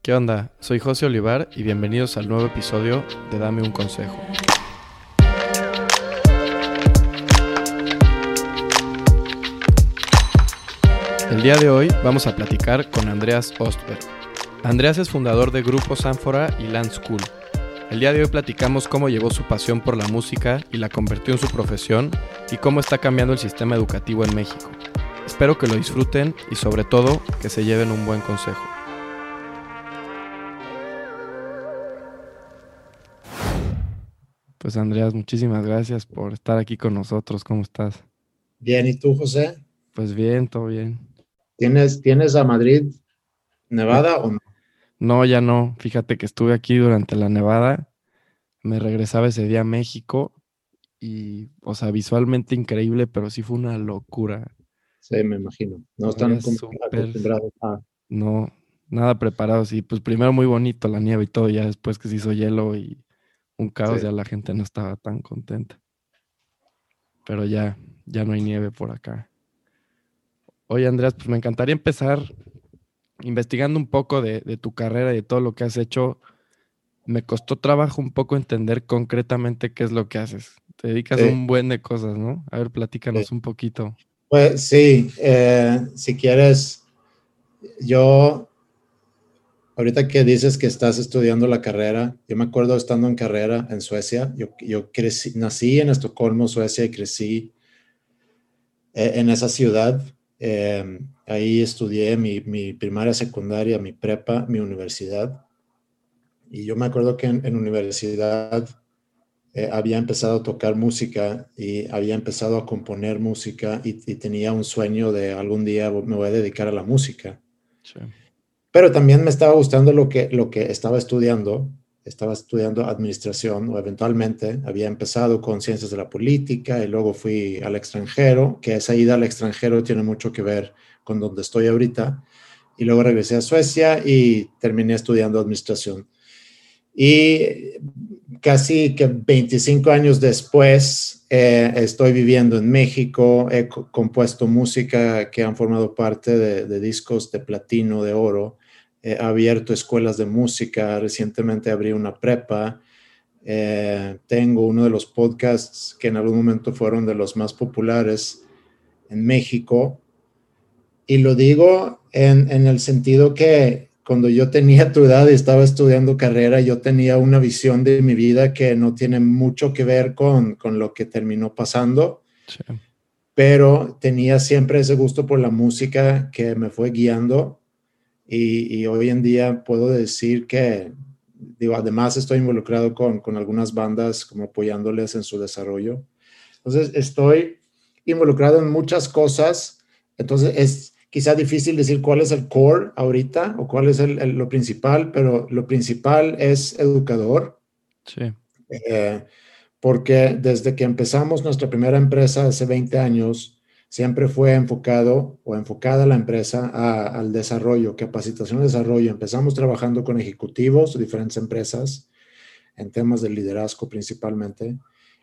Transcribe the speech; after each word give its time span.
¿Qué 0.00 0.14
onda? 0.14 0.52
Soy 0.60 0.78
José 0.78 1.06
Olivar 1.06 1.50
y 1.54 1.64
bienvenidos 1.64 2.16
al 2.16 2.28
nuevo 2.28 2.46
episodio 2.46 3.04
de 3.30 3.38
Dame 3.38 3.62
un 3.62 3.72
Consejo. 3.72 4.16
El 11.30 11.42
día 11.42 11.56
de 11.56 11.68
hoy 11.68 11.88
vamos 12.04 12.26
a 12.26 12.34
platicar 12.34 12.88
con 12.90 13.08
Andreas 13.08 13.52
Ostberg. 13.58 13.98
Andreas 14.62 14.98
es 14.98 15.10
fundador 15.10 15.50
de 15.50 15.62
Grupo 15.62 15.94
Sanfora 15.96 16.56
y 16.58 16.68
Land 16.68 16.92
School. 16.92 17.20
El 17.90 18.00
día 18.00 18.12
de 18.12 18.22
hoy 18.22 18.28
platicamos 18.28 18.86
cómo 18.86 19.08
llevó 19.08 19.30
su 19.30 19.42
pasión 19.42 19.80
por 19.80 19.96
la 19.96 20.06
música 20.08 20.62
y 20.70 20.78
la 20.78 20.88
convirtió 20.88 21.34
en 21.34 21.40
su 21.40 21.48
profesión 21.48 22.10
y 22.50 22.56
cómo 22.56 22.80
está 22.80 22.98
cambiando 22.98 23.32
el 23.32 23.38
sistema 23.38 23.74
educativo 23.74 24.24
en 24.24 24.34
México. 24.34 24.70
Espero 25.26 25.58
que 25.58 25.66
lo 25.66 25.74
disfruten 25.74 26.34
y 26.50 26.54
sobre 26.54 26.84
todo 26.84 27.20
que 27.42 27.50
se 27.50 27.64
lleven 27.64 27.90
un 27.90 28.06
buen 28.06 28.20
consejo. 28.20 28.77
Pues 34.68 34.76
Andreas, 34.76 35.14
muchísimas 35.14 35.64
gracias 35.64 36.04
por 36.04 36.34
estar 36.34 36.58
aquí 36.58 36.76
con 36.76 36.92
nosotros. 36.92 37.42
¿Cómo 37.42 37.62
estás? 37.62 38.04
Bien, 38.58 38.86
¿y 38.86 38.98
tú, 38.98 39.16
José? 39.16 39.56
Pues 39.94 40.14
bien, 40.14 40.46
todo 40.46 40.66
bien. 40.66 40.98
¿Tienes, 41.56 42.02
¿tienes 42.02 42.36
a 42.36 42.44
Madrid, 42.44 42.92
Nevada 43.70 44.18
o 44.18 44.32
no? 44.32 44.38
No, 44.98 45.24
ya 45.24 45.40
no. 45.40 45.74
Fíjate 45.78 46.18
que 46.18 46.26
estuve 46.26 46.52
aquí 46.52 46.76
durante 46.76 47.16
la 47.16 47.30
nevada. 47.30 47.88
Me 48.62 48.78
regresaba 48.78 49.28
ese 49.28 49.48
día 49.48 49.62
a 49.62 49.64
México 49.64 50.34
y, 51.00 51.48
o 51.62 51.74
sea, 51.74 51.90
visualmente 51.90 52.54
increíble, 52.54 53.06
pero 53.06 53.30
sí 53.30 53.40
fue 53.40 53.56
una 53.56 53.78
locura. 53.78 54.54
Sí, 55.00 55.24
me 55.24 55.36
imagino. 55.36 55.82
No 55.96 56.10
están 56.10 56.32
acostumbrados 56.34 57.54
a... 57.62 57.80
No, 58.10 58.52
nada 58.90 59.18
preparados. 59.18 59.72
Y 59.72 59.80
pues 59.80 60.02
primero 60.02 60.34
muy 60.34 60.44
bonito 60.44 60.88
la 60.88 61.00
nieve 61.00 61.24
y 61.24 61.28
todo, 61.28 61.48
ya 61.48 61.64
después 61.64 61.98
que 61.98 62.08
se 62.08 62.16
hizo 62.16 62.34
hielo 62.34 62.76
y 62.76 62.98
un 63.58 63.68
caos, 63.70 64.00
ya 64.00 64.12
la 64.12 64.24
gente 64.24 64.54
no 64.54 64.62
estaba 64.62 64.96
tan 64.96 65.20
contenta. 65.20 65.78
Pero 67.26 67.44
ya, 67.44 67.76
ya 68.06 68.24
no 68.24 68.32
hay 68.32 68.40
nieve 68.40 68.70
por 68.70 68.90
acá. 68.90 69.28
Oye, 70.68 70.86
Andrés, 70.86 71.14
pues 71.14 71.28
me 71.28 71.36
encantaría 71.36 71.72
empezar 71.72 72.20
investigando 73.20 73.78
un 73.78 73.88
poco 73.88 74.22
de, 74.22 74.40
tu 74.58 74.74
carrera 74.74 75.12
y 75.12 75.16
de 75.16 75.22
todo 75.22 75.40
lo 75.40 75.54
que 75.54 75.64
has 75.64 75.76
hecho. 75.76 76.20
Me 77.04 77.22
costó 77.22 77.56
trabajo 77.56 78.00
un 78.00 78.12
poco 78.12 78.36
entender 78.36 78.84
concretamente 78.84 79.72
qué 79.72 79.84
es 79.84 79.92
lo 79.92 80.08
que 80.08 80.18
haces. 80.18 80.54
Te 80.76 80.88
dedicas 80.88 81.20
a 81.20 81.26
un 81.26 81.46
buen 81.46 81.68
de 81.68 81.82
cosas, 81.82 82.16
¿no? 82.16 82.44
A 82.50 82.58
ver, 82.58 82.70
platícanos 82.70 83.32
un 83.32 83.40
poquito. 83.40 83.96
Pues 84.28 84.62
sí, 84.68 85.10
eh, 85.18 85.80
si 85.94 86.16
quieres, 86.16 86.84
yo 87.80 88.48
Ahorita 89.78 90.08
que 90.08 90.24
dices 90.24 90.58
que 90.58 90.66
estás 90.66 90.98
estudiando 90.98 91.46
la 91.46 91.60
carrera, 91.60 92.16
yo 92.26 92.34
me 92.34 92.42
acuerdo 92.42 92.76
estando 92.76 93.06
en 93.06 93.14
carrera 93.14 93.68
en 93.70 93.80
Suecia, 93.80 94.34
yo, 94.36 94.48
yo 94.60 94.90
crecí, 94.90 95.38
nací 95.38 95.78
en 95.78 95.88
Estocolmo, 95.88 96.48
Suecia, 96.48 96.84
y 96.84 96.90
crecí 96.90 97.52
eh, 98.92 99.12
en 99.14 99.30
esa 99.30 99.48
ciudad. 99.48 100.02
Eh, 100.40 100.98
ahí 101.26 101.62
estudié 101.62 102.16
mi, 102.16 102.40
mi, 102.40 102.72
primaria, 102.72 103.14
secundaria, 103.14 103.78
mi 103.78 103.92
prepa, 103.92 104.46
mi 104.48 104.58
universidad. 104.58 105.46
Y 106.50 106.64
yo 106.64 106.74
me 106.74 106.86
acuerdo 106.86 107.16
que 107.16 107.28
en, 107.28 107.54
universidad 107.54 108.68
eh, 109.54 109.68
había 109.70 109.98
empezado 109.98 110.38
a 110.38 110.42
tocar 110.42 110.74
música 110.74 111.52
y 111.56 111.88
había 111.92 112.16
empezado 112.16 112.56
a 112.56 112.66
componer 112.66 113.20
música 113.20 113.80
y, 113.84 113.90
y, 114.10 114.16
tenía 114.16 114.52
un 114.52 114.64
sueño 114.64 115.12
de 115.12 115.34
algún 115.34 115.64
día 115.64 115.88
me 115.88 116.16
voy 116.16 116.26
a 116.26 116.32
dedicar 116.32 116.66
a 116.66 116.72
la 116.72 116.82
música. 116.82 117.40
Sí. 117.84 118.00
Pero 118.78 118.92
también 118.92 119.24
me 119.24 119.30
estaba 119.30 119.54
gustando 119.54 119.92
lo 119.92 120.08
que, 120.08 120.28
lo 120.30 120.50
que 120.50 120.70
estaba 120.70 120.98
estudiando. 120.98 121.68
Estaba 122.04 122.32
estudiando 122.32 122.84
administración 122.84 123.70
o 123.70 123.76
eventualmente 123.76 124.60
había 124.64 124.86
empezado 124.86 125.40
con 125.40 125.60
ciencias 125.60 125.90
de 125.90 125.96
la 125.96 126.08
política 126.08 126.84
y 126.84 126.86
luego 126.86 127.12
fui 127.12 127.58
al 127.58 127.74
extranjero, 127.74 128.60
que 128.62 128.76
esa 128.76 128.94
ida 128.94 129.14
al 129.14 129.24
extranjero 129.24 129.82
tiene 129.82 130.04
mucho 130.04 130.30
que 130.30 130.42
ver 130.42 130.74
con 131.02 131.18
donde 131.18 131.42
estoy 131.42 131.66
ahorita. 131.66 132.22
Y 132.76 132.84
luego 132.84 133.02
regresé 133.02 133.34
a 133.34 133.40
Suecia 133.40 133.98
y 133.98 134.48
terminé 134.60 134.94
estudiando 134.94 135.40
administración. 135.40 136.06
Y 136.94 137.80
casi 138.40 138.94
que 138.94 139.08
25 139.08 139.90
años 139.90 140.20
después 140.20 141.26
eh, 141.30 141.72
estoy 141.74 142.12
viviendo 142.12 142.56
en 142.56 142.70
México, 142.70 143.48
he 143.50 143.66
compuesto 143.66 144.46
música 144.46 145.32
que 145.32 145.42
han 145.42 145.56
formado 145.56 145.96
parte 145.96 146.38
de, 146.38 146.66
de 146.66 146.78
discos 146.78 147.32
de 147.32 147.40
platino, 147.40 148.04
de 148.04 148.12
oro, 148.12 148.57
he 149.02 149.16
abierto 149.18 149.72
escuelas 149.72 150.16
de 150.16 150.26
música, 150.26 150.98
recientemente 150.98 151.70
abrí 151.70 151.92
una 151.92 152.14
prepa, 152.14 152.80
eh, 153.44 154.18
tengo 154.26 154.66
uno 154.66 154.84
de 154.84 154.90
los 154.90 155.06
podcasts 155.06 155.96
que 155.98 156.08
en 156.08 156.16
algún 156.16 156.38
momento 156.38 156.72
fueron 156.72 157.06
de 157.06 157.14
los 157.14 157.36
más 157.36 157.54
populares 157.54 158.44
en 159.08 159.24
México. 159.24 160.00
Y 161.06 161.18
lo 161.18 161.34
digo 161.34 162.02
en, 162.12 162.50
el 162.50 162.80
sentido 162.80 163.34
que 163.34 163.88
cuando 164.04 164.28
yo 164.28 164.50
tenía 164.50 164.92
tu 164.92 165.04
edad 165.04 165.28
y 165.28 165.34
estaba 165.34 165.62
estudiando 165.62 166.16
carrera, 166.16 166.60
yo 166.60 166.78
tenía 166.78 167.16
una 167.16 167.38
visión 167.38 167.84
de 167.84 168.02
mi 168.02 168.14
vida 168.14 168.52
que 168.52 168.74
no 168.74 168.94
tiene 168.94 169.20
mucho 169.20 169.72
que 169.72 169.84
ver 169.84 170.14
con, 170.14 170.56
con 170.56 170.78
lo 170.78 170.92
que 170.92 171.04
terminó 171.04 171.54
pasando. 171.54 172.22
Pero 173.34 173.96
tenía 174.00 174.40
siempre 174.40 174.80
ese 174.80 174.94
gusto 174.94 175.26
por 175.26 175.38
la 175.38 175.50
música 175.50 176.30
que 176.32 176.54
me 176.54 176.70
fue 176.70 176.90
guiando 176.90 177.57
y, 178.30 178.86
hoy 178.86 179.08
en 179.08 179.22
día 179.22 179.64
puedo 179.64 179.88
decir 179.88 180.46
que, 180.46 180.92
digo, 181.58 181.74
además 181.74 182.16
estoy 182.18 182.38
involucrado 182.38 182.94
con, 182.94 183.20
con 183.20 183.38
algunas 183.38 183.72
bandas 183.72 184.26
como 184.26 184.44
apoyándoles 184.44 185.14
en 185.14 185.22
su 185.22 185.40
desarrollo. 185.40 186.04
Entonces, 186.58 186.92
estoy 186.94 187.56
involucrado 188.04 188.58
en 188.58 188.70
muchas 188.70 189.08
cosas. 189.08 189.78
Entonces, 190.18 190.54
es 190.56 190.94
quizá 191.10 191.34
difícil 191.34 191.76
decir 191.76 192.02
cuál 192.02 192.20
es 192.20 192.30
el 192.30 192.48
core 192.48 192.90
ahorita 192.96 193.56
o 193.58 193.66
cuál 193.66 193.88
es 193.88 193.98
el, 193.98 194.16
lo 194.36 194.48
principal, 194.50 195.10
pero 195.10 195.46
lo 195.48 195.66
principal 195.66 196.36
es 196.38 196.78
educador. 196.78 197.60
Sí. 198.04 198.32
Eh, 198.68 199.24
porque 199.80 200.36
desde 200.38 200.74
que 200.74 200.84
empezamos 200.84 201.44
nuestra 201.44 201.70
primera 201.70 201.96
empresa 201.96 202.46
hace 202.46 202.66
20 202.66 202.98
años, 202.98 203.57
siempre 203.88 204.28
fue 204.28 204.54
enfocado 204.54 205.40
o 205.44 205.56
enfocada 205.56 206.06
la 206.06 206.14
empresa 206.14 206.68
al 207.06 207.32
desarrollo, 207.32 207.96
capacitación 207.96 208.60
y 208.60 208.64
desarrollo. 208.64 209.10
Empezamos 209.10 209.54
trabajando 209.54 210.04
con 210.04 210.20
ejecutivos 210.20 210.94
de 210.94 211.04
diferentes 211.04 211.36
empresas 211.38 212.10
en 212.76 212.92
temas 212.92 213.22
de 213.22 213.30
liderazgo 213.30 213.88
principalmente. 213.88 214.78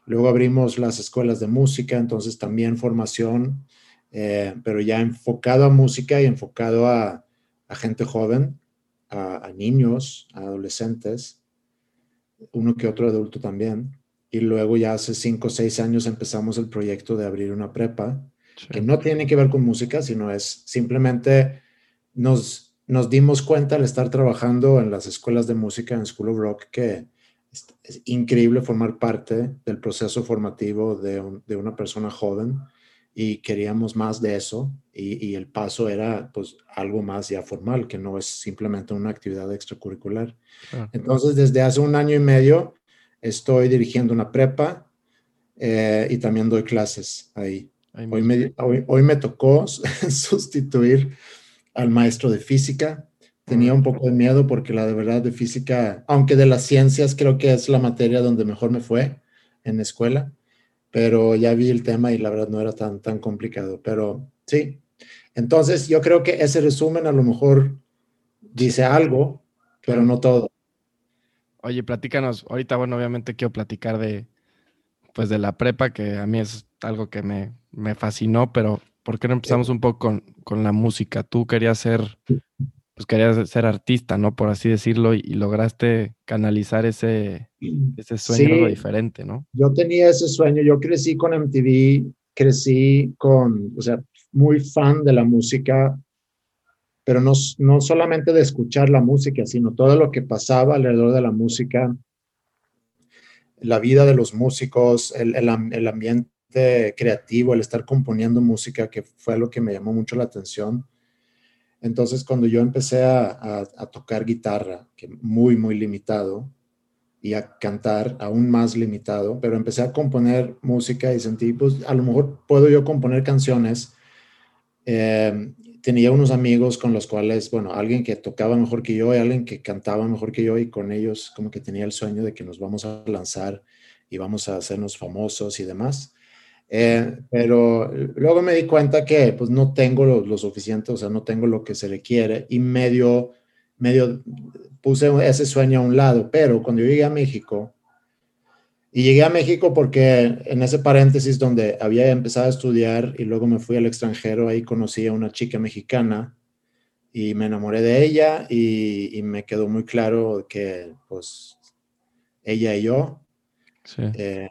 Luego 0.06 0.28
abrimos 0.28 0.78
las 0.78 1.00
escuelas 1.00 1.40
de 1.40 1.48
música, 1.48 1.98
entonces 1.98 2.38
también 2.38 2.78
formación, 2.78 3.66
eh, 4.12 4.56
pero 4.64 4.82
ya 4.82 5.00
enfocado 5.00 5.66
a 5.66 5.70
música 5.70 6.22
y 6.22 6.26
enfocado 6.26 6.88
a, 6.88 7.24
gente 7.70 8.06
joven, 8.06 8.60
a, 9.10 9.46
a, 9.46 9.52
niños, 9.54 10.28
a 10.34 10.42
adolescentes, 10.42 11.42
uno 12.52 12.76
que 12.76 12.88
otro 12.88 13.08
adulto 13.08 13.40
también. 13.40 13.98
Y 14.30 14.42
luego 14.42 14.76
ya 14.76 14.94
hace 14.94 15.14
cinco 15.16 15.48
o 15.48 15.50
seis 15.50 15.80
años 15.80 16.06
empezamos 16.08 16.58
el 16.58 16.68
proyecto 16.70 17.16
de 17.16 17.26
abrir 17.26 17.52
una 17.52 17.72
prepa 17.72 18.22
que 18.72 18.82
no 18.82 19.00
tiene 19.00 19.28
que 19.28 19.36
ver 19.36 19.50
con 19.50 19.64
música, 19.64 20.02
sino 20.02 20.32
es 20.32 20.64
simplemente 20.66 21.62
nos, 22.14 22.76
nos 22.88 23.10
dimos 23.10 23.42
cuenta 23.42 23.76
al 23.76 23.84
estar 23.84 24.10
trabajando 24.10 24.80
en 24.80 24.92
las 24.92 25.06
escuelas 25.06 25.48
de 25.48 25.56
música 25.56 25.96
en 25.96 26.06
School 26.06 26.30
of 26.30 26.38
Rock 26.38 26.64
que 26.72 27.08
es, 27.52 28.02
increíble 28.06 28.62
formar 28.62 28.98
parte 28.98 29.56
del 29.66 29.80
proceso 29.80 30.24
formativo 30.24 30.96
de, 30.96 31.42
de, 31.46 31.56
una 31.56 31.76
persona 31.76 32.10
joven 32.10 32.60
y 33.14 33.38
queríamos 33.38 33.96
más 33.96 34.22
de 34.22 34.36
eso 34.36 34.72
y, 34.92 35.26
y, 35.26 35.36
el 35.36 35.48
paso 35.48 35.88
era 35.88 36.32
pues 36.34 36.58
algo 36.76 37.02
más 37.02 37.30
ya 37.30 37.42
formal, 37.42 37.88
que 37.88 37.98
no 37.98 38.18
es 38.18 38.26
simplemente 38.26 38.94
una 38.94 39.10
actividad 39.10 39.54
extracurricular. 39.54 40.36
Entonces, 40.92 41.36
desde 41.36 41.62
hace 41.62 41.80
un 41.80 41.96
año 41.96 42.16
y 42.16 42.20
medio 42.20 42.74
estoy 43.22 43.70
dirigiendo 43.70 44.14
una 44.14 44.32
prepa 44.32 44.92
eh, 45.58 46.08
y 46.10 46.18
también 46.18 46.50
doy 46.50 46.64
clases 46.64 47.32
ahí. 47.36 47.72
Hoy 47.98 48.08
me, 48.08 48.54
hoy, 48.88 49.04
me, 49.04 49.16
tocó 49.16 49.66
sustituir 50.10 51.18
al 51.74 51.90
maestro 51.90 52.30
de 52.30 52.40
física. 52.40 53.08
Tenía 53.46 53.74
un 53.74 53.84
poco 53.84 54.06
de 54.08 54.12
miedo 54.12 54.48
porque 54.48 54.74
la 54.74 54.86
de 54.86 54.94
verdad 54.94 55.22
de 55.22 55.32
física, 55.32 56.04
aunque 56.08 56.36
de 56.36 56.46
las 56.46 56.64
ciencias 56.64 57.16
creo 57.16 57.38
que 57.38 57.54
es 57.54 57.70
la 57.70 57.80
materia 57.80 58.22
donde 58.22 58.44
mejor 58.44 58.72
me 58.72 58.82
fue 58.82 59.22
en 59.64 59.78
la 59.78 59.84
escuela, 59.84 60.34
pero 60.92 61.36
ya 61.36 61.54
vi 61.54 61.70
el 61.70 61.84
tema 61.84 62.12
y 62.12 62.18
la 62.18 62.30
verdad 62.30 62.50
no 62.50 62.60
era 62.60 62.74
tan, 62.74 63.02
tan 63.02 63.20
complicado. 63.20 63.82
Pero 63.82 64.30
sí, 64.46 64.82
entonces 65.34 65.88
yo 65.88 66.02
creo 66.02 66.24
que 66.24 66.44
ese 66.44 66.60
resumen 66.60 67.08
a 67.08 67.12
lo 67.12 67.24
mejor 67.24 67.78
dice 68.42 68.84
algo, 68.84 69.46
pero 69.86 70.02
no 70.04 70.20
todo. 70.20 70.50
Oye, 71.62 71.84
platícanos, 71.84 72.46
ahorita 72.50 72.76
bueno, 72.76 72.98
obviamente 72.98 73.36
quiero 73.36 73.52
platicar 73.52 73.98
de, 73.98 74.28
pues 75.16 75.30
de 75.30 75.40
la 75.40 75.58
prepa, 75.58 75.92
que 75.92 76.18
a 76.18 76.28
mí 76.28 76.40
es 76.40 76.68
algo 76.82 77.10
que 77.10 77.24
me, 77.24 77.54
me 77.72 77.96
fascinó, 77.96 78.52
pero 78.52 78.82
¿por 79.02 79.18
qué 79.18 79.30
no 79.30 79.34
empezamos 79.34 79.70
un 79.70 79.80
poco 79.80 79.98
con, 79.98 80.24
con, 80.44 80.64
la 80.64 80.74
música? 80.74 81.24
Tú 81.24 81.48
querías 81.48 81.80
ser 81.80 82.20
pues 82.96 83.06
querías 83.08 83.50
ser 83.50 83.66
artista, 83.66 84.18
¿no? 84.18 84.36
Por 84.36 84.50
así 84.50 84.70
decirlo, 84.70 85.14
y, 85.14 85.22
lograste 85.22 86.16
canalizar 86.26 86.86
ese, 86.86 87.50
ese 87.98 88.18
sueño 88.18 88.68
diferente, 88.68 89.26
¿no? 89.26 89.46
Yo 89.52 89.74
tenía 89.74 90.10
ese 90.10 90.28
sueño, 90.28 90.62
yo 90.62 90.80
crecí 90.80 91.18
con 91.18 91.34
MTV, 91.34 92.10
crecí 92.34 93.14
con, 93.18 93.74
o 93.78 93.82
sea, 93.82 94.02
muy 94.32 94.62
fan 94.62 95.04
de 95.04 95.14
la 95.14 95.26
música, 95.26 95.98
pero 97.06 97.20
no, 97.20 97.34
no 97.58 97.82
solamente 97.82 98.32
de 98.32 98.42
escuchar 98.42 98.90
la 98.90 99.02
música, 99.02 99.46
sino 99.46 99.74
todo 99.74 99.98
lo 99.98 100.10
que 100.10 100.22
pasaba 100.22 100.76
alrededor 100.76 101.14
de 101.14 101.22
la 101.22 101.32
música, 101.32 101.94
la 103.66 103.80
vida 103.80 104.06
de 104.06 104.16
los 104.16 104.34
músicos, 104.34 105.14
el, 105.16 105.36
el, 105.36 105.88
ambiente 105.88 106.94
creativo, 106.98 107.54
el 107.54 107.60
estar 107.60 107.86
componiendo 107.86 108.42
música, 108.42 108.90
que 108.90 109.04
fue 109.04 109.38
lo 109.38 109.50
que 109.50 109.62
me 109.62 109.74
llamó 109.74 109.94
mucho 109.94 110.16
la 110.16 110.24
atención 110.26 110.86
entonces, 111.86 112.24
cuando 112.24 112.48
yo 112.48 112.62
empecé 112.62 113.04
a, 113.04 113.64
tocar 113.92 114.26
guitarra, 114.26 114.88
que 114.96 115.08
muy, 115.22 115.56
muy 115.56 115.78
limitado, 115.78 116.50
y 117.22 117.36
a 117.36 117.58
cantar 117.60 118.18
aún 118.20 118.50
más 118.50 118.76
limitado, 118.76 119.40
pero 119.40 119.56
empecé 119.56 119.84
a 119.84 119.94
componer 119.94 120.58
música 120.64 121.14
y 121.14 121.20
sentí, 121.20 121.54
pues 121.54 121.84
a 121.86 121.94
lo 121.94 122.02
mejor 122.02 122.40
puedo 122.48 122.70
yo 122.70 122.84
componer 122.84 123.22
canciones. 123.22 123.94
Eh, 124.88 125.54
tenía 125.86 126.12
unos 126.12 126.32
amigos 126.32 126.80
con 126.80 126.94
los 126.94 127.06
cuales, 127.06 127.52
bueno, 127.52 127.72
alguien 127.72 128.04
que 128.04 128.16
tocaba 128.16 128.58
mejor 128.58 128.82
que 128.82 128.96
yo 128.96 129.14
y 129.14 129.20
alguien 129.20 129.46
que 129.46 129.62
cantaba 129.62 130.08
mejor 130.08 130.32
que 130.32 130.44
yo 130.44 130.58
y 130.58 130.72
con 130.72 130.92
ellos 130.92 131.32
como 131.36 131.52
que 131.52 131.60
tenía 131.60 131.86
el 131.86 131.92
sueño 131.92 132.24
de 132.24 132.34
que 132.34 132.44
nos 132.44 132.58
vamos 132.58 132.86
a 132.86 133.04
lanzar 133.06 133.62
y 134.10 134.18
vamos 134.18 134.50
a 134.50 134.58
hacernos 134.58 134.98
famosos 134.98 135.60
y 135.60 135.64
demás. 135.64 136.16
Eh, 136.70 137.20
pero 137.30 137.94
luego 138.16 138.42
me 138.42 138.56
di 138.56 138.64
cuenta 138.64 139.06
que 139.06 139.34
pues 139.34 139.52
no 139.52 139.76
tengo 139.76 140.06
lo, 140.06 140.38
suficiente, 140.40 140.92
o 140.92 140.98
sea, 140.98 141.10
no 141.10 141.22
tengo 141.22 141.46
lo 141.46 141.64
que 141.64 141.76
se 141.76 141.88
requiere 141.88 142.48
y 142.50 142.58
medio, 142.58 143.34
medio 143.78 144.24
puse 144.82 145.12
ese 145.30 145.46
sueño 145.46 145.82
a 145.82 145.84
un 145.84 145.96
lado, 145.96 146.32
pero 146.32 146.64
cuando 146.64 146.82
yo 146.82 146.88
llegué 146.88 147.04
a 147.04 147.12
México, 147.12 147.75
y 148.98 149.04
llegué 149.04 149.26
a 149.26 149.30
México 149.30 149.74
porque 149.74 150.38
en 150.46 150.64
ese 150.64 150.80
paréntesis 150.80 151.38
donde 151.38 151.78
había 151.82 152.10
empezado 152.12 152.46
a 152.46 152.50
estudiar 152.50 153.14
y 153.18 153.26
luego 153.26 153.46
me 153.46 153.60
fui 153.60 153.76
al 153.76 153.86
extranjero, 153.86 154.48
ahí 154.48 154.64
conocí 154.64 155.06
a 155.06 155.12
una 155.12 155.32
chica 155.32 155.60
mexicana 155.60 156.38
y 157.12 157.34
me 157.34 157.48
enamoré 157.48 157.82
de 157.82 158.06
ella 158.06 158.48
y, 158.50 159.20
me 159.22 159.44
quedó 159.44 159.68
muy 159.68 159.84
claro 159.84 160.48
que 160.48 160.94
pues 161.10 161.58
ella 162.42 162.74
y 162.74 162.84
yo 162.84 163.20
eh, 163.98 164.50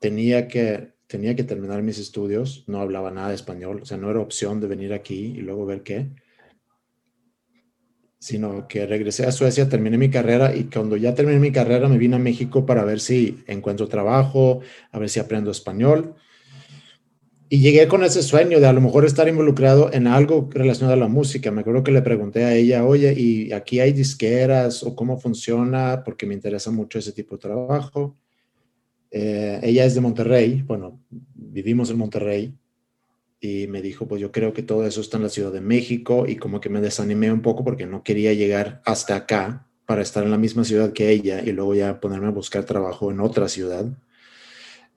tenía 0.00 0.48
que 0.48 0.94
tenía 1.06 1.36
que 1.36 1.44
terminar 1.44 1.80
mis 1.80 2.00
estudios, 2.00 2.64
no 2.66 2.80
hablaba 2.80 3.12
nada 3.12 3.28
de 3.28 3.36
español, 3.36 3.82
o 3.82 3.86
sea, 3.86 3.98
no 3.98 4.10
era 4.10 4.18
opción 4.18 4.60
de 4.60 4.66
venir 4.66 4.92
aquí 4.92 5.26
y 5.26 5.42
luego 5.42 5.64
ver 5.64 5.84
qué, 5.84 6.08
sino 8.24 8.66
que 8.68 8.86
regresé 8.86 9.26
a 9.26 9.32
Suecia, 9.32 9.68
terminé 9.68 9.98
mi 9.98 10.08
carrera 10.08 10.56
y 10.56 10.64
cuando 10.64 10.96
ya 10.96 11.14
terminé 11.14 11.38
mi 11.38 11.52
carrera 11.52 11.90
me 11.90 11.98
vine 11.98 12.16
a 12.16 12.18
México 12.18 12.64
para 12.64 12.82
ver 12.82 12.98
si 12.98 13.44
encuentro 13.46 13.86
trabajo, 13.86 14.60
a 14.92 14.98
ver 14.98 15.10
si 15.10 15.20
aprendo 15.20 15.50
español. 15.50 16.14
Y 17.50 17.60
llegué 17.60 17.86
con 17.86 18.02
ese 18.02 18.22
sueño 18.22 18.60
de 18.60 18.66
a 18.66 18.72
lo 18.72 18.80
mejor 18.80 19.04
estar 19.04 19.28
involucrado 19.28 19.92
en 19.92 20.06
algo 20.06 20.48
relacionado 20.50 20.94
a 20.94 21.04
la 21.04 21.08
música. 21.08 21.50
Me 21.50 21.60
acuerdo 21.60 21.84
que 21.84 21.92
le 21.92 22.00
pregunté 22.00 22.44
a 22.44 22.54
ella, 22.54 22.86
oye, 22.86 23.12
¿y 23.12 23.52
aquí 23.52 23.80
hay 23.80 23.92
disqueras 23.92 24.82
o 24.84 24.96
cómo 24.96 25.18
funciona? 25.18 26.00
Porque 26.02 26.24
me 26.24 26.32
interesa 26.32 26.70
mucho 26.70 26.98
ese 26.98 27.12
tipo 27.12 27.36
de 27.36 27.42
trabajo. 27.42 28.16
Eh, 29.10 29.60
ella 29.62 29.84
es 29.84 29.94
de 29.94 30.00
Monterrey, 30.00 30.62
bueno, 30.62 30.98
vivimos 31.10 31.90
en 31.90 31.98
Monterrey 31.98 32.54
y 33.44 33.66
me 33.66 33.82
dijo, 33.82 34.08
pues 34.08 34.22
yo 34.22 34.32
creo 34.32 34.54
que 34.54 34.62
todo 34.62 34.86
eso 34.86 35.02
está 35.02 35.18
en 35.18 35.24
la 35.24 35.28
Ciudad 35.28 35.52
de 35.52 35.60
México 35.60 36.24
y 36.26 36.36
como 36.36 36.62
que 36.62 36.70
me 36.70 36.80
desanimé 36.80 37.30
un 37.30 37.42
poco 37.42 37.62
porque 37.62 37.84
no 37.84 38.02
quería 38.02 38.32
llegar 38.32 38.80
hasta 38.86 39.16
acá 39.16 39.66
para 39.84 40.00
estar 40.00 40.24
en 40.24 40.30
la 40.30 40.38
misma 40.38 40.64
ciudad 40.64 40.94
que 40.94 41.10
ella 41.10 41.42
y 41.44 41.52
luego 41.52 41.74
ya 41.74 42.00
ponerme 42.00 42.28
a 42.28 42.30
buscar 42.30 42.64
trabajo 42.64 43.10
en 43.10 43.20
otra 43.20 43.50
ciudad. 43.50 43.84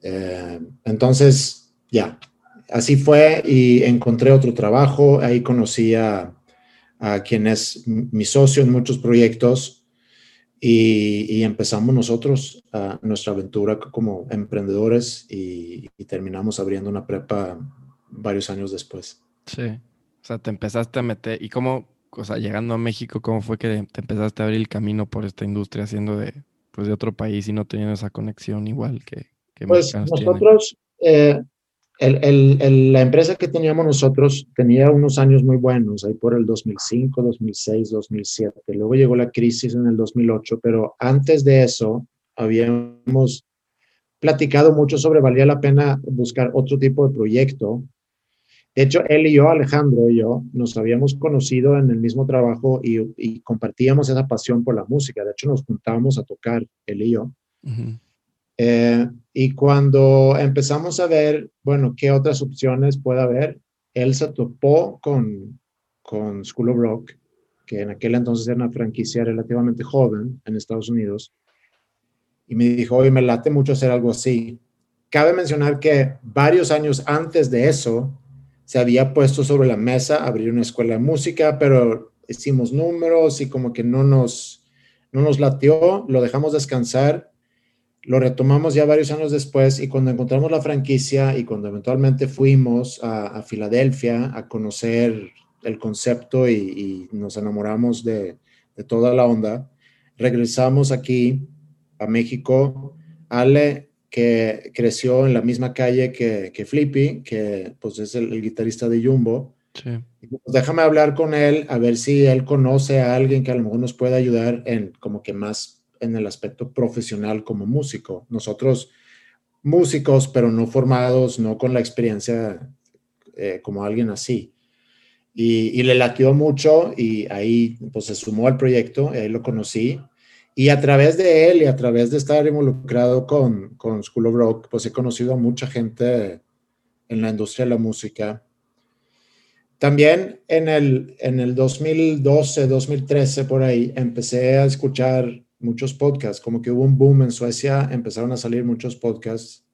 Eh, 0.02 0.60
entonces, 0.86 1.74
ya, 1.90 2.18
así 2.70 2.96
fue 2.96 3.42
y 3.44 3.82
encontré 3.82 4.32
otro 4.32 4.54
trabajo, 4.54 5.20
ahí 5.20 5.42
conocí 5.42 5.94
a, 5.94 6.34
a 6.98 7.22
quien 7.22 7.46
es 7.46 7.86
mi 7.86 8.24
socio 8.24 8.62
en 8.62 8.72
muchos 8.72 8.96
proyectos 8.96 9.78
y, 10.60 11.42
empezamos 11.42 11.94
nosotros 11.94 12.64
nuestra 13.02 13.32
aventura 13.32 13.78
como 13.78 14.26
emprendedores 14.30 15.26
y, 15.28 15.88
terminamos 16.06 16.58
abriendo 16.58 16.88
una 16.88 17.06
prepa 17.06 17.58
varios 18.10 18.50
años 18.50 18.72
después. 18.72 19.22
Sí, 19.46 19.62
o 19.62 20.24
sea, 20.24 20.38
te 20.38 20.50
empezaste 20.50 20.98
a 20.98 21.02
meter, 21.02 21.42
¿y 21.42 21.48
cómo, 21.48 21.88
o 22.10 22.24
sea, 22.24 22.36
llegando 22.36 22.74
a 22.74 22.78
México, 22.78 23.20
cómo 23.20 23.40
fue 23.40 23.58
que 23.58 23.86
te 23.90 24.00
empezaste 24.00 24.42
a 24.42 24.46
abrir 24.46 24.60
el 24.60 24.68
camino 24.68 25.06
por 25.06 25.24
esta 25.24 25.44
industria, 25.44 25.86
siendo 25.86 26.16
de, 26.16 26.34
pues, 26.70 26.86
de 26.86 26.92
otro 26.92 27.12
país 27.12 27.48
y 27.48 27.52
no 27.52 27.64
teniendo 27.64 27.94
esa 27.94 28.10
conexión 28.10 28.66
igual 28.68 29.04
que... 29.04 29.26
que 29.54 29.66
pues 29.66 29.94
nosotros, 29.94 30.76
eh, 31.00 31.40
la 32.00 33.00
empresa 33.00 33.34
que 33.34 33.48
teníamos 33.48 33.84
nosotros 33.84 34.46
tenía 34.54 34.90
unos 34.90 35.18
años 35.18 35.42
muy 35.42 35.56
buenos, 35.56 36.04
ahí 36.04 36.14
por 36.14 36.34
el 36.34 36.46
2005, 36.46 37.22
2006, 37.22 37.90
2007. 37.90 38.60
Luego 38.68 38.94
llegó 38.94 39.16
la 39.16 39.30
crisis 39.30 39.74
en 39.74 39.86
el 39.86 39.96
2008, 39.96 40.60
pero 40.62 40.94
antes 41.00 41.42
de 41.42 41.64
eso 41.64 42.06
habíamos 42.36 43.44
platicado 44.20 44.72
mucho 44.72 44.96
sobre 44.96 45.20
valía 45.20 45.46
la 45.46 45.60
pena 45.60 46.00
buscar 46.04 46.50
otro 46.54 46.78
tipo 46.78 47.08
de 47.08 47.14
proyecto. 47.14 47.82
De 48.74 48.82
hecho, 48.82 49.02
él 49.08 49.26
y 49.26 49.32
yo, 49.32 49.48
Alejandro 49.48 50.08
y 50.08 50.18
yo, 50.18 50.44
nos 50.52 50.76
habíamos 50.76 51.16
conocido 51.16 51.76
en 51.78 51.90
el 51.90 51.98
mismo 51.98 52.26
trabajo 52.26 52.80
y, 52.82 53.40
compartíamos 53.40 54.08
esa 54.08 54.26
pasión 54.26 54.62
por 54.62 54.74
la 54.76 54.84
música. 54.84 55.24
De 55.24 55.32
hecho, 55.32 55.48
nos 55.48 55.64
juntábamos 55.64 56.18
a 56.18 56.22
tocar, 56.22 56.64
él 56.86 57.02
y 57.02 57.10
yo. 57.10 57.32
Eh, 58.56 59.08
y 59.32 59.54
cuando 59.54 60.36
empezamos 60.38 61.00
a 61.00 61.06
ver, 61.06 61.50
bueno, 61.62 61.94
qué 61.96 62.10
otras 62.10 62.42
opciones 62.42 62.98
puede 62.98 63.20
haber, 63.20 63.60
él 63.94 64.14
se 64.14 64.28
topó 64.28 64.98
con, 65.00 65.58
con 66.02 66.44
School 66.44 66.70
of 66.70 66.76
Rock, 66.76 67.12
que 67.66 67.82
en 67.82 67.90
aquel 67.90 68.14
entonces 68.14 68.48
era 68.48 68.56
una 68.56 68.70
franquicia 68.70 69.24
relativamente 69.24 69.84
joven 69.84 70.40
en 70.44 70.56
Estados 70.56 70.88
Unidos, 70.88 71.34
y 72.46 72.54
me 72.54 72.64
dijo, 72.64 72.96
oye, 72.96 73.10
me 73.10 73.22
late 73.22 73.50
mucho 73.50 73.72
hacer 73.72 73.90
algo 73.90 74.10
así. 74.10 74.58
Cabe 75.10 75.32
mencionar 75.34 75.78
que 75.78 76.14
varios 76.22 76.70
años 76.70 77.02
antes 77.06 77.50
de 77.50 77.68
eso, 77.68 78.18
se 78.68 78.78
había 78.78 79.14
puesto 79.14 79.44
sobre 79.44 79.66
la 79.66 79.78
mesa 79.78 80.26
abrir 80.26 80.52
una 80.52 80.60
escuela 80.60 80.92
de 80.94 81.00
música, 81.00 81.58
pero 81.58 82.12
hicimos 82.28 82.74
números 82.74 83.40
y 83.40 83.48
como 83.48 83.72
que 83.72 83.82
no 83.82 84.04
nos, 84.04 84.66
no 85.10 85.22
nos 85.22 85.40
latió, 85.40 86.04
lo 86.06 86.20
dejamos 86.20 86.52
descansar 86.52 87.32
lo 88.08 88.18
retomamos 88.18 88.72
ya 88.72 88.86
varios 88.86 89.10
años 89.10 89.30
después 89.30 89.80
y 89.80 89.88
cuando 89.88 90.10
encontramos 90.10 90.50
la 90.50 90.62
franquicia 90.62 91.36
y 91.36 91.44
cuando 91.44 91.68
eventualmente 91.68 92.26
fuimos 92.26 93.00
a, 93.02 93.42
Filadelfia 93.42 94.32
a 94.34 94.48
conocer 94.48 95.32
el 95.62 95.78
concepto 95.78 96.48
y, 96.48 97.06
nos 97.12 97.36
enamoramos 97.36 98.04
de, 98.04 98.38
toda 98.86 99.12
la 99.12 99.26
onda, 99.26 99.70
regresamos 100.16 100.90
aquí 100.90 101.48
a 101.98 102.06
México. 102.06 102.96
Ale, 103.28 103.87
que 104.10 104.72
creció 104.74 105.26
en 105.26 105.34
la 105.34 105.42
misma 105.42 105.74
calle 105.74 106.12
que, 106.12 106.52
que 106.54 106.64
Flippy, 106.64 107.22
que 107.22 107.74
pues 107.78 107.98
es 107.98 108.14
el, 108.14 108.40
guitarrista 108.40 108.88
de 108.88 109.04
Jumbo. 109.04 109.54
Pues, 109.72 110.42
déjame 110.46 110.82
hablar 110.82 111.14
con 111.14 111.34
él 111.34 111.66
a 111.68 111.78
ver 111.78 111.96
si 111.96 112.26
él 112.26 112.44
conoce 112.44 113.00
a 113.00 113.14
alguien 113.14 113.44
que 113.44 113.52
a 113.52 113.54
lo 113.54 113.62
mejor 113.62 113.78
nos 113.78 113.92
pueda 113.92 114.16
ayudar 114.16 114.62
en 114.66 114.92
como 114.98 115.22
que 115.22 115.32
más 115.32 115.84
en 116.00 116.16
el 116.16 116.26
aspecto 116.26 116.72
profesional 116.72 117.44
como 117.44 117.66
músico. 117.66 118.26
Nosotros, 118.28 118.90
músicos, 119.62 120.28
pero 120.28 120.50
no 120.50 120.66
formados, 120.66 121.38
no 121.38 121.58
con 121.58 121.74
la 121.74 121.80
experiencia 121.80 122.70
eh, 123.36 123.60
como 123.62 123.84
alguien 123.84 124.10
así. 124.10 124.54
Y, 125.34 125.84
le 125.84 125.94
latió 125.94 126.34
mucho 126.34 126.92
y 126.96 127.30
ahí 127.30 127.78
pues 127.92 128.06
se 128.06 128.16
sumó 128.16 128.48
al 128.48 128.56
proyecto, 128.56 129.10
ahí 129.10 129.28
lo 129.28 129.40
conocí. 129.40 130.00
Y 130.58 130.70
a 130.70 130.80
través 130.80 131.16
de 131.16 131.52
él 131.52 131.62
y 131.62 131.66
a 131.66 131.76
través 131.76 132.10
de 132.10 132.16
estar 132.16 132.44
involucrado 132.44 133.28
con, 133.28 133.76
con 133.76 134.02
School 134.02 134.26
of 134.26 134.34
Rock, 134.34 134.68
pues 134.68 134.84
he 134.86 134.90
conocido 134.90 135.34
a 135.34 135.36
mucha 135.36 135.68
gente 135.68 136.40
en 137.08 137.22
la 137.22 137.30
industria 137.30 137.64
de 137.64 137.70
la 137.70 137.76
música. 137.76 138.42
También 139.78 140.40
en 140.48 140.68
el, 140.68 141.14
en 141.20 141.38
el 141.38 141.54
2012, 141.54 142.66
2013, 142.66 143.44
por 143.44 143.62
ahí, 143.62 143.92
empecé 143.94 144.58
a 144.58 144.64
escuchar 144.64 145.44
muchos 145.60 145.94
podcasts, 145.94 146.42
como 146.42 146.60
que 146.60 146.72
hubo 146.72 146.82
un 146.82 146.98
boom 146.98 147.22
en 147.22 147.30
Suecia, 147.30 147.88
empezaron 147.92 148.32
a 148.32 148.36
salir 148.36 148.64
muchos 148.64 148.96
podcasts, 148.96 149.64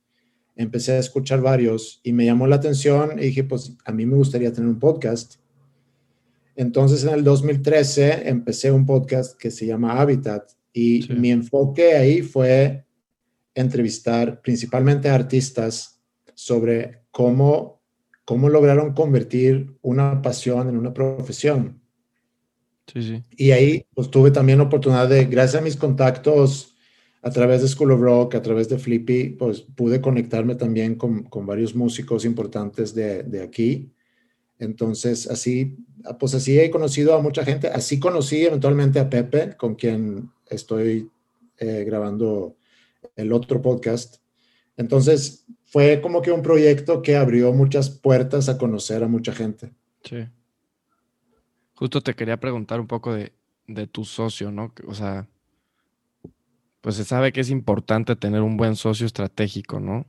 empecé 0.54 0.92
a 0.92 0.98
escuchar 0.98 1.40
varios 1.40 2.02
y 2.02 2.12
me 2.12 2.26
llamó 2.26 2.46
la 2.46 2.56
atención 2.56 3.18
y 3.18 3.22
dije, 3.22 3.44
pues 3.44 3.74
a 3.86 3.92
mí 3.92 4.04
me 4.04 4.16
gustaría 4.16 4.52
tener 4.52 4.68
un 4.68 4.78
podcast. 4.78 5.36
Entonces 6.56 7.04
en 7.04 7.14
el 7.14 7.24
2013 7.24 8.28
empecé 8.28 8.70
un 8.70 8.84
podcast 8.84 9.34
que 9.38 9.50
se 9.50 9.64
llama 9.64 9.98
Habitat 9.98 10.52
y 10.76 11.06
mi 11.16 11.30
enfoque 11.30 11.94
ahí 11.94 12.20
fue 12.20 12.84
entrevistar 13.54 14.42
principalmente 14.42 15.08
a 15.08 15.14
artistas 15.14 16.02
sobre 16.34 17.04
cómo, 17.12 17.80
cómo 18.24 18.48
lograron 18.48 18.92
convertir 18.92 19.78
una 19.82 20.20
pasión 20.20 20.68
en 20.68 20.76
una 20.76 20.92
profesión. 20.92 21.80
Sí, 22.92 23.02
sí. 23.02 23.22
Y 23.30 23.52
ahí 23.52 23.86
pues 23.94 24.10
tuve 24.10 24.32
también 24.32 24.58
la 24.58 24.64
oportunidad 24.64 25.08
de, 25.08 25.26
gracias 25.26 25.62
a 25.62 25.64
mis 25.64 25.76
contactos 25.76 26.74
a 27.22 27.30
través 27.30 27.62
de 27.62 27.68
School 27.68 27.92
of 27.92 28.00
Rock, 28.00 28.34
a 28.34 28.42
través 28.42 28.68
de 28.68 28.76
Flippy, 28.76 29.30
pues 29.30 29.62
pude 29.62 30.00
conectarme 30.00 30.56
también 30.56 30.96
con, 30.96 31.22
con 31.22 31.46
varios 31.46 31.74
músicos 31.74 32.24
importantes 32.24 32.94
de, 32.94 33.22
de, 33.22 33.42
aquí. 33.42 33.92
Entonces, 34.58 35.30
así, 35.30 35.78
pues 36.18 36.34
así 36.34 36.58
he 36.58 36.70
conocido 36.70 37.14
a 37.14 37.22
mucha 37.22 37.44
gente. 37.44 37.68
Así 37.68 37.98
conocí 37.98 38.44
eventualmente 38.44 38.98
a 38.98 39.08
Pepe, 39.08 39.56
con 39.56 39.74
quien 39.74 40.30
estoy 40.54 41.10
eh, 41.58 41.84
grabando 41.84 42.56
el 43.16 43.32
otro 43.32 43.62
podcast. 43.62 44.16
Entonces, 44.76 45.46
fue 45.64 46.00
como 46.00 46.22
que 46.22 46.32
un 46.32 46.42
proyecto 46.42 47.02
que 47.02 47.16
abrió 47.16 47.52
muchas 47.52 47.90
puertas 47.90 48.48
a 48.48 48.58
conocer 48.58 49.02
a 49.02 49.08
mucha 49.08 49.32
gente. 49.32 49.72
Sí. 50.02 50.26
Justo 51.74 52.00
te 52.00 52.14
quería 52.14 52.38
preguntar 52.38 52.80
un 52.80 52.86
poco 52.86 53.14
de, 53.14 53.32
de 53.66 53.86
tu 53.86 54.04
socio, 54.04 54.50
¿no? 54.50 54.72
O 54.86 54.94
sea, 54.94 55.28
pues 56.80 56.96
se 56.96 57.04
sabe 57.04 57.32
que 57.32 57.40
es 57.40 57.50
importante 57.50 58.14
tener 58.16 58.42
un 58.42 58.56
buen 58.56 58.76
socio 58.76 59.06
estratégico, 59.06 59.80
¿no? 59.80 60.06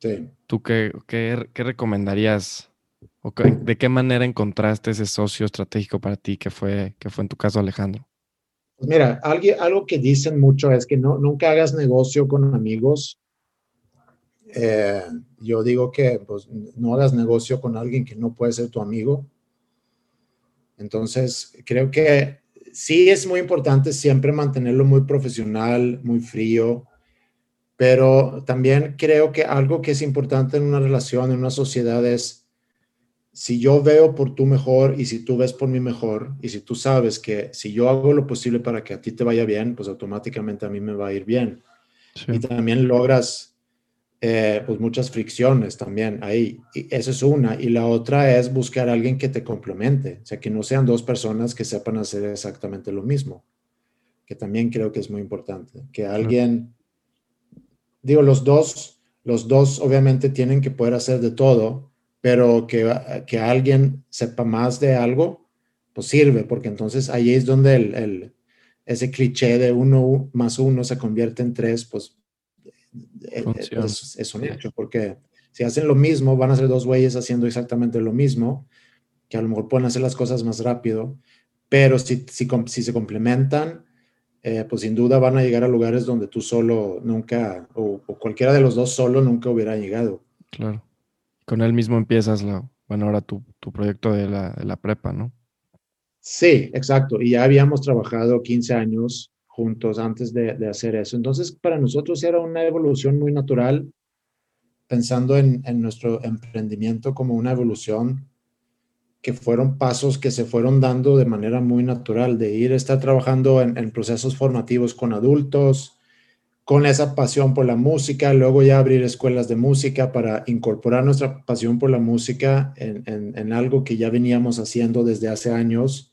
Sí. 0.00 0.28
¿Tú 0.46 0.62
qué, 0.62 0.92
qué, 1.06 1.48
qué 1.52 1.64
recomendarías 1.64 2.70
o 3.20 3.32
de 3.32 3.76
qué 3.76 3.88
manera 3.88 4.24
encontraste 4.24 4.90
ese 4.90 5.06
socio 5.06 5.46
estratégico 5.46 6.00
para 6.00 6.16
ti 6.16 6.36
que 6.36 6.50
fue, 6.50 6.94
que 6.98 7.10
fue 7.10 7.22
en 7.22 7.28
tu 7.28 7.36
caso 7.36 7.60
Alejandro? 7.60 8.07
Pues 8.78 8.88
mira, 8.88 9.20
algo 9.24 9.86
que 9.86 9.98
dicen 9.98 10.38
mucho 10.38 10.70
es 10.70 10.86
que 10.86 10.96
no, 10.96 11.18
nunca 11.18 11.50
hagas 11.50 11.74
negocio 11.74 12.28
con 12.28 12.54
amigos. 12.54 13.18
Eh, 14.54 15.02
yo 15.40 15.64
digo 15.64 15.90
que 15.90 16.20
pues, 16.24 16.48
no 16.76 16.94
hagas 16.94 17.12
negocio 17.12 17.60
con 17.60 17.76
alguien 17.76 18.04
que 18.04 18.14
no 18.14 18.34
puede 18.34 18.52
ser 18.52 18.70
tu 18.70 18.80
amigo. 18.80 19.26
Entonces, 20.76 21.52
creo 21.66 21.90
que 21.90 22.38
sí 22.72 23.10
es 23.10 23.26
muy 23.26 23.40
importante 23.40 23.92
siempre 23.92 24.30
mantenerlo 24.30 24.84
muy 24.84 25.00
profesional, 25.00 25.98
muy 26.04 26.20
frío, 26.20 26.84
pero 27.76 28.44
también 28.46 28.94
creo 28.96 29.32
que 29.32 29.42
algo 29.42 29.82
que 29.82 29.90
es 29.90 30.02
importante 30.02 30.56
en 30.56 30.62
una 30.62 30.78
relación, 30.78 31.32
en 31.32 31.38
una 31.38 31.50
sociedad 31.50 32.06
es 32.06 32.47
si 33.38 33.60
yo 33.60 33.80
veo 33.80 34.16
por 34.16 34.34
tu 34.34 34.46
mejor 34.46 34.96
y 34.98 35.06
si 35.06 35.24
tú 35.24 35.36
ves 35.36 35.52
por 35.52 35.68
mi 35.68 35.78
mejor 35.78 36.34
y 36.42 36.48
si 36.48 36.60
tú 36.60 36.74
sabes 36.74 37.20
que 37.20 37.50
si 37.52 37.72
yo 37.72 37.88
hago 37.88 38.12
lo 38.12 38.26
posible 38.26 38.58
para 38.58 38.82
que 38.82 38.94
a 38.94 39.00
ti 39.00 39.12
te 39.12 39.22
vaya 39.22 39.44
bien, 39.44 39.76
pues 39.76 39.88
automáticamente 39.88 40.66
a 40.66 40.68
mí 40.68 40.80
me 40.80 40.92
va 40.92 41.06
a 41.06 41.12
ir 41.12 41.24
bien. 41.24 41.62
Y 42.26 42.40
también 42.40 42.88
logras 42.88 43.54
eh, 44.20 44.64
pues 44.66 44.80
muchas 44.80 45.12
fricciones 45.12 45.76
también 45.76 46.18
ahí. 46.24 46.58
Y 46.74 46.92
esa 46.92 47.12
es 47.12 47.22
una. 47.22 47.54
Y 47.54 47.68
la 47.68 47.86
otra 47.86 48.36
es 48.36 48.52
buscar 48.52 48.88
a 48.88 48.94
alguien 48.94 49.18
que 49.18 49.28
te 49.28 49.44
complemente, 49.44 50.18
o 50.20 50.26
sea, 50.26 50.40
que 50.40 50.50
no 50.50 50.64
sean 50.64 50.84
dos 50.84 51.04
personas 51.04 51.54
que 51.54 51.64
sepan 51.64 51.98
hacer 51.98 52.24
exactamente 52.24 52.90
lo 52.90 53.04
mismo, 53.04 53.44
que 54.26 54.34
también 54.34 54.70
creo 54.70 54.90
que 54.90 54.98
es 54.98 55.10
muy 55.10 55.20
importante. 55.20 55.84
Que 55.92 56.06
alguien, 56.06 56.74
digo, 58.02 58.20
los 58.20 58.42
dos, 58.42 59.00
los 59.22 59.46
dos 59.46 59.78
obviamente 59.78 60.28
tienen 60.28 60.60
que 60.60 60.72
poder 60.72 60.94
hacer 60.94 61.20
de 61.20 61.30
todo, 61.30 61.87
pero 62.28 62.66
que, 62.66 62.94
que 63.26 63.38
alguien 63.38 64.04
sepa 64.10 64.44
más 64.44 64.80
de 64.80 64.94
algo, 64.94 65.48
pues 65.94 66.08
sirve, 66.08 66.44
porque 66.44 66.68
entonces 66.68 67.08
ahí 67.08 67.32
es 67.32 67.46
donde 67.46 67.74
el, 67.74 67.94
el, 67.94 68.34
ese 68.84 69.10
cliché 69.10 69.56
de 69.56 69.72
uno 69.72 70.28
más 70.34 70.58
uno 70.58 70.84
se 70.84 70.98
convierte 70.98 71.40
en 71.40 71.54
tres, 71.54 71.86
pues 71.86 72.18
eh, 73.32 73.44
eh, 73.46 73.68
es, 73.82 74.16
es, 74.18 74.34
un 74.34 74.44
hecho, 74.44 74.70
porque 74.72 75.16
si 75.52 75.64
hacen 75.64 75.88
lo 75.88 75.94
mismo, 75.94 76.36
van 76.36 76.50
a 76.50 76.56
ser 76.56 76.68
dos 76.68 76.84
güeyes 76.84 77.16
haciendo 77.16 77.46
exactamente 77.46 77.98
lo 77.98 78.12
mismo, 78.12 78.68
que 79.30 79.38
a 79.38 79.40
lo 79.40 79.48
mejor 79.48 79.68
pueden 79.68 79.86
hacer 79.86 80.02
las 80.02 80.14
cosas 80.14 80.44
más 80.44 80.60
rápido, 80.60 81.16
pero 81.70 81.98
si, 81.98 82.26
si, 82.28 82.46
si 82.66 82.82
se 82.82 82.92
complementan, 82.92 83.86
eh, 84.42 84.66
pues 84.68 84.82
sin 84.82 84.94
duda 84.94 85.18
van 85.18 85.38
a 85.38 85.42
llegar 85.42 85.64
a 85.64 85.68
lugares 85.68 86.04
donde 86.04 86.28
tú 86.28 86.42
solo 86.42 87.00
nunca, 87.02 87.66
o, 87.72 88.02
o 88.06 88.18
cualquiera 88.18 88.52
de 88.52 88.60
los 88.60 88.74
dos 88.74 88.90
solo 88.90 89.22
nunca 89.22 89.48
hubiera 89.48 89.78
llegado. 89.78 90.22
Claro. 90.50 90.82
Con 91.48 91.62
él 91.62 91.72
mismo 91.72 91.96
empiezas, 91.96 92.42
la, 92.42 92.62
bueno, 92.88 93.06
ahora 93.06 93.22
tu, 93.22 93.42
tu 93.58 93.72
proyecto 93.72 94.12
de 94.12 94.28
la, 94.28 94.50
de 94.50 94.66
la, 94.66 94.76
prepa, 94.76 95.14
¿no? 95.14 95.32
Sí, 96.20 96.70
exacto. 96.74 97.22
Y 97.22 97.30
ya 97.30 97.44
habíamos 97.44 97.80
trabajado 97.80 98.42
15 98.42 98.74
años 98.74 99.32
juntos 99.46 99.98
antes 99.98 100.34
de, 100.34 100.58
de 100.58 100.68
hacer 100.68 100.94
eso. 100.94 101.16
Entonces, 101.16 101.50
para 101.52 101.78
nosotros 101.78 102.22
era 102.22 102.38
una 102.38 102.64
evolución 102.64 103.18
muy 103.18 103.32
natural, 103.32 103.90
pensando 104.88 105.38
en, 105.38 105.62
en 105.64 105.80
nuestro 105.80 106.22
emprendimiento 106.22 107.14
como 107.14 107.34
una 107.34 107.52
evolución 107.52 108.28
que 109.22 109.32
fueron 109.32 109.78
pasos 109.78 110.18
que 110.18 110.30
se 110.30 110.44
fueron 110.44 110.82
dando 110.82 111.16
de 111.16 111.24
manera 111.24 111.62
muy 111.62 111.82
natural, 111.82 112.36
de 112.36 112.54
ir 112.54 112.74
a 112.74 112.76
estar 112.76 113.00
trabajando 113.00 113.62
en, 113.62 113.78
en 113.78 113.90
procesos 113.90 114.36
formativos 114.36 114.92
con 114.94 115.14
adultos, 115.14 115.97
con 116.68 116.84
esa 116.84 117.14
pasión 117.14 117.54
por 117.54 117.64
la 117.64 117.76
música, 117.76 118.34
luego 118.34 118.62
ya 118.62 118.78
abrir 118.78 119.02
escuelas 119.02 119.48
de 119.48 119.56
música 119.56 120.12
para 120.12 120.44
incorporar 120.46 121.02
nuestra 121.02 121.42
pasión 121.46 121.78
por 121.78 121.88
la 121.88 121.98
música 121.98 122.74
en, 122.76 123.54
algo 123.54 123.84
que 123.84 123.96
ya 123.96 124.10
veníamos 124.10 124.58
haciendo 124.58 125.02
desde 125.02 125.28
hace 125.28 125.50
años. 125.50 126.12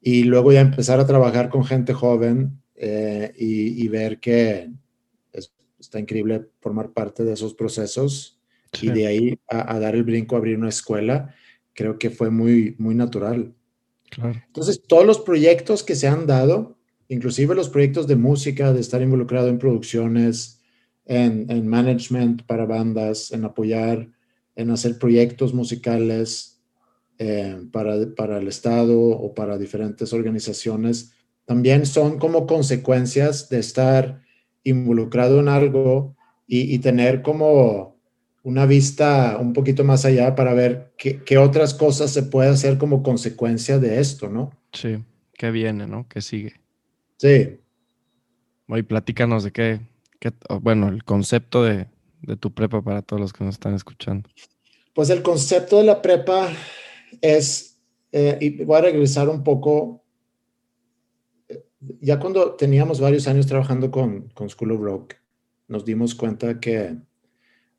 Y 0.00 0.22
luego 0.22 0.52
ya 0.52 0.60
empezar 0.60 1.00
a 1.00 1.08
trabajar 1.08 1.48
con 1.48 1.64
gente 1.64 1.92
joven 1.92 2.62
eh, 2.76 3.32
y, 3.36 3.88
ver 3.88 4.20
que 4.20 4.70
está 5.80 5.98
increíble 5.98 6.46
formar 6.60 6.92
parte 6.92 7.24
de 7.24 7.32
esos 7.32 7.52
procesos 7.52 8.38
y 8.80 8.90
de 8.92 9.08
ahí 9.08 9.40
a, 9.48 9.76
dar 9.80 9.96
el 9.96 10.04
brinco 10.04 10.36
a 10.36 10.38
abrir 10.38 10.56
una 10.56 10.68
escuela, 10.68 11.34
creo 11.72 11.98
que 11.98 12.10
fue 12.10 12.30
muy, 12.30 12.76
muy 12.78 12.94
natural. 12.94 13.52
Entonces, 14.22 14.80
todos 14.86 15.04
los 15.04 15.18
proyectos 15.18 15.82
que 15.82 15.96
se 15.96 16.06
han 16.06 16.28
dado, 16.28 16.77
inclusive 17.08 17.54
los 17.54 17.68
proyectos 17.68 18.06
de 18.06 18.16
música, 18.16 18.72
de 18.72 18.80
estar 18.80 19.02
involucrado 19.02 19.48
en 19.48 19.58
producciones, 19.58 20.58
en, 21.08 21.66
management 21.66 22.42
para 22.42 22.66
bandas, 22.66 23.32
en 23.32 23.44
apoyar, 23.44 24.08
en 24.54 24.70
hacer 24.70 24.98
proyectos 24.98 25.54
musicales 25.54 26.60
eh, 27.18 27.62
para, 27.72 28.38
el 28.38 28.48
Estado 28.48 29.00
o 29.00 29.34
para 29.34 29.56
diferentes 29.56 30.12
organizaciones, 30.12 31.14
también 31.46 31.86
son 31.86 32.18
como 32.18 32.46
consecuencias 32.46 33.48
de 33.48 33.58
estar 33.58 34.22
involucrado 34.64 35.40
en 35.40 35.48
algo 35.48 36.14
y, 36.46 36.78
tener 36.78 37.22
como 37.22 37.98
una 38.42 38.64
vista 38.64 39.36
un 39.38 39.52
poquito 39.52 39.84
más 39.84 40.04
allá 40.04 40.34
para 40.34 40.54
ver 40.54 40.92
qué, 40.96 41.22
qué, 41.22 41.36
otras 41.36 41.74
cosas 41.74 42.10
se 42.10 42.22
puede 42.22 42.48
hacer 42.48 42.78
como 42.78 43.02
consecuencia 43.02 43.78
de 43.78 44.00
esto, 44.00 44.30
¿no? 44.30 44.50
Sí, 44.72 45.04
qué 45.34 45.50
viene, 45.50 45.86
¿no? 45.86 46.06
¿Qué 46.08 46.22
sigue? 46.22 46.54
Sí. 47.18 47.58
Oye, 48.68 48.84
platícanos 48.84 49.44
de 49.44 49.52
qué, 49.52 49.80
bueno, 50.60 50.88
el 50.88 51.04
concepto 51.04 51.64
de, 51.64 51.88
tu 52.40 52.52
prepa 52.52 52.82
para 52.82 53.02
todos 53.02 53.20
los 53.20 53.32
que 53.32 53.44
nos 53.44 53.56
están 53.56 53.74
escuchando. 53.74 54.28
Pues 54.94 55.10
el 55.10 55.22
concepto 55.22 55.78
de 55.78 55.84
la 55.84 56.02
prepa 56.02 56.48
es, 57.20 57.80
eh, 58.12 58.38
y 58.40 58.64
voy 58.64 58.78
a 58.78 58.82
regresar 58.82 59.28
un 59.28 59.42
poco, 59.42 60.04
ya 62.00 62.18
cuando 62.18 62.54
teníamos 62.54 63.00
varios 63.00 63.26
años 63.26 63.46
trabajando 63.46 63.90
con, 63.90 64.28
con 64.30 64.48
School 64.48 64.72
of 64.72 64.80
Rock, 64.80 65.14
nos 65.66 65.84
dimos 65.84 66.14
cuenta 66.14 66.60
que 66.60 66.96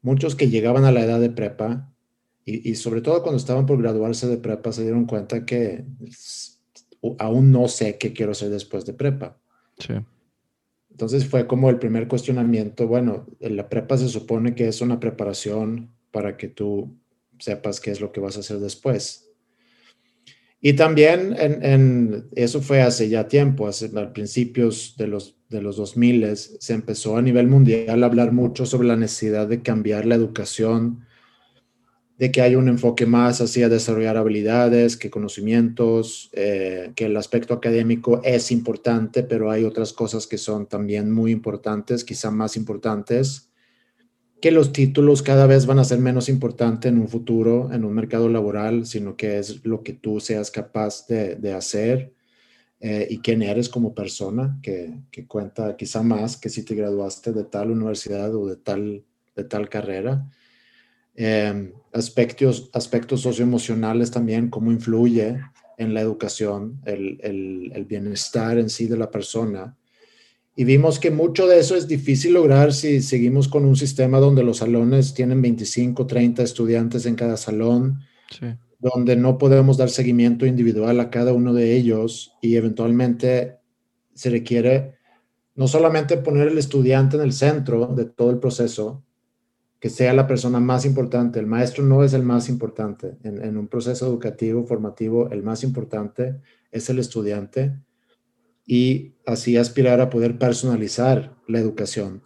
muchos 0.02 0.36
que 0.36 0.50
llegaban 0.50 0.86
a 0.86 0.92
la 0.92 1.02
edad 1.02 1.20
de 1.20 1.30
prepa, 1.30 1.94
y, 2.46 2.70
y 2.70 2.76
sobre 2.76 3.02
todo 3.02 3.22
cuando 3.22 3.38
estaban 3.38 3.66
por 3.66 3.82
graduarse 3.82 4.28
de 4.28 4.38
prepa, 4.38 4.72
se 4.72 4.84
dieron 4.84 5.06
cuenta 5.06 5.46
que 5.46 5.86
aún 7.18 7.52
no 7.52 7.68
sé 7.68 7.98
qué 7.98 8.14
quiero 8.14 8.34
hacer 8.34 8.50
después 8.50 8.86
de 8.86 8.94
prepa. 8.94 9.38
Sí. 9.78 9.94
Entonces 10.92 11.26
fue 11.26 11.48
como 11.48 11.70
el 11.70 11.80
primer 11.80 12.08
cuestionamiento, 12.08 12.88
bueno, 12.88 13.26
la 13.40 13.70
prepa 13.70 13.98
se 13.98 14.10
supone 14.10 14.54
que 14.54 14.68
es 14.68 14.82
una 14.82 15.00
preparación 15.00 15.92
para 16.12 16.36
que 16.36 16.50
tú 16.50 16.94
sepas 17.38 17.80
qué 17.80 17.92
es 17.92 18.02
lo 18.02 18.12
que 18.12 18.20
vas 18.20 18.36
a 18.36 18.42
hacer 18.42 18.60
después. 18.60 19.30
Y 20.62 20.74
también 20.74 21.36
en, 21.40 22.28
eso 22.36 22.62
fue 22.62 22.82
hace 22.82 23.08
ya 23.08 23.30
tiempo, 23.30 23.68
hace, 23.68 23.90
a 23.98 24.12
principios 24.12 24.96
de 24.98 25.08
los, 25.08 25.38
de 25.48 25.62
los 25.62 25.78
2000 25.78 26.36
se 26.36 26.74
empezó 26.74 27.16
a 27.16 27.22
nivel 27.22 27.48
mundial 27.48 28.04
a 28.04 28.08
hablar 28.08 28.34
mucho 28.34 28.66
sobre 28.66 28.90
la 28.90 28.98
necesidad 28.98 29.48
de 29.48 29.62
cambiar 29.62 30.06
la 30.06 30.16
educación 30.16 31.06
de 32.20 32.34
que 32.34 32.42
hay 32.42 32.56
un 32.56 32.68
enfoque 32.68 33.06
más 33.06 33.40
hacia 33.40 33.70
desarrollar 33.70 34.18
habilidades 34.18 34.98
que 34.98 35.10
conocimientos, 35.10 36.30
eh, 36.34 36.92
que 36.94 37.06
el 37.06 37.16
aspecto 37.16 37.54
académico 37.54 38.20
es 38.26 38.52
importante, 38.52 39.24
pero 39.24 39.50
hay 39.50 39.64
otras 39.64 39.94
cosas 39.94 40.28
que 40.28 40.38
son 40.38 40.68
también 40.68 41.10
muy 41.12 41.32
importantes, 41.32 42.04
quizá 42.04 42.30
más 42.30 42.58
importantes, 42.58 43.50
que 44.42 44.52
los 44.52 44.74
títulos 44.74 45.24
cada 45.24 45.48
vez 45.48 45.66
van 45.66 45.80
a 45.80 45.86
ser 45.86 46.00
menos 46.00 46.28
importantes 46.28 46.92
en 46.92 47.00
un 47.00 47.08
futuro, 47.08 47.72
en 47.72 47.86
un 47.86 47.94
mercado 47.94 48.28
laboral, 48.28 48.86
sino 48.86 49.16
que 49.16 49.40
es 49.40 49.66
lo 49.66 49.82
que 49.82 49.94
tú 49.94 50.20
seas 50.20 50.52
capaz 50.52 51.08
de, 51.08 51.54
hacer 51.54 52.14
eh, 52.82 53.08
y 53.10 53.20
quién 53.20 53.42
eres 53.44 53.70
como 53.70 53.96
persona, 53.96 54.60
que, 54.62 54.94
que, 55.10 55.26
cuenta 55.26 55.78
quizá 55.78 56.04
más 56.04 56.36
que 56.36 56.50
si 56.50 56.64
te 56.64 56.76
graduaste 56.76 57.32
de 57.32 57.46
tal 57.46 57.72
universidad 57.72 58.36
o 58.36 58.46
de 58.46 58.58
tal, 58.58 59.06
de 59.38 59.44
tal 59.46 59.70
carrera. 59.70 60.30
Em, 61.16 61.74
aspectos, 61.94 62.70
aspectos 62.74 63.22
socioemocionales 63.22 64.12
también, 64.12 64.50
cómo 64.50 64.72
influye 64.72 65.40
en 65.78 65.94
la 65.94 66.02
educación, 66.02 66.82
el, 66.86 67.20
el, 67.74 67.86
bienestar 67.86 68.58
en 68.58 68.70
sí 68.70 68.88
de 68.88 68.98
la 68.98 69.10
persona. 69.10 69.78
Y 70.56 70.66
vimos 70.66 71.00
que 71.00 71.10
mucho 71.10 71.48
de 71.48 71.60
eso 71.60 71.76
es 71.76 71.88
difícil 71.88 72.34
lograr 72.34 72.74
si 72.74 73.02
seguimos 73.02 73.48
con 73.48 73.64
un 73.64 73.78
sistema 73.78 74.20
donde 74.20 74.44
los 74.44 74.58
salones 74.58 75.14
tienen 75.14 75.42
25, 75.42 76.06
30 76.06 76.44
estudiantes 76.44 77.06
en 77.06 77.16
cada 77.16 77.38
salón, 77.38 78.00
donde 78.80 79.16
no 79.16 79.38
podemos 79.38 79.78
dar 79.78 79.90
seguimiento 79.90 80.46
individual 80.46 81.00
a 81.00 81.10
cada 81.10 81.34
uno 81.34 81.54
de 81.54 81.78
ellos 81.78 82.34
y 82.42 82.58
eventualmente 82.58 83.60
se 84.14 84.30
requiere 84.30 84.96
no 85.56 85.68
solamente 85.68 86.18
poner 86.18 86.50
el 86.50 86.58
estudiante 86.58 87.16
en 87.16 87.24
el 87.24 87.34
centro 87.34 87.88
de 87.88 88.06
todo 88.06 88.32
el 88.32 88.40
proceso, 88.40 89.06
que 89.80 89.90
sea 89.90 90.14
la 90.14 90.28
persona 90.28 90.60
más 90.60 90.86
importante. 90.86 91.40
El 91.40 91.48
maestro 91.48 91.84
no 91.84 92.04
es 92.04 92.14
el 92.14 92.24
más 92.24 92.50
importante. 92.50 93.18
En, 93.24 93.58
un 93.58 93.68
proceso 93.68 94.08
educativo, 94.08 94.66
formativo, 94.66 95.30
el 95.32 95.42
más 95.42 95.64
importante 95.64 96.36
es 96.72 96.90
el 96.90 97.00
estudiante 97.00 97.74
y 98.66 99.14
así 99.26 99.58
aspirar 99.58 100.02
a 100.02 100.10
poder 100.10 100.38
personalizar 100.38 101.36
la 101.48 101.60
educación, 101.60 102.24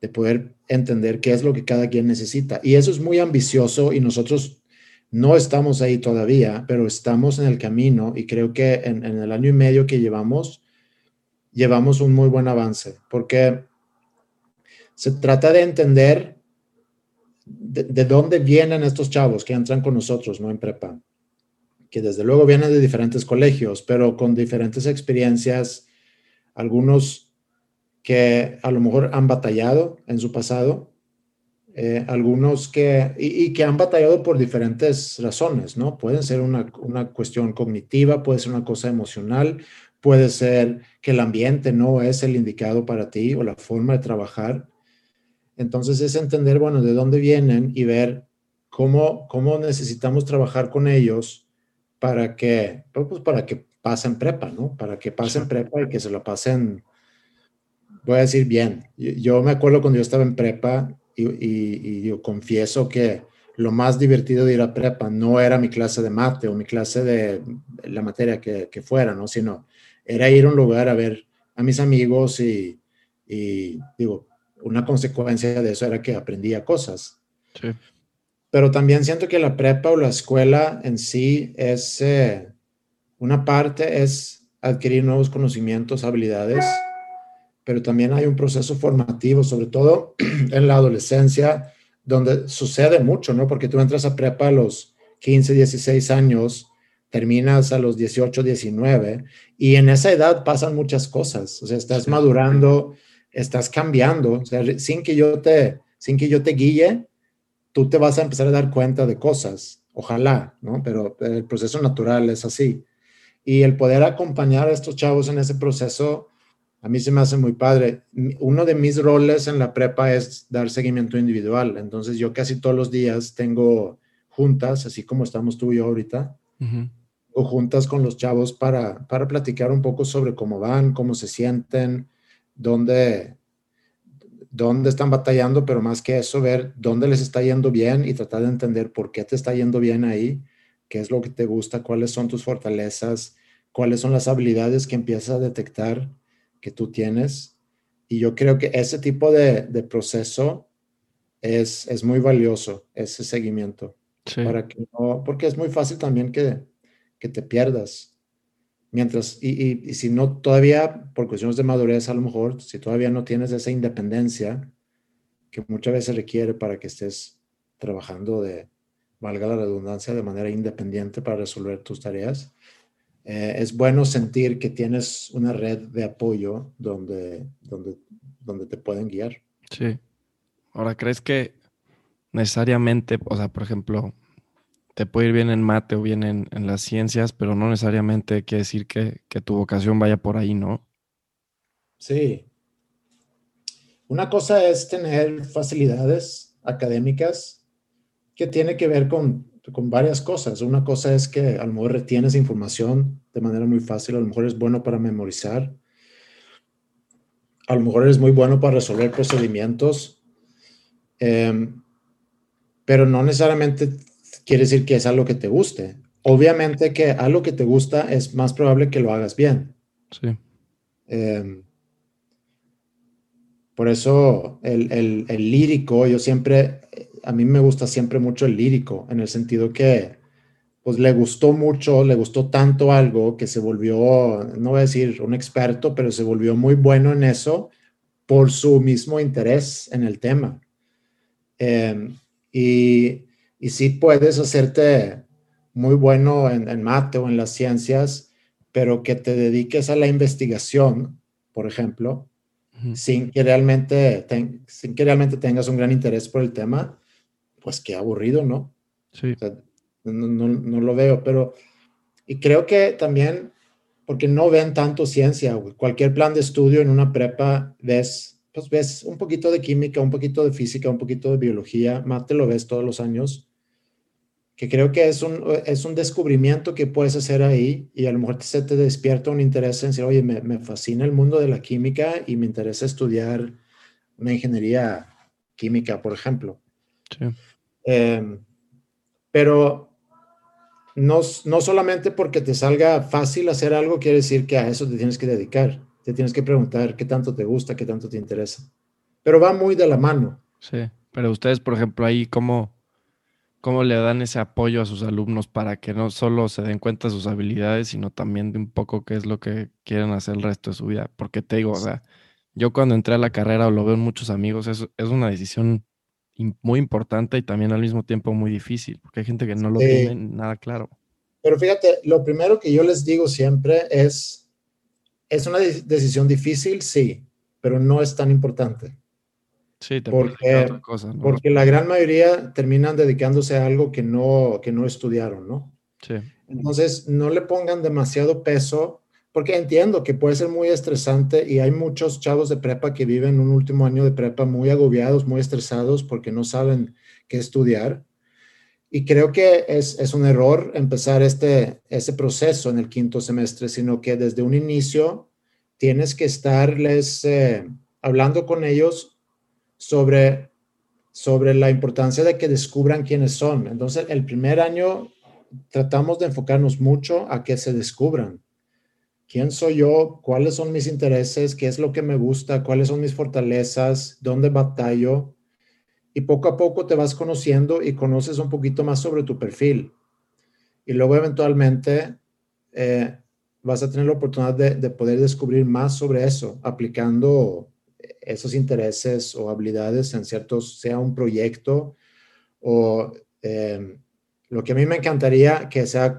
de 0.00 0.08
poder 0.08 0.56
entender 0.68 1.20
qué 1.20 1.32
es 1.32 1.44
lo 1.44 1.52
que 1.52 1.64
cada 1.64 1.88
quien 1.88 2.08
necesita. 2.08 2.60
Y 2.62 2.74
eso 2.74 2.90
es 2.90 3.00
muy 3.00 3.20
ambicioso 3.20 3.92
y 3.92 4.00
nosotros 4.00 4.62
no 5.10 5.36
estamos 5.36 5.82
ahí 5.82 5.98
todavía, 5.98 6.64
pero 6.66 6.86
estamos 6.86 7.38
en 7.38 7.46
el 7.46 7.58
camino 7.58 8.12
y 8.16 8.26
creo 8.26 8.52
que 8.52 8.82
en, 8.84 9.04
el 9.04 9.30
año 9.30 9.48
y 9.48 9.52
medio 9.52 9.86
que 9.86 10.00
llevamos, 10.00 10.62
llevamos 11.52 12.00
un 12.00 12.12
muy 12.12 12.28
buen 12.28 12.48
avance, 12.48 12.96
porque 13.08 13.64
se 14.94 15.12
trata 15.12 15.52
de 15.52 15.62
entender 15.62 16.35
de, 17.46 18.04
dónde 18.04 18.40
vienen 18.40 18.82
estos 18.82 19.08
chavos 19.08 19.44
que 19.44 19.54
entran 19.54 19.80
con 19.80 19.94
nosotros, 19.94 20.40
¿no? 20.40 20.50
En 20.50 20.58
prepa. 20.58 21.00
Que 21.90 22.02
desde 22.02 22.24
luego 22.24 22.44
vienen 22.44 22.70
de 22.70 22.80
diferentes 22.80 23.24
colegios, 23.24 23.82
pero 23.82 24.16
con 24.16 24.34
diferentes 24.34 24.86
experiencias, 24.86 25.86
algunos 26.54 27.32
que 28.02 28.58
a 28.62 28.70
lo 28.70 28.80
mejor 28.80 29.10
han 29.12 29.28
batallado 29.28 29.98
en 30.06 30.18
su 30.18 30.32
pasado, 30.32 30.92
eh, 31.74 32.04
algunos 32.08 32.68
que, 32.68 33.14
y, 33.18 33.52
que 33.52 33.62
han 33.62 33.76
batallado 33.76 34.22
por 34.22 34.38
diferentes 34.38 35.18
razones, 35.20 35.76
¿no? 35.76 35.98
Pueden 35.98 36.22
ser 36.22 36.40
una, 36.40 36.72
una 36.80 37.12
cuestión 37.12 37.52
cognitiva, 37.52 38.22
puede 38.22 38.38
ser 38.38 38.52
una 38.52 38.64
cosa 38.64 38.88
emocional, 38.88 39.58
puede 40.00 40.30
ser 40.30 40.80
que 41.00 41.12
el 41.12 41.20
ambiente 41.20 41.72
no 41.72 42.00
es 42.02 42.22
el 42.22 42.34
indicado 42.34 42.86
para 42.86 43.10
ti 43.10 43.34
o 43.34 43.42
la 43.42 43.56
forma 43.56 43.92
de 43.92 43.98
trabajar. 44.00 44.68
Entonces 45.56 46.00
es 46.00 46.14
entender, 46.14 46.58
bueno, 46.58 46.82
de 46.82 46.92
dónde 46.92 47.18
vienen 47.18 47.72
y 47.74 47.84
ver 47.84 48.26
cómo, 48.68 49.26
cómo 49.28 49.58
necesitamos 49.58 50.24
trabajar 50.24 50.70
con 50.70 50.86
ellos 50.86 51.46
para 51.98 52.36
que, 52.36 52.84
pues 52.92 53.22
para 53.22 53.46
que 53.46 53.64
pasen 53.80 54.18
prepa, 54.18 54.50
¿no? 54.50 54.76
Para 54.76 54.98
que 54.98 55.12
pasen 55.12 55.48
prepa 55.48 55.82
y 55.82 55.88
que 55.88 56.00
se 56.00 56.10
lo 56.10 56.22
pasen, 56.22 56.82
voy 58.04 58.18
a 58.18 58.20
decir 58.20 58.46
bien. 58.46 58.84
Yo, 58.96 59.42
me 59.42 59.52
acuerdo 59.52 59.80
cuando 59.80 59.96
yo 59.96 60.02
estaba 60.02 60.22
en 60.22 60.36
prepa 60.36 60.94
y, 61.14 62.02
yo 62.02 62.20
confieso 62.20 62.88
que 62.88 63.22
lo 63.56 63.72
más 63.72 63.98
divertido 63.98 64.44
de 64.44 64.54
ir 64.54 64.60
a 64.60 64.74
prepa 64.74 65.08
no 65.08 65.40
era 65.40 65.56
mi 65.56 65.70
clase 65.70 66.02
de 66.02 66.10
mate 66.10 66.46
o 66.46 66.54
mi 66.54 66.64
clase 66.64 67.02
de 67.02 67.40
la 67.84 68.02
materia 68.02 68.40
que, 68.40 68.68
que 68.70 68.82
fuera, 68.82 69.14
¿no? 69.14 69.26
Sino 69.26 69.66
era 70.04 70.28
ir 70.28 70.44
a 70.44 70.48
un 70.48 70.56
lugar 70.56 70.88
a 70.88 70.94
ver 70.94 71.26
a 71.54 71.62
mis 71.62 71.80
amigos 71.80 72.40
y, 72.40 72.78
y 73.26 73.78
digo, 73.96 74.25
una 74.62 74.84
consecuencia 74.84 75.62
de 75.62 75.72
eso 75.72 75.86
era 75.86 76.02
que 76.02 76.14
aprendía 76.14 76.64
cosas. 76.64 77.18
Sí. 77.60 77.68
Pero 78.50 78.70
también 78.70 79.04
siento 79.04 79.28
que 79.28 79.38
la 79.38 79.56
prepa 79.56 79.90
o 79.90 79.96
la 79.96 80.08
escuela 80.08 80.80
en 80.82 80.98
sí 80.98 81.52
es, 81.56 82.00
eh, 82.00 82.48
una 83.18 83.44
parte 83.44 84.02
es 84.02 84.46
adquirir 84.60 85.04
nuevos 85.04 85.30
conocimientos, 85.30 86.04
habilidades, 86.04 86.64
pero 87.64 87.82
también 87.82 88.12
hay 88.12 88.26
un 88.26 88.36
proceso 88.36 88.76
formativo, 88.76 89.42
sobre 89.42 89.66
todo 89.66 90.14
en 90.18 90.68
la 90.68 90.76
adolescencia, 90.76 91.72
donde 92.04 92.48
sucede 92.48 93.00
mucho, 93.00 93.34
¿no? 93.34 93.46
Porque 93.46 93.68
tú 93.68 93.80
entras 93.80 94.04
a 94.04 94.14
prepa 94.14 94.48
a 94.48 94.52
los 94.52 94.94
15, 95.20 95.52
16 95.54 96.10
años, 96.10 96.68
terminas 97.10 97.72
a 97.72 97.78
los 97.78 97.96
18, 97.96 98.42
19, 98.42 99.24
y 99.58 99.74
en 99.76 99.88
esa 99.88 100.12
edad 100.12 100.44
pasan 100.44 100.76
muchas 100.76 101.08
cosas, 101.08 101.62
o 101.62 101.66
sea, 101.66 101.76
estás 101.76 102.06
madurando, 102.06 102.94
estás 103.36 103.68
cambiando, 103.68 104.32
o 104.32 104.46
sea, 104.46 104.62
sin 104.78 105.02
que 105.02 105.14
yo 105.14 105.40
te, 105.40 105.78
sin 105.98 106.16
que 106.16 106.28
yo 106.28 106.42
te 106.42 106.52
guíe, 106.52 107.06
tú 107.72 107.90
te 107.90 107.98
vas 107.98 108.18
a 108.18 108.22
empezar 108.22 108.46
a 108.46 108.50
dar 108.50 108.70
cuenta 108.70 109.06
de 109.06 109.18
cosas, 109.18 109.82
ojalá, 109.92 110.56
¿no? 110.62 110.82
Pero 110.82 111.18
el 111.20 111.44
proceso 111.44 111.80
natural 111.82 112.30
es 112.30 112.46
así. 112.46 112.82
Y 113.44 113.62
el 113.62 113.76
poder 113.76 114.02
acompañar 114.04 114.68
a 114.68 114.72
estos 114.72 114.96
chavos 114.96 115.28
en 115.28 115.38
ese 115.38 115.54
proceso, 115.56 116.28
a 116.80 116.88
mí 116.88 116.98
se 116.98 117.10
me 117.10 117.20
hace 117.20 117.36
muy 117.36 117.52
padre. 117.52 118.04
Uno 118.40 118.64
de 118.64 118.74
mis 118.74 119.02
roles 119.02 119.48
en 119.48 119.58
la 119.58 119.74
prepa 119.74 120.14
es 120.14 120.46
dar 120.48 120.70
seguimiento 120.70 121.18
individual. 121.18 121.76
Entonces 121.76 122.16
yo 122.16 122.32
casi 122.32 122.58
todos 122.58 122.74
los 122.74 122.90
días 122.90 123.34
tengo 123.34 123.98
juntas, 124.30 124.86
así 124.86 125.02
como 125.02 125.24
estamos 125.24 125.58
tú 125.58 125.74
y 125.74 125.76
yo 125.76 125.84
ahorita, 125.84 126.38
o 127.34 127.44
juntas 127.44 127.86
con 127.86 128.02
los 128.02 128.16
chavos 128.16 128.54
para, 128.54 129.06
para 129.06 129.28
platicar 129.28 129.70
un 129.70 129.82
poco 129.82 130.06
sobre 130.06 130.34
cómo 130.34 130.58
van, 130.58 130.94
cómo 130.94 131.14
se 131.14 131.28
sienten, 131.28 132.08
dónde, 132.56 133.36
dónde 134.50 134.88
están 134.88 135.10
batallando, 135.10 135.64
pero 135.64 135.80
más 135.80 136.02
que 136.02 136.18
eso, 136.18 136.40
ver 136.40 136.72
dónde 136.76 137.06
les 137.06 137.20
está 137.20 137.42
yendo 137.42 137.70
bien 137.70 138.06
y 138.06 138.14
tratar 138.14 138.42
de 138.42 138.48
entender 138.48 138.92
por 138.92 139.12
qué 139.12 139.24
te 139.24 139.36
está 139.36 139.54
yendo 139.54 139.78
bien 139.78 140.04
ahí, 140.04 140.42
qué 140.88 141.00
es 141.00 141.10
lo 141.10 141.20
que 141.20 141.30
te 141.30 141.46
gusta, 141.46 141.82
cuáles 141.82 142.10
son 142.10 142.28
tus 142.28 142.42
fortalezas, 142.42 143.36
cuáles 143.72 144.00
son 144.00 144.12
las 144.12 144.26
habilidades 144.28 144.86
que 144.86 144.94
empiezas 144.94 145.36
a 145.36 145.38
detectar 145.38 146.10
que 146.60 146.70
tú 146.70 146.90
tienes. 146.90 147.56
Y 148.08 148.18
yo 148.18 148.34
creo 148.34 148.58
que 148.58 148.70
ese 148.72 148.98
tipo 148.98 149.30
de, 149.30 149.62
proceso 149.88 150.68
es, 151.42 151.86
es, 151.88 152.02
muy 152.04 152.20
valioso, 152.20 152.86
ese 152.94 153.24
seguimiento. 153.24 153.96
Para 154.34 154.66
que 154.66 154.84
porque 155.24 155.46
es 155.46 155.56
muy 155.56 155.68
fácil 155.68 155.98
también 155.98 156.32
que, 156.32 156.60
que 157.20 157.28
te 157.28 157.42
pierdas 157.42 158.15
Mientras, 158.96 159.42
y, 159.42 159.92
si 159.92 160.08
no, 160.08 160.38
todavía 160.38 161.12
por 161.12 161.28
cuestiones 161.28 161.58
de 161.58 161.62
madurez, 161.62 162.08
a 162.08 162.14
lo 162.14 162.22
mejor, 162.22 162.62
si 162.62 162.78
todavía 162.78 163.10
no 163.10 163.24
tienes 163.24 163.52
esa 163.52 163.70
independencia 163.70 164.72
que 165.50 165.62
muchas 165.68 165.92
veces 165.92 166.16
requiere 166.16 166.54
para 166.54 166.78
que 166.78 166.86
estés 166.86 167.38
trabajando 167.76 168.40
de, 168.40 168.70
valga 169.20 169.48
la 169.48 169.56
redundancia, 169.56 170.14
de 170.14 170.22
manera 170.22 170.48
independiente 170.48 171.20
para 171.20 171.36
resolver 171.36 171.82
tus 171.82 172.00
tareas, 172.00 172.54
eh, 173.26 173.56
es 173.58 173.76
bueno 173.76 174.06
sentir 174.06 174.58
que 174.58 174.70
tienes 174.70 175.28
una 175.28 175.52
red 175.52 175.76
de 175.88 176.04
apoyo 176.04 176.72
donde, 176.78 177.46
donde, 177.60 177.98
donde 178.40 178.64
te 178.64 178.78
pueden 178.78 179.08
guiar. 179.08 179.42
Sí. 179.70 179.98
Ahora, 180.72 180.94
¿crees 180.94 181.20
que 181.20 181.52
necesariamente, 182.32 183.18
o 183.26 183.36
sea, 183.36 183.48
por 183.48 183.62
ejemplo, 183.62 184.14
te 184.96 185.04
puede 185.04 185.28
ir 185.28 185.34
bien 185.34 185.50
en 185.50 185.62
mate 185.62 185.94
o 185.94 186.00
bien 186.00 186.22
en, 186.22 186.66
las 186.66 186.80
ciencias, 186.80 187.34
pero 187.34 187.54
no 187.54 187.68
necesariamente 187.68 188.46
quiere 188.46 188.62
decir 188.62 188.86
que, 188.86 189.20
tu 189.44 189.54
vocación 189.54 189.98
vaya 189.98 190.16
por 190.16 190.38
ahí, 190.38 190.54
¿no? 190.54 190.86
Sí. 191.98 192.46
Una 194.08 194.30
cosa 194.30 194.66
es 194.66 194.88
tener 194.88 195.44
facilidades 195.44 196.56
académicas 196.62 197.68
que 198.34 198.46
tiene 198.46 198.78
que 198.78 198.88
ver 198.88 199.06
con, 199.06 199.52
con 199.70 199.90
varias 199.90 200.22
cosas. 200.22 200.62
Una 200.62 200.82
cosa 200.82 201.14
es 201.14 201.28
que 201.28 201.58
a 201.58 201.66
lo 201.66 201.74
mejor 201.74 201.92
retienes 201.92 202.34
información 202.34 203.20
de 203.34 203.42
manera 203.42 203.66
muy 203.66 203.80
fácil, 203.80 204.16
a 204.16 204.20
lo 204.20 204.26
mejor 204.26 204.46
es 204.46 204.58
bueno 204.58 204.82
para 204.82 204.98
memorizar, 204.98 205.76
a 207.68 207.74
lo 207.74 207.82
mejor 207.82 208.04
eres 208.04 208.16
muy 208.16 208.30
bueno 208.30 208.60
para 208.60 208.76
resolver 208.76 209.10
procedimientos, 209.10 210.24
em, 211.18 211.82
pero 212.86 213.04
no 213.04 213.22
necesariamente 213.22 214.05
quiere 214.44 214.64
decir 214.64 214.84
que 214.84 214.96
es 214.96 215.06
algo 215.06 215.24
que 215.24 215.34
te 215.34 215.48
guste. 215.48 215.96
Obviamente 216.22 216.92
que 216.92 217.12
algo 217.12 217.42
que 217.42 217.52
te 217.52 217.64
gusta 217.64 218.12
es 218.12 218.34
más 218.34 218.52
probable 218.52 218.90
que 218.90 219.00
lo 219.00 219.12
hagas 219.12 219.36
bien. 219.36 219.74
Sí. 220.10 220.36
Em, 221.06 221.62
por 223.74 223.88
eso 223.88 224.58
el, 224.62 224.90
el, 225.28 225.50
lírico, 225.50 226.06
yo 226.06 226.18
siempre, 226.18 226.80
a 227.22 227.32
mí 227.32 227.44
me 227.44 227.60
gusta 227.60 227.86
siempre 227.86 228.18
mucho 228.18 228.46
el 228.46 228.56
lírico, 228.56 229.06
en 229.10 229.20
el 229.20 229.28
sentido 229.28 229.72
que 229.72 230.16
pues 230.82 230.98
le 230.98 231.12
gustó 231.12 231.52
mucho, 231.52 232.04
le 232.04 232.14
gustó 232.14 232.48
tanto 232.48 232.92
algo 232.92 233.36
que 233.36 233.46
se 233.46 233.60
volvió, 233.60 234.48
no 234.56 234.70
voy 234.70 234.78
a 234.78 234.82
decir 234.82 235.20
un 235.20 235.34
experto, 235.34 235.94
pero 235.94 236.12
se 236.12 236.22
volvió 236.22 236.54
muy 236.54 236.74
bueno 236.74 237.12
en 237.12 237.24
eso 237.24 237.70
por 238.24 238.50
su 238.50 238.80
mismo 238.80 239.20
interés 239.20 239.90
en 239.92 240.04
el 240.04 240.20
tema. 240.20 240.60
Em, 241.58 242.16
y 242.52 243.25
y 243.58 243.70
sí 243.70 243.90
puedes 243.90 244.38
hacerte 244.38 245.24
muy 245.72 245.94
bueno 245.94 246.50
en, 246.50 246.82
mate 246.82 247.18
o 247.18 247.28
en 247.28 247.36
las 247.36 247.50
ciencias, 247.50 248.32
pero 248.72 249.02
que 249.02 249.14
te 249.14 249.34
dediques 249.36 249.90
a 249.90 249.96
la 249.96 250.06
investigación, 250.06 251.20
por 251.52 251.66
ejemplo, 251.66 252.28
sin, 252.94 253.30
que 253.30 253.42
realmente 253.42 254.26
sin 254.66 254.94
que 254.94 255.04
realmente 255.04 255.36
tengas 255.36 255.68
un 255.68 255.76
gran 255.76 255.92
interés 255.92 256.28
por 256.28 256.42
el 256.42 256.52
tema, 256.52 256.98
pues 257.62 257.80
qué 257.80 257.94
aburrido, 257.94 258.44
¿no? 258.44 258.72
Sí. 259.12 259.34
no, 260.04 260.28
no, 260.28 260.80
lo 260.80 260.94
veo, 260.94 261.24
pero 261.24 261.54
Y 262.26 262.38
creo 262.38 262.66
que 262.66 262.92
también, 262.92 263.52
porque 264.04 264.28
no 264.28 264.50
ven 264.50 264.74
tanto 264.74 265.06
ciencia, 265.06 265.60
cualquier 265.76 266.12
plan 266.12 266.34
de 266.34 266.40
estudio 266.40 266.80
en 266.80 266.90
una 266.90 267.12
prepa 267.12 267.74
ves, 267.80 268.40
pues 268.52 268.68
ves 268.70 269.02
un 269.02 269.18
poquito 269.18 269.50
de 269.50 269.60
química, 269.60 270.00
un 270.00 270.10
poquito 270.10 270.44
de 270.44 270.52
física, 270.52 270.88
un 270.88 270.98
poquito 270.98 271.30
de 271.30 271.38
biología, 271.38 272.02
más 272.06 272.26
te 272.26 272.34
lo 272.34 272.46
ves 272.46 272.66
todos 272.66 272.84
los 272.84 273.00
años, 273.00 273.45
que 274.56 274.70
creo 274.70 274.90
que 274.90 275.08
es 275.08 275.22
un, 275.22 275.44
es 275.66 275.84
un 275.84 275.94
descubrimiento 275.94 276.74
que 276.74 276.86
puedes 276.86 277.14
hacer 277.14 277.42
ahí 277.42 277.90
y 277.94 278.06
a 278.06 278.12
lo 278.12 278.18
mejor 278.18 278.42
se 278.42 278.62
te 278.62 278.74
despierta 278.74 279.30
un 279.30 279.40
interés 279.40 279.82
en 279.82 279.90
decir, 279.90 280.04
oye, 280.04 280.22
me, 280.22 280.40
me 280.40 280.58
fascina 280.58 281.04
el 281.04 281.12
mundo 281.12 281.38
de 281.38 281.48
la 281.48 281.60
química 281.60 282.14
y 282.26 282.36
me 282.36 282.46
interesa 282.46 282.86
estudiar 282.86 283.52
una 284.16 284.32
ingeniería 284.32 285.06
química, 285.56 286.00
por 286.00 286.14
ejemplo. 286.14 286.58
Sí. 287.16 287.26
Em, 287.84 288.44
pero 289.30 289.90
no, 290.94 291.20
no 291.44 291.60
solamente 291.60 292.10
porque 292.10 292.40
te 292.40 292.54
salga 292.54 293.02
fácil 293.02 293.50
hacer 293.50 293.74
algo 293.74 293.98
quiere 293.98 294.16
decir 294.16 294.46
que 294.46 294.56
a 294.56 294.68
eso 294.68 294.88
te 294.88 294.96
tienes 294.96 295.18
que 295.18 295.26
dedicar. 295.26 295.82
Te 296.02 296.14
tienes 296.14 296.32
que 296.32 296.42
preguntar 296.42 296.96
qué 296.96 297.04
tanto 297.04 297.34
te 297.34 297.44
gusta, 297.44 297.76
qué 297.76 297.84
tanto 297.84 298.08
te 298.08 298.16
interesa. 298.16 298.62
Pero 299.22 299.40
va 299.40 299.52
muy 299.52 299.74
de 299.74 299.86
la 299.86 299.98
mano. 299.98 300.40
Sí, 300.60 300.88
pero 301.12 301.30
ustedes, 301.30 301.60
por 301.60 301.74
ejemplo, 301.74 302.06
ahí, 302.06 302.26
¿cómo, 302.26 302.75
cómo 303.66 303.82
le 303.82 303.96
dan 303.96 304.22
ese 304.22 304.38
apoyo 304.38 304.80
a 304.80 304.86
sus 304.86 305.02
alumnos 305.02 305.48
para 305.48 305.80
que 305.80 305.92
no 305.92 306.08
solo 306.10 306.48
se 306.48 306.62
den 306.62 306.78
cuenta 306.78 307.08
de 307.08 307.14
sus 307.14 307.26
habilidades, 307.26 307.88
sino 307.88 308.12
también 308.12 308.52
de 308.52 308.58
un 308.58 308.70
poco 308.70 309.04
qué 309.04 309.14
es 309.14 309.26
lo 309.26 309.40
que 309.40 309.70
quieren 309.82 310.12
hacer 310.12 310.36
el 310.36 310.42
resto 310.44 310.70
de 310.70 310.76
su 310.76 310.86
vida? 310.86 311.10
Porque 311.16 311.42
te 311.42 311.56
digo, 311.56 311.72
o 311.72 311.74
sea, 311.74 312.04
yo 312.54 312.72
cuando 312.72 312.94
entré 312.94 313.16
a 313.16 313.18
la 313.18 313.30
carrera 313.30 313.66
o 313.66 313.72
lo 313.72 313.84
veo 313.84 313.94
en 313.94 314.00
muchos 314.02 314.30
amigos, 314.30 314.68
es, 314.68 314.86
es 314.96 315.08
una 315.08 315.28
decisión 315.28 315.84
muy 316.62 316.78
importante 316.78 317.38
y 317.38 317.42
también 317.42 317.72
al 317.72 317.80
mismo 317.80 318.04
tiempo 318.04 318.32
muy 318.32 318.52
difícil, 318.52 319.00
porque 319.00 319.18
hay 319.18 319.26
gente 319.26 319.48
que 319.48 319.56
no 319.56 319.68
lo 319.68 319.80
tiene 319.80 320.14
nada 320.14 320.54
claro. 320.54 320.88
Pero 321.42 321.58
fíjate, 321.58 321.98
lo 322.04 322.22
primero 322.22 322.60
que 322.60 322.72
yo 322.72 322.84
les 322.84 323.04
digo 323.04 323.26
siempre 323.26 323.82
es, 323.90 324.48
es 325.28 325.44
una 325.48 325.58
decisión 325.58 326.28
difícil, 326.28 326.82
sí, 326.82 327.26
pero 327.60 327.80
no 327.80 328.00
es 328.00 328.14
tan 328.14 328.30
importante. 328.30 328.96
Sí, 329.80 330.00
te 330.00 330.10
porque, 330.10 330.56
otra 330.56 330.80
cosa, 330.80 331.14
porque 331.20 331.50
la 331.50 331.64
gran 331.64 331.86
mayoría 331.86 332.52
terminan 332.54 332.96
dedicándose 332.96 333.56
a 333.56 333.66
algo 333.66 333.92
que 333.92 334.02
no, 334.02 334.60
que 334.62 334.72
no 334.72 334.86
estudiaron, 334.86 335.46
¿no? 335.46 335.72
Sí. 336.00 336.14
Entonces, 336.48 337.08
no 337.08 337.30
le 337.30 337.42
pongan 337.42 337.82
demasiado 337.82 338.42
peso 338.42 339.02
porque 339.36 339.54
entiendo 339.54 340.02
que 340.02 340.14
puede 340.14 340.34
ser 340.34 340.48
muy 340.48 340.68
estresante 340.68 341.46
y 341.46 341.58
hay 341.58 341.70
muchos 341.70 342.20
chavos 342.20 342.48
de 342.48 342.56
prepa 342.56 342.94
que 342.94 343.04
viven 343.04 343.38
un 343.38 343.50
último 343.50 343.84
año 343.84 344.02
de 344.02 344.12
prepa 344.12 344.46
muy 344.46 344.70
agobiados, 344.70 345.26
muy 345.26 345.42
estresados 345.42 346.02
porque 346.02 346.32
no 346.32 346.42
saben 346.42 346.94
qué 347.28 347.36
estudiar. 347.36 348.02
Y 348.88 349.04
creo 349.04 349.32
que 349.32 349.66
es, 349.68 349.98
es 349.98 350.14
un 350.14 350.24
error 350.24 350.72
empezar 350.74 351.20
este, 351.20 351.82
ese 351.90 352.14
proceso 352.14 352.70
en 352.70 352.78
el 352.78 352.88
quinto 352.88 353.20
semestre, 353.20 353.68
sino 353.68 354.00
que 354.00 354.16
desde 354.16 354.40
un 354.40 354.54
inicio 354.54 355.28
tienes 355.76 356.14
que 356.14 356.24
estarles 356.24 357.22
eh, 357.26 357.68
hablando 358.00 358.46
con 358.46 358.64
ellos 358.64 359.15
sobre, 359.76 360.50
sobre 361.12 361.54
la 361.54 361.70
importancia 361.70 362.24
de 362.24 362.38
que 362.38 362.48
descubran 362.48 363.02
quiénes 363.02 363.32
son. 363.32 363.66
Entonces, 363.66 364.06
el 364.08 364.24
primer 364.24 364.60
año 364.60 365.12
tratamos 365.70 366.18
de 366.18 366.26
enfocarnos 366.26 366.80
mucho 366.80 367.30
a 367.30 367.44
que 367.44 367.56
se 367.56 367.72
descubran 367.72 368.42
quién 369.28 369.50
soy 369.50 369.76
yo, 369.76 370.20
cuáles 370.22 370.54
son 370.54 370.72
mis 370.72 370.86
intereses, 370.86 371.54
qué 371.54 371.66
es 371.66 371.78
lo 371.78 371.92
que 371.92 372.02
me 372.02 372.16
gusta, 372.16 372.62
cuáles 372.62 372.88
son 372.88 373.00
mis 373.00 373.14
fortalezas, 373.14 374.18
dónde 374.20 374.48
batallo. 374.48 375.34
Y 376.14 376.22
poco 376.22 376.48
a 376.48 376.56
poco 376.56 376.86
te 376.86 376.94
vas 376.94 377.14
conociendo 377.14 377.82
y 377.82 377.94
conoces 377.94 378.38
un 378.38 378.48
poquito 378.48 378.84
más 378.84 379.00
sobre 379.00 379.22
tu 379.22 379.38
perfil. 379.38 379.92
Y 380.86 380.92
luego 380.92 381.16
eventualmente 381.16 382.16
eh, 382.72 383.18
vas 383.62 383.82
a 383.82 383.90
tener 383.90 384.06
la 384.06 384.12
oportunidad 384.12 384.54
de, 384.54 384.90
poder 384.90 385.20
descubrir 385.20 385.66
más 385.66 385.96
sobre 385.98 386.24
eso, 386.24 386.58
aplicando 386.62 387.68
esos 388.20 388.54
intereses 388.54 389.34
o 389.34 389.50
habilidades 389.50 390.14
en 390.14 390.24
ciertos, 390.24 390.80
sea 390.80 390.98
un 390.98 391.14
proyecto 391.14 391.96
o 392.60 393.12
eh, 393.42 393.98
lo 394.48 394.62
que 394.62 394.72
a 394.72 394.74
mí 394.74 394.86
me 394.86 394.96
encantaría, 394.96 395.68
que 395.68 395.86
se 395.86 395.98
ha 395.98 396.18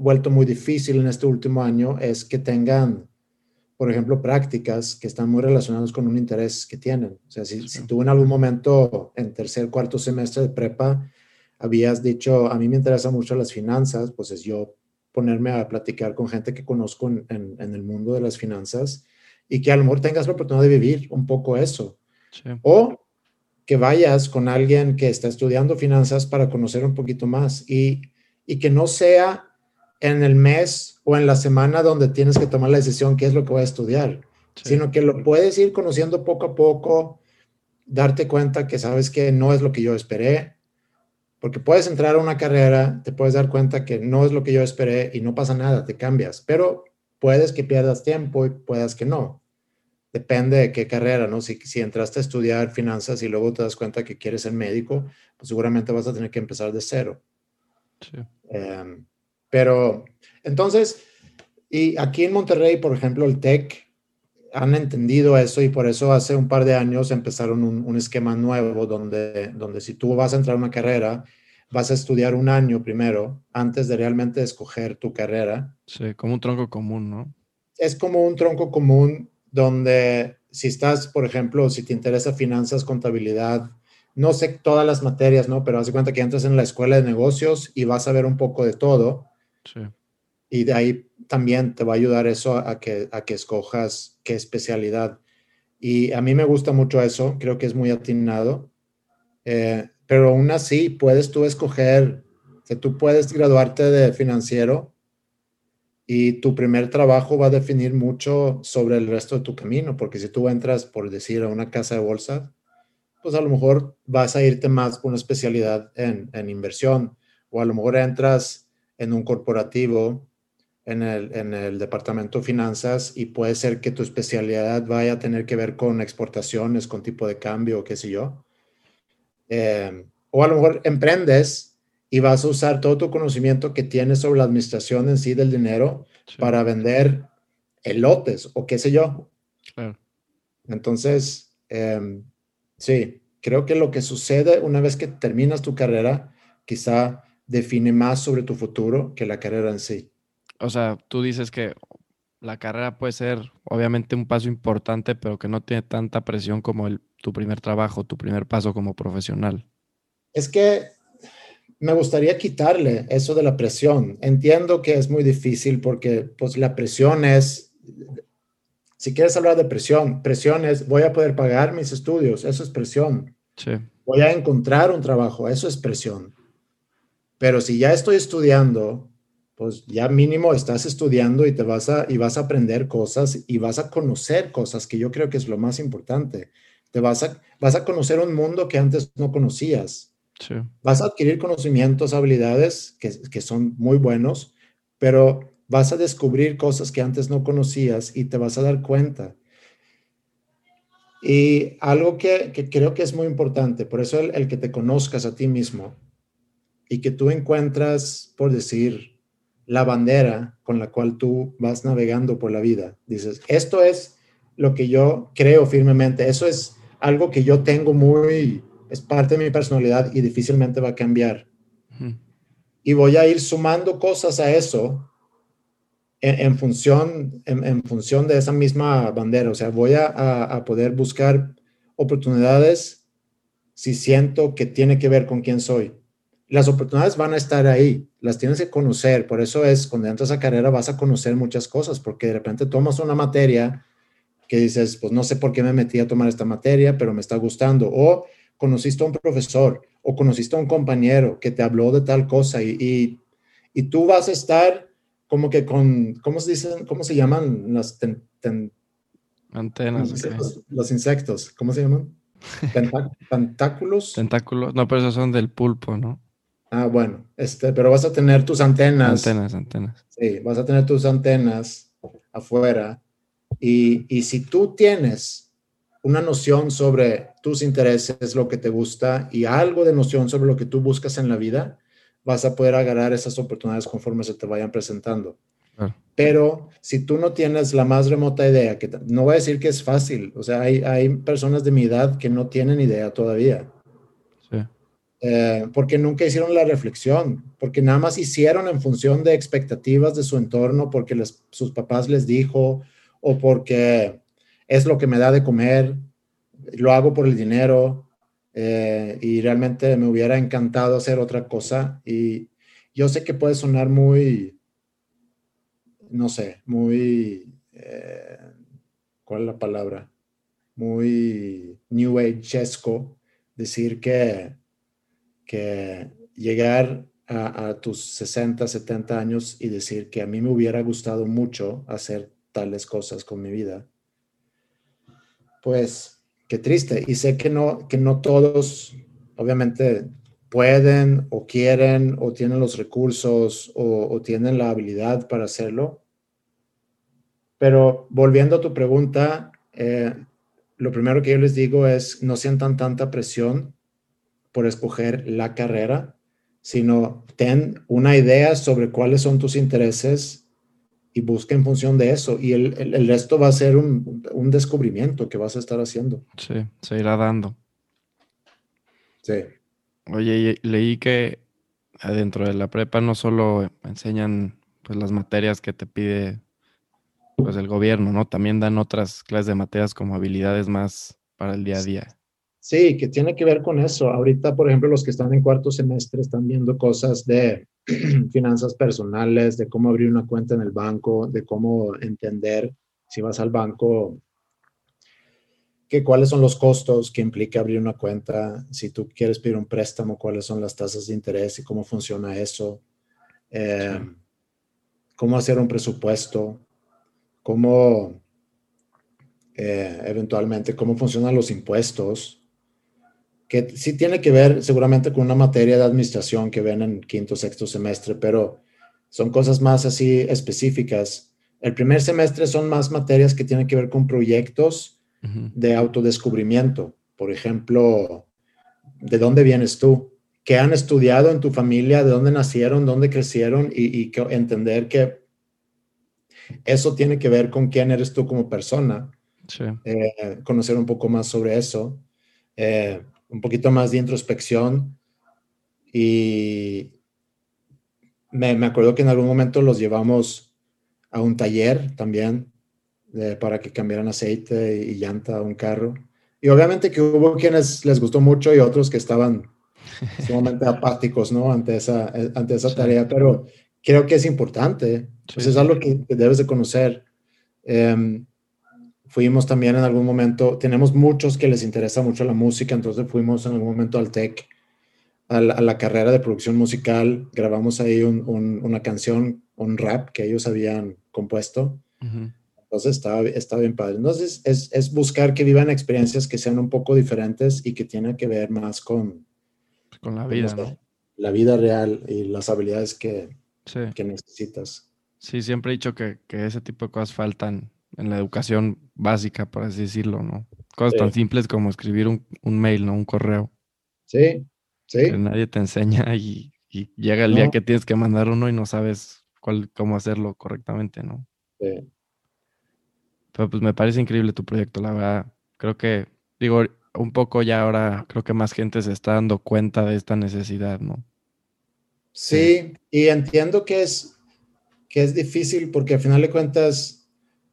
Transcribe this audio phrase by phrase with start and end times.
[0.00, 3.08] vuelto muy difícil en este último año, es que tengan,
[3.76, 7.18] por ejemplo, prácticas que están muy relacionadas con un interés que tienen.
[7.26, 11.08] O sea, si, si tú en algún momento en tercer, cuarto semestre de prepa
[11.58, 14.74] habías dicho, a mí me interesan mucho las finanzas, pues es yo
[15.12, 19.04] ponerme a platicar con gente que conozco en, en, el mundo de las finanzas
[19.48, 21.98] y que a lo mejor tengas la oportunidad de vivir un poco eso.
[22.62, 23.00] O
[23.68, 28.00] que vayas con alguien que está estudiando finanzas para conocer un poquito más y,
[28.46, 29.44] y que no sea
[30.00, 33.34] en el mes o en la semana donde tienes que tomar la decisión qué es
[33.34, 34.22] lo que voy a estudiar,
[34.62, 37.20] sino que lo puedes ir conociendo poco a poco,
[37.84, 40.54] darte cuenta que sabes que no es lo que yo esperé,
[41.40, 44.52] porque puedes entrar a una carrera, te puedes dar cuenta que no es lo que
[44.52, 46.84] yo esperé y no pasa nada, te cambias, pero
[47.18, 49.37] puedes que pierdas tiempo y puedas que no
[50.18, 51.40] depende de qué carrera, ¿no?
[51.40, 55.04] Si, si entraste a estudiar finanzas y luego te das cuenta que quieres ser médico,
[55.36, 57.22] pues seguramente vas a tener que empezar de cero.
[58.00, 58.18] Sí.
[58.50, 59.06] Em,
[59.48, 60.04] pero
[60.42, 61.04] entonces,
[61.70, 63.86] y aquí en Monterrey, por ejemplo, el TEC
[64.52, 68.34] han entendido eso y por eso hace un par de años empezaron un, un, esquema
[68.34, 71.24] nuevo donde, donde si tú vas a entrar a una carrera,
[71.70, 75.76] vas a estudiar un año primero antes de realmente escoger tu carrera.
[75.86, 77.34] Sí, como un tronco común, ¿no?
[77.76, 83.70] Es como un tronco común donde si estás, por ejemplo, si te interesa finanzas, contabilidad,
[84.14, 85.62] no sé todas las materias, ¿no?
[85.62, 88.26] Pero haz de cuenta que entras en la escuela de negocios y vas a ver
[88.26, 89.26] un poco de todo.
[89.64, 89.80] Sí.
[90.50, 94.34] Y de ahí también te va a ayudar eso a que, a que escojas qué
[94.34, 95.20] especialidad.
[95.78, 98.70] Y a mí me gusta mucho eso, creo que es muy atinado.
[99.44, 102.24] Eh, pero aún así, puedes tú escoger,
[102.66, 104.94] que tú puedes graduarte de financiero
[106.10, 110.18] y tu primer trabajo va a definir mucho sobre el resto de tu camino, porque
[110.18, 112.54] si tú entras, por decir, a una casa de bolsa,
[113.22, 117.18] pues a lo mejor vas a irte más por una especialidad en, inversión,
[117.50, 120.26] o a lo mejor entras en un corporativo,
[120.86, 125.18] en el, en el departamento de finanzas, y puede ser que tu especialidad vaya a
[125.18, 128.46] tener que ver con exportaciones, con tipo de cambio, qué sé yo.
[129.50, 131.77] Eh, o a lo mejor emprendes
[132.10, 135.50] y vas a usar todo tu conocimiento que tienes sobre la administración en sí del
[135.50, 136.06] dinero
[136.38, 137.24] para vender
[137.82, 139.30] elotes o qué sé yo.
[140.66, 142.24] Entonces, em,
[142.76, 148.20] sí, creo que lo que sucede una vez que terminas tu carrera quizá define más
[148.20, 150.12] sobre tu futuro que la carrera en sí.
[150.60, 151.74] O sea, tú dices que
[152.40, 156.86] la carrera puede ser obviamente un paso importante, pero que no tiene tanta presión como
[156.86, 159.66] el, tu primer trabajo, tu primer paso como profesional.
[160.32, 160.97] Es que
[161.80, 164.18] me gustaría quitarle eso de la presión.
[164.20, 167.72] Entiendo que es muy difícil porque pues la presión es,
[168.96, 172.70] si quieres hablar de presión, presión es voy a poder pagar mis estudios, eso es
[172.70, 173.36] presión.
[174.04, 176.34] Voy a encontrar un trabajo, eso es presión.
[177.38, 179.08] Pero si ya estoy estudiando,
[179.54, 183.58] pues ya mínimo estás estudiando y te vas a y vas a aprender cosas y
[183.58, 186.50] vas a conocer cosas que yo creo que es lo más importante.
[186.90, 190.12] Te vas a vas a conocer un mundo que antes no conocías
[190.82, 194.54] Vas a adquirir conocimientos, habilidades que, son muy buenos,
[194.98, 199.36] pero vas a descubrir cosas que antes no conocías y te vas a dar cuenta.
[201.22, 205.34] Y algo que, creo que es muy importante, por eso el, que te conozcas a
[205.34, 205.96] ti mismo
[206.88, 209.18] y que tú encuentras, por decir,
[209.66, 212.96] la bandera con la cual tú vas navegando por la vida.
[213.06, 214.16] Dices, esto es
[214.56, 219.44] lo que yo creo firmemente, eso es algo que yo tengo muy, es parte de
[219.44, 221.46] mi personalidad y difícilmente va a cambiar.
[222.82, 225.10] Y voy a ir sumando cosas a eso
[226.20, 229.50] en, función, en, función de esa misma bandera.
[229.50, 231.54] O sea, voy a, a, poder buscar
[231.96, 233.06] oportunidades
[233.74, 235.94] si siento que tiene que ver con quién soy.
[236.48, 239.26] Las oportunidades van a estar ahí, las tienes que conocer.
[239.26, 242.66] Por eso es, cuando entras a carrera vas a conocer muchas cosas, porque de repente
[242.66, 243.84] tomas una materia
[244.48, 247.20] que dices, pues no sé por qué me metí a tomar esta materia, pero me
[247.20, 247.90] está gustando.
[247.92, 248.24] O
[248.58, 252.62] conociste a un profesor o conociste a un compañero que te habló de tal cosa
[252.62, 253.18] y,
[253.72, 254.88] y, tú vas a estar
[255.28, 256.84] como que con, ¿cómo se dicen?
[256.84, 257.98] ¿Cómo se llaman las
[259.52, 260.10] antenas?
[260.68, 262.14] Los, insectos, ¿cómo se llaman?
[263.30, 264.12] tentáculos.
[264.16, 266.20] Tentáculos, no, pero esos son del pulpo, ¿no?
[266.70, 269.26] Ah, bueno, este, pero vas a tener tus antenas.
[269.26, 270.06] Antenas, antenas.
[270.08, 271.92] Sí, vas a tener tus antenas
[272.32, 273.00] afuera.
[273.60, 275.48] Y, y si tú tienes
[276.02, 280.56] una noción sobre tus intereses, lo que te gusta y algo de noción sobre lo
[280.56, 281.78] que tú buscas en la vida,
[282.22, 285.38] vas a poder agarrar esas oportunidades conforme se te vayan presentando.
[286.14, 289.68] Pero si tú no tienes la más remota idea, que no voy a decir que
[289.68, 293.66] es fácil, o sea, hay, hay personas de mi edad que no tienen idea todavía.
[295.20, 300.22] Eh, porque nunca hicieron la reflexión, porque nada más hicieron en función de expectativas de
[300.22, 302.82] su entorno, porque sus papás les dijo
[303.20, 304.20] o porque
[304.68, 305.96] es lo que me da de comer,
[306.74, 308.08] lo hago por el dinero
[308.52, 312.02] eh, y realmente me hubiera encantado hacer otra cosa.
[312.04, 312.50] Y
[312.94, 314.58] yo sé que puede sonar muy,
[316.10, 318.38] no sé, muy, eh,
[319.24, 320.10] ¿cuál es la palabra?
[320.74, 323.18] Muy New Ageesco
[323.56, 324.56] decir que,
[325.44, 331.26] que llegar a, tus 60, 70 años y decir que a mí me hubiera gustado
[331.26, 333.86] mucho hacer tales cosas con mi vida
[335.62, 336.17] pues
[336.48, 337.04] qué triste.
[337.06, 338.96] Y sé que no, que no todos,
[339.36, 340.08] obviamente,
[340.48, 346.02] pueden o quieren o tienen los recursos o, tienen la habilidad para hacerlo.
[347.58, 350.14] Pero volviendo a tu pregunta, eh,
[350.76, 353.74] lo primero que yo les digo es no sientan tanta presión
[354.52, 356.16] por escoger la carrera,
[356.62, 360.47] sino ten una idea sobre cuáles son tus intereses
[361.18, 362.38] y busca en función de eso.
[362.40, 366.24] Y el, el, resto va a ser un, un, descubrimiento que vas a estar haciendo.
[366.36, 367.56] Sí, se irá dando.
[369.22, 369.44] Sí.
[370.06, 371.40] Oye, leí que
[372.04, 376.40] dentro de la prepa no solo enseñan pues las materias que te pide
[377.36, 378.26] pues el gobierno, ¿no?
[378.26, 382.16] También dan otras clases de materias como habilidades más para el día a día.
[382.68, 384.10] Sí, que tiene que ver con eso.
[384.10, 387.66] Ahorita, por ejemplo, los que están en cuarto semestre están viendo cosas de
[388.30, 392.74] finanzas personales, de cómo abrir una cuenta en el banco, de cómo entender
[393.08, 394.20] si vas al banco,
[395.88, 399.64] que cuáles son los costos que implica abrir una cuenta, si tú quieres pedir un
[399.64, 402.82] préstamo, cuáles son las tasas de interés y cómo funciona eso,
[403.50, 403.98] eh,
[405.16, 406.60] cómo hacer un presupuesto,
[407.42, 408.20] cómo
[409.54, 412.37] eh, eventualmente cómo funcionan los impuestos,
[413.48, 417.34] que sí tiene que ver seguramente con una materia de administración que ven en quinto,
[417.34, 418.60] sexto semestre, pero
[419.08, 421.32] son cosas más así específicas.
[421.60, 426.94] El primer semestre son más materias que tienen que ver con proyectos de autodescubrimiento.
[427.16, 428.26] Por ejemplo,
[429.00, 430.12] ¿de dónde vienes tú?
[430.44, 432.04] ¿Qué han estudiado en tu familia?
[432.04, 432.86] ¿De dónde nacieron?
[432.86, 433.72] ¿Dónde crecieron?
[433.74, 435.22] Y, entender que
[436.64, 439.10] eso tiene que ver con quién eres tú como persona.
[439.84, 441.98] Eh, conocer un poco más sobre eso.
[442.56, 444.98] Eh, un poquito más de introspección
[445.92, 446.92] y
[448.30, 450.54] me, me, acuerdo que en algún momento los llevamos
[451.10, 452.52] a un taller también
[453.40, 455.94] para que cambiaran aceite y llanta a un carro.
[456.40, 459.44] Y obviamente que hubo quienes les gustó mucho y otros que estaban
[460.26, 461.50] sumamente apáticos, ¿no?
[461.50, 463.46] Ante esa, ante esa tarea, pero
[463.82, 465.08] creo que es importante.
[465.32, 467.04] Pues es algo que, debes de conocer.
[467.64, 468.26] Em,
[469.08, 473.46] fuimos también en algún momento, tenemos muchos que les interesa mucho la música, entonces fuimos
[473.46, 474.48] en algún momento al TEC,
[475.28, 480.96] a la, carrera de producción musical, grabamos ahí una canción, un rap que ellos habían
[481.10, 481.78] compuesto.
[482.00, 483.96] Entonces estaba, estaba bien padre.
[483.96, 488.16] Entonces es, es, buscar que vivan experiencias que sean un poco diferentes y que tienen
[488.16, 489.26] que ver más con,
[490.00, 490.78] con la vida, ¿no?
[491.16, 493.28] La vida real y las habilidades que,
[493.94, 494.90] que necesitas.
[495.18, 499.46] Sí, siempre he dicho que, que, ese tipo de cosas faltan en la educación básica,
[499.46, 500.46] por así decirlo, ¿no?
[500.76, 502.92] Cosas tan simples como escribir un, un, mail, ¿no?
[502.92, 503.50] Un correo.
[504.04, 504.46] Sí,
[504.86, 505.10] sí.
[505.10, 508.52] Que nadie te enseña y, y llega el día que tienes que mandar uno y
[508.52, 511.26] no sabes cuál, cómo hacerlo correctamente, ¿no?
[511.58, 511.90] Sí.
[513.32, 515.26] Pero pues me parece increíble tu proyecto, la verdad.
[515.56, 516.06] Creo que,
[516.38, 520.16] digo, un poco ya ahora creo que más gente se está dando cuenta de esta
[520.16, 521.04] necesidad, ¿no?
[522.12, 524.18] Sí, y entiendo que es,
[524.88, 526.97] que es difícil porque al final de cuentas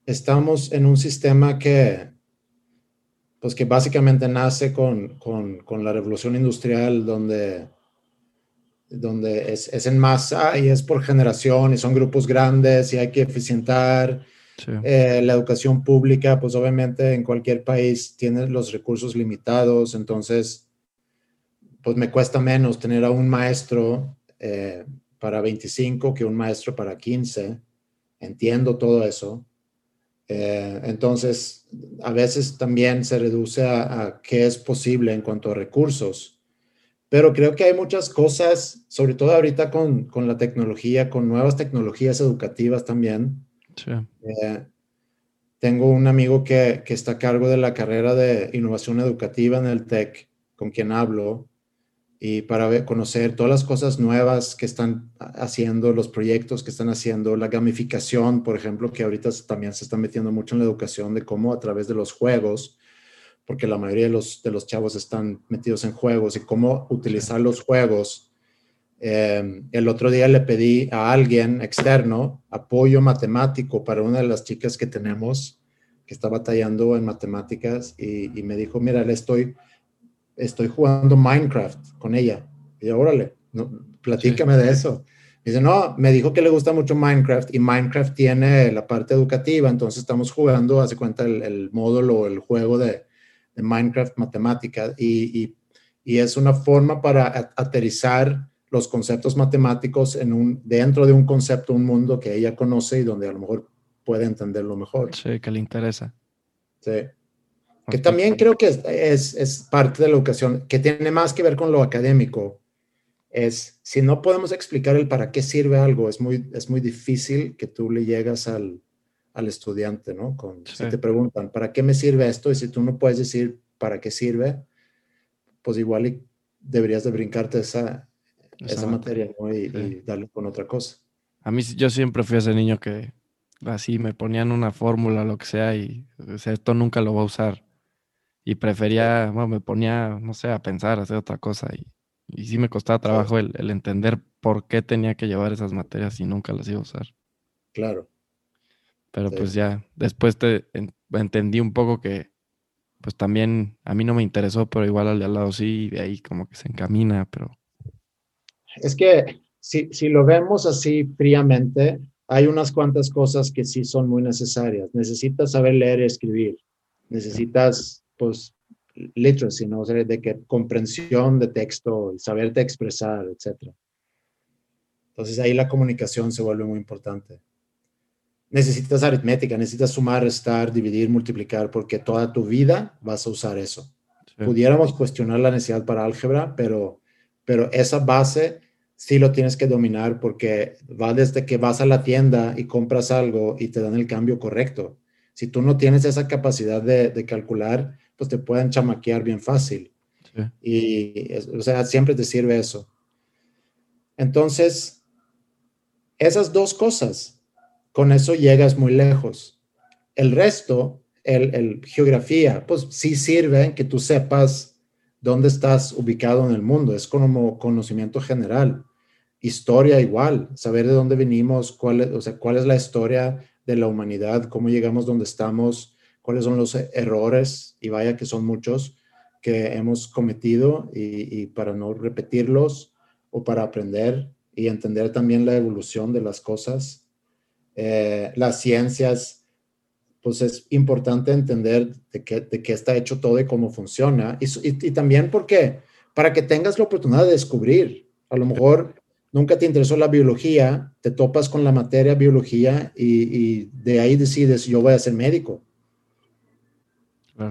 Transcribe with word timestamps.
estamos 0.06 0.72
en 0.72 0.86
un 0.86 0.98
sistema 0.98 1.58
que, 1.58 2.10
pues 3.40 3.56
que 3.56 3.66
básicamente 3.66 4.28
nace 4.28 4.74
con, 4.74 5.18
con, 5.20 5.60
con 5.60 5.84
la 5.84 5.94
revolución 5.94 6.36
industrial 6.36 7.06
donde, 7.06 7.68
donde 8.90 9.54
es, 9.54 9.68
es, 9.70 9.88
en 9.88 9.98
masa 9.98 10.58
y 10.58 10.70
es 10.70 10.84
por 10.84 11.04
generación 11.04 11.74
y 11.74 11.78
son 11.78 11.94
grupos 11.94 12.28
grandes 12.28 12.94
y 12.94 12.98
hay 12.98 13.12
que 13.12 13.22
eficientar 13.22 14.26
eh, 14.84 15.22
la 15.22 15.34
educación 15.34 15.84
pública, 15.84 16.40
pues 16.40 16.56
obviamente 16.56 17.14
en 17.14 17.24
cualquier 17.24 17.64
país 17.64 18.16
tiene 18.16 18.48
los 18.48 18.72
recursos 18.72 19.16
limitados, 19.16 19.96
entonces, 19.96 20.70
pues 21.84 21.98
me 21.98 22.10
cuesta 22.10 22.40
menos 22.40 22.80
tener 22.80 23.04
a 23.04 23.12
un 23.12 23.28
maestro 23.28 24.18
eh, 24.40 24.86
para 25.20 25.42
25 25.42 26.14
que 26.14 26.26
un 26.26 26.36
maestro 26.36 26.76
para 26.76 26.98
15. 26.98 27.60
Entiendo 28.20 28.78
todo 28.78 29.04
eso. 29.04 29.46
Eh, 30.28 30.82
entonces, 30.84 31.68
a 32.04 32.12
veces 32.12 32.58
también 32.58 33.06
se 33.06 33.20
reduce 33.20 33.64
a, 33.64 34.02
a, 34.02 34.22
qué 34.22 34.46
es 34.46 34.58
posible 34.58 35.14
en 35.14 35.22
cuanto 35.22 35.52
a 35.52 35.56
recursos. 35.56 36.36
Pero 37.10 37.34
creo 37.34 37.56
que 37.56 37.66
hay 37.66 37.74
muchas 37.74 38.10
cosas, 38.10 38.86
sobre 38.88 39.14
todo 39.14 39.32
ahorita 39.32 39.70
con, 39.70 40.06
con 40.06 40.28
la 40.28 40.38
tecnología, 40.38 41.10
con 41.10 41.28
nuevas 41.28 41.56
tecnologías 41.56 42.20
educativas 42.20 42.84
también, 42.86 43.46
eh, 43.88 44.66
tengo 45.60 45.90
un 45.90 46.08
amigo 46.08 46.44
que, 46.44 46.84
que, 46.86 46.94
está 46.94 47.14
a 47.14 47.20
cargo 47.20 47.48
de 47.48 47.58
la 47.58 47.74
carrera 47.74 48.16
de 48.16 48.50
innovación 48.54 49.00
educativa 49.00 49.58
en 49.58 49.66
el 49.66 49.86
TEC, 49.86 50.30
con 50.56 50.72
quien 50.72 50.92
hablo, 50.92 51.48
y 52.28 52.42
para 52.42 52.86
conocer 52.86 53.36
todas 53.36 53.52
las 53.52 53.64
cosas 53.64 54.00
nuevas 54.00 54.56
que 54.56 54.66
están 54.66 55.12
haciendo, 55.20 55.94
los 55.94 56.08
proyectos 56.08 56.64
que 56.64 56.72
están 56.72 56.90
haciendo, 56.90 57.36
la 57.36 57.50
gamificación, 57.50 58.42
por 58.42 58.56
ejemplo, 58.56 58.92
que 58.92 59.04
ahorita 59.04 59.30
también 59.46 59.74
se 59.74 59.84
está 59.84 59.96
metiendo 59.96 60.32
mucho 60.32 60.56
en 60.56 60.60
la 60.60 60.66
educación 60.66 61.14
de 61.14 61.22
cómo 61.22 61.54
a 61.54 61.60
través 61.60 61.88
de 61.88 61.94
los 61.94 62.12
juegos, 62.14 62.80
porque 63.46 63.68
la 63.68 63.78
mayoría 63.78 64.06
de 64.06 64.10
los, 64.10 64.42
de 64.42 64.50
los 64.50 64.66
chavos 64.66 64.96
están 64.96 65.44
metidos 65.50 65.84
en 65.84 65.92
juegos 65.92 66.36
y 66.36 66.40
cómo 66.40 66.88
utilizar 66.90 67.40
los 67.40 67.62
juegos. 67.62 68.32
Em, 69.00 69.70
el 69.72 69.88
otro 69.88 70.10
día 70.10 70.28
le 70.28 70.40
pedí 70.40 70.90
a 70.92 71.12
alguien 71.12 71.62
externo 71.62 72.44
apoyo 72.50 73.02
matemático 73.02 73.84
para 73.84 74.02
una 74.02 74.18
de 74.18 74.28
las 74.28 74.44
chicas 74.44 74.80
que 74.80 74.88
tenemos 74.88 75.62
que 76.08 76.16
está 76.16 76.30
batallando 76.30 76.96
en 76.96 77.06
matemáticas 77.06 77.94
y, 78.00 78.30
me 78.42 78.56
dijo, 78.56 78.80
mira, 78.80 79.04
le 79.04 79.14
estoy, 79.14 79.56
estoy 80.36 80.68
jugando 80.68 81.16
Minecraft 81.16 81.98
con 81.98 82.16
ella. 82.16 82.46
Y 82.80 82.88
yo, 82.88 83.00
órale, 83.00 83.36
no, 83.54 83.70
platícame 84.02 84.58
de 84.58 84.70
eso. 84.70 85.04
dice, 85.44 85.62
no, 85.62 85.96
me 85.98 86.12
dijo 86.12 86.34
que 86.34 86.42
le 86.42 86.50
gusta 86.50 86.74
mucho 86.74 86.96
Minecraft 86.96 87.54
y 87.54 87.60
Minecraft 87.60 88.14
tiene 88.14 88.72
la 88.72 88.86
parte 88.88 89.14
educativa, 89.14 89.70
entonces 89.70 90.00
estamos 90.02 90.32
jugando, 90.32 90.82
hace 90.82 90.96
cuenta, 90.96 91.24
el, 91.24 91.70
módulo, 91.72 92.28
el 92.28 92.40
juego 92.40 92.78
de, 92.78 93.06
Minecraft 93.58 94.18
matemática 94.18 94.94
y, 94.98 95.42
y, 95.42 95.56
y, 96.04 96.18
es 96.18 96.36
una 96.36 96.54
forma 96.54 97.02
para 97.02 97.54
aterrizar 97.56 98.50
los 98.70 98.90
conceptos 98.90 99.38
matemáticos 99.38 100.18
en 100.18 100.34
un, 100.34 100.62
dentro 100.66 101.06
de 101.06 101.14
un 101.14 101.26
concepto, 101.26 101.72
un 101.72 101.86
mundo 101.86 102.20
que 102.20 102.36
ella 102.36 102.54
conoce 102.54 103.00
y 103.00 103.04
donde 103.04 103.30
a 103.30 103.32
lo 103.32 103.40
mejor 103.40 103.70
puede 104.04 104.26
entenderlo 104.26 104.76
mejor. 104.76 105.16
Sí, 105.16 105.40
que 105.40 105.52
le 105.52 105.60
interesa. 105.60 106.14
Sí. 106.82 107.08
Que 107.90 107.98
también 108.00 108.36
creo 108.36 108.56
que 108.56 108.68
es, 108.68 109.36
es, 109.36 109.68
parte 109.70 110.02
de 110.02 110.10
la 110.10 110.16
educación, 110.16 110.66
que 110.68 110.80
tiene 110.80 111.12
más 111.12 111.34
que 111.34 111.44
ver 111.44 111.56
con 111.56 111.72
lo 111.72 111.84
académico. 111.84 112.60
Es, 113.30 113.80
si 113.84 114.02
no 114.02 114.22
podemos 114.22 114.52
explicar 114.52 114.96
el 114.96 115.08
para 115.08 115.32
qué 115.32 115.42
sirve 115.42 115.78
algo, 115.78 116.10
es 116.10 116.20
muy, 116.20 116.50
es 116.54 116.70
muy 116.70 116.82
difícil 116.82 117.56
que 117.58 117.68
tú 117.68 117.92
le 117.92 118.06
llegas 118.06 118.48
al, 118.48 118.82
al 119.36 119.48
estudiante, 119.48 120.14
¿no? 120.14 120.36
Con, 120.36 120.66
Si 120.66 120.86
te 120.90 120.98
preguntan, 120.98 121.52
¿para 121.52 121.74
qué 121.74 121.84
me 121.84 121.94
sirve 121.94 122.28
esto? 122.28 122.50
Y 122.50 122.56
si 122.56 122.70
tú 122.70 122.82
no 122.82 122.98
puedes 122.98 123.18
decir 123.18 123.60
para 123.78 124.00
qué 124.00 124.10
sirve, 124.10 124.64
pues 125.62 125.78
igual 125.78 126.22
deberías 126.60 127.04
de 127.04 127.12
brincarte 127.12 127.60
esa, 127.60 128.08
esa, 128.60 128.88
materia 128.88 129.30
y, 129.54 130.02
darle 130.02 130.30
con 130.30 130.46
otra 130.46 130.66
cosa. 130.66 130.98
A 131.42 131.52
mí 131.52 131.62
yo 131.62 131.90
siempre 131.90 132.24
fui 132.24 132.38
ese 132.38 132.54
niño 132.54 132.80
que 132.80 133.12
así 133.66 134.00
me 134.00 134.14
ponían 134.14 134.52
una 134.52 134.72
fórmula, 134.72 135.26
lo 135.26 135.38
que 135.38 135.46
sea, 135.46 135.76
y 135.76 136.08
esto 136.46 136.74
nunca 136.74 137.02
lo 137.02 137.12
voy 137.12 137.24
a 137.24 137.26
usar. 137.26 137.65
Y 138.46 138.56
prefería, 138.56 139.32
bueno, 139.32 139.50
me 139.50 139.60
ponía, 139.60 140.20
no 140.22 140.34
sé, 140.34 140.50
a 140.50 140.62
pensar, 140.62 141.00
a 141.00 141.02
hacer 141.02 141.18
otra 141.18 141.38
cosa. 141.38 141.68
Y, 141.74 141.88
y 142.28 142.46
sí 142.46 142.58
me 142.58 142.70
costaba 142.70 143.00
trabajo 143.00 143.38
el, 143.38 143.52
el, 143.56 143.70
entender 143.70 144.22
por 144.40 144.68
qué 144.68 144.82
tenía 144.82 145.16
que 145.16 145.28
llevar 145.28 145.52
esas 145.52 145.74
materias 145.74 146.20
y 146.22 146.26
nunca 146.26 146.54
las 146.54 146.68
iba 146.68 146.78
a 146.78 146.84
usar. 146.84 147.08
Claro. 147.74 148.08
Pero 149.12 149.32
pues 149.32 149.54
ya, 149.54 149.86
después 149.96 150.38
te 150.38 150.66
entendí 151.12 151.60
un 151.60 151.74
poco 151.74 152.00
que, 152.00 152.32
pues 153.02 153.16
también 153.16 153.78
a 153.84 153.96
mí 153.96 154.04
no 154.04 154.14
me 154.14 154.24
interesó, 154.24 154.70
pero 154.70 154.86
igual 154.86 155.08
al 155.08 155.20
de 155.20 155.26
al 155.26 155.34
lado 155.34 155.52
sí, 155.52 155.86
y 155.86 155.90
de 155.90 156.02
ahí 156.02 156.20
como 156.20 156.48
que 156.48 156.56
se 156.56 156.68
encamina, 156.68 157.26
pero 157.26 157.58
es 158.78 158.96
que 158.96 159.42
si, 159.60 159.90
si 159.92 160.10
lo 160.10 160.26
vemos 160.26 160.66
así 160.66 161.06
fríamente, 161.18 162.00
hay 162.28 162.48
unas 162.48 162.72
cuantas 162.72 163.10
cosas 163.10 163.52
que 163.52 163.64
sí 163.64 163.84
son 163.84 164.10
muy 164.10 164.22
necesarias. 164.22 164.90
Necesitas 164.94 165.52
saber 165.52 165.76
leer 165.76 166.00
y 166.00 166.06
escribir. 166.06 166.58
Necesitas, 167.10 168.04
pues, 168.18 168.56
literacy, 169.16 169.68
¿no? 169.68 169.82
O 169.82 169.86
sea, 169.86 170.04
de 170.04 170.22
que 170.22 170.40
comprensión 170.48 171.40
de 171.40 171.48
texto, 171.48 172.14
saberte 172.18 172.62
expresar, 172.62 173.26
etc. 173.28 173.72
Entonces 175.10 175.40
ahí 175.40 175.54
la 175.54 175.68
comunicación 175.68 176.32
se 176.32 176.42
vuelve 176.42 176.64
muy 176.64 176.80
importante. 176.80 177.40
Necesitas 178.50 179.04
aritmética, 179.04 179.58
necesitas 179.58 179.92
sumar, 179.92 180.24
restar, 180.24 180.72
dividir, 180.72 181.10
multiplicar, 181.10 181.72
porque 181.72 182.00
toda 182.00 182.32
tu 182.32 182.46
vida 182.46 182.98
vas 183.02 183.26
a 183.28 183.30
usar 183.30 183.58
eso. 183.58 183.92
Pudiéramos 184.38 184.94
cuestionar 184.94 185.40
la 185.40 185.52
necesidad 185.52 185.86
para 185.86 186.04
álgebra, 186.04 186.56
pero, 186.56 187.02
pero 187.46 187.72
esa 187.72 188.00
base 188.00 188.60
sí 188.96 189.20
lo 189.20 189.32
tienes 189.32 189.58
que 189.58 189.68
dominar 189.68 190.20
porque 190.20 190.78
va 190.90 191.14
desde 191.14 191.46
que 191.46 191.58
vas 191.58 191.82
a 191.82 191.86
la 191.86 192.04
tienda 192.04 192.54
y 192.58 192.66
compras 192.66 193.12
algo 193.12 193.56
y 193.60 193.70
te 193.70 193.82
dan 193.82 193.96
el 193.96 194.08
cambio 194.08 194.40
correcto. 194.40 194.98
Si 195.34 195.48
tú 195.48 195.62
no 195.62 195.78
tienes 195.78 196.06
esa 196.06 196.28
capacidad 196.28 196.82
de, 196.82 197.26
calcular, 197.26 197.98
pues 198.16 198.30
te 198.30 198.38
pueden 198.38 198.70
chamaquear 198.70 199.24
bien 199.24 199.40
fácil. 199.40 199.92
Y, 200.62 201.34
o 201.34 201.62
sea, 201.62 201.86
siempre 201.86 202.14
te 202.14 202.26
sirve 202.26 202.58
eso. 202.58 202.90
Entonces, 204.18 205.06
esas 206.18 206.52
dos 206.52 206.74
cosas, 206.74 207.42
con 207.92 208.12
eso 208.12 208.36
llegas 208.36 208.78
muy 208.78 208.94
lejos. 208.94 209.62
El 210.16 210.32
resto, 210.32 211.04
el, 211.24 211.56
el 211.56 211.86
geografía, 211.86 212.66
pues 212.68 212.88
sí 212.90 213.16
sirve 213.16 213.74
que 213.76 213.86
tú 213.86 214.00
sepas 214.00 214.76
dónde 215.26 215.48
estás 215.48 215.92
ubicado 215.92 216.48
en 216.48 216.54
el 216.54 216.62
mundo, 216.62 216.94
es 216.94 217.08
como 217.08 217.58
conocimiento 217.58 218.22
general. 218.22 218.86
Historia 219.40 220.00
igual, 220.00 220.50
saber 220.54 220.86
de 220.86 220.94
dónde 220.94 221.16
venimos, 221.16 221.72
cuál 221.72 222.14
o 222.14 222.22
sea, 222.22 222.38
cuál 222.38 222.58
es 222.58 222.66
la 222.66 222.76
historia 222.76 223.44
de 223.66 223.76
la 223.76 223.88
humanidad, 223.88 224.46
cómo 224.50 224.70
llegamos 224.70 225.06
donde 225.06 225.24
estamos, 225.24 225.95
cuáles 226.26 226.44
son 226.44 226.58
los 226.58 226.74
errores, 226.76 227.78
y 227.80 227.90
vaya 227.90 228.18
que 228.18 228.26
son 228.26 228.46
muchos, 228.46 228.98
que 229.42 229.74
hemos 229.74 230.08
cometido 230.08 230.90
y, 230.94 231.46
para 231.48 231.74
no 231.74 231.94
repetirlos 231.94 232.94
o 233.30 233.44
para 233.44 233.62
aprender 233.62 234.32
y 234.56 234.68
entender 234.68 235.12
también 235.12 235.46
la 235.46 235.56
evolución 235.56 236.14
de 236.14 236.22
las 236.22 236.42
cosas. 236.42 237.06
Eh, 237.76 238.32
las 238.36 238.60
ciencias, 238.60 239.46
pues 240.24 240.42
es 240.42 240.66
importante 240.72 241.32
entender 241.32 241.94
de 242.12 242.24
qué, 242.24 242.42
de 242.42 242.64
qué 242.64 242.74
está 242.74 242.96
hecho 242.96 243.20
todo 243.20 243.40
y 243.40 243.46
cómo 243.46 243.70
funciona. 243.70 244.38
Y, 244.40 244.46
y, 244.68 244.88
y 244.88 244.92
también 244.92 245.30
porque, 245.30 245.82
para 246.16 246.34
que 246.34 246.42
tengas 246.42 246.80
la 246.80 246.86
oportunidad 246.86 247.26
de 247.26 247.32
descubrir, 247.32 248.10
a 248.30 248.38
lo 248.38 248.48
mejor 248.48 248.96
nunca 249.36 249.60
te 249.60 249.66
interesó 249.66 249.98
la 249.98 250.08
biología, 250.08 250.94
te 251.02 251.12
topas 251.12 251.50
con 251.50 251.66
la 251.66 251.74
materia 251.74 252.16
biología 252.16 252.94
y, 252.96 253.66
de 253.84 254.00
ahí 254.00 254.16
decides, 254.16 254.66
yo 254.66 254.82
voy 254.82 254.94
a 254.94 255.00
ser 255.00 255.12
médico, 255.12 255.62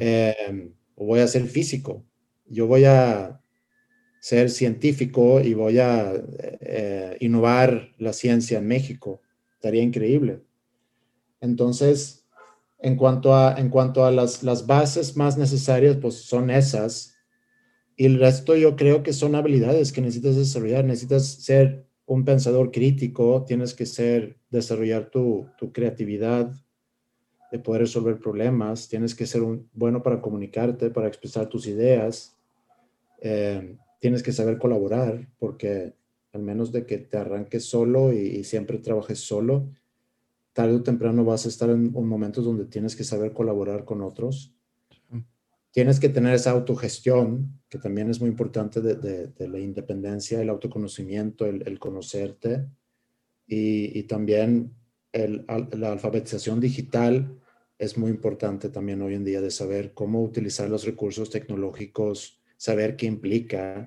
em, 0.01 0.72
voy 0.97 1.20
a 1.20 1.26
ser 1.26 1.47
físico, 1.47 2.05
yo 2.47 2.66
voy 2.66 2.85
a 2.85 3.41
ser 4.20 4.51
científico 4.51 5.41
y 5.41 5.55
voy 5.55 5.78
a 5.78 6.12
eh, 6.61 7.16
innovar 7.20 7.91
la 7.99 8.12
ciencia 8.12 8.59
en 8.59 8.66
México. 8.66 9.20
Estaría 9.55 9.82
increíble. 9.82 10.41
Entonces, 11.41 12.26
en 12.78 12.97
cuanto 12.97 13.35
a, 13.35 13.55
en 13.59 13.68
cuanto 13.68 14.05
a 14.05 14.11
las, 14.11 14.43
las 14.43 14.66
bases 14.66 15.16
más 15.16 15.37
necesarias, 15.37 15.97
pues 16.01 16.14
son 16.14 16.51
esas 16.51 17.14
y 17.97 18.07
el 18.07 18.18
resto 18.18 18.57
yo 18.57 18.76
creo 18.76 19.03
que 19.03 19.12
son 19.12 19.35
habilidades 19.35 19.93
que 19.93 20.01
necesitas 20.01 20.37
desarrollar. 20.37 20.85
Necesitas 20.85 21.26
ser 21.26 21.87
un 22.07 22.24
pensador 22.24 22.70
crítico, 22.70 23.45
tienes 23.47 23.74
que 23.74 23.87
ser, 23.87 24.39
desarrollar 24.51 25.11
tu, 25.11 25.49
tu 25.59 25.72
creatividad 25.72 26.53
de 27.55 27.61
poder 27.61 27.82
resolver 27.82 28.18
problemas, 28.18 28.88
tienes 28.88 29.14
que 29.14 29.26
ser 29.26 29.40
un, 29.40 29.70
bueno 29.74 30.02
para 30.02 30.20
comunicarte, 30.20 30.90
para 30.90 31.07
expresar 31.07 31.48
tus 31.48 31.68
ideas, 31.68 32.36
eh, 33.20 33.76
tienes 34.00 34.24
que 34.24 34.32
saber 34.32 34.59
colaborar, 34.59 35.28
porque 35.38 35.94
al 36.32 36.42
menos 36.42 36.72
de 36.72 36.84
que 36.84 36.98
te 36.98 37.16
arranques 37.16 37.64
solo 37.64 38.12
y, 38.12 38.16
y, 38.16 38.42
siempre 38.42 38.78
trabajes 38.78 39.20
solo, 39.20 39.68
tarde 40.52 40.74
o 40.74 40.82
temprano 40.82 41.24
vas 41.24 41.46
a 41.46 41.48
estar 41.48 41.70
en 41.70 41.92
momentos 41.92 42.44
donde 42.44 42.64
tienes 42.64 42.96
que 42.96 43.05
saber 43.05 43.32
colaborar 43.32 43.84
con 43.84 44.02
otros. 44.02 44.52
Tienes 45.70 46.00
que 46.00 46.09
tener 46.09 46.34
esa 46.34 46.50
autogestión, 46.50 47.61
que 47.68 47.78
también 47.78 48.11
es 48.11 48.20
muy 48.20 48.30
importante 48.30 48.80
de, 48.80 49.48
la 49.48 49.61
independencia, 49.61 50.42
el 50.42 50.48
autoconocimiento, 50.50 51.46
el, 51.46 51.78
conocerte 51.78 52.66
y, 53.46 54.02
también 54.05 54.74
la 55.12 55.92
alfabetización 55.92 56.59
digital 56.59 57.40
es 57.78 57.98
muy 57.98 58.10
importante 58.10 58.68
también 58.68 59.02
hoy 59.02 59.14
en 59.14 59.24
día 59.24 59.40
de 59.40 59.50
saber 59.50 59.92
cómo 59.94 60.22
utilizar 60.22 60.68
los 60.68 60.84
recursos 60.84 61.30
tecnológicos, 61.30 62.40
saber 62.56 62.96
qué 62.96 63.06
implica 63.06 63.86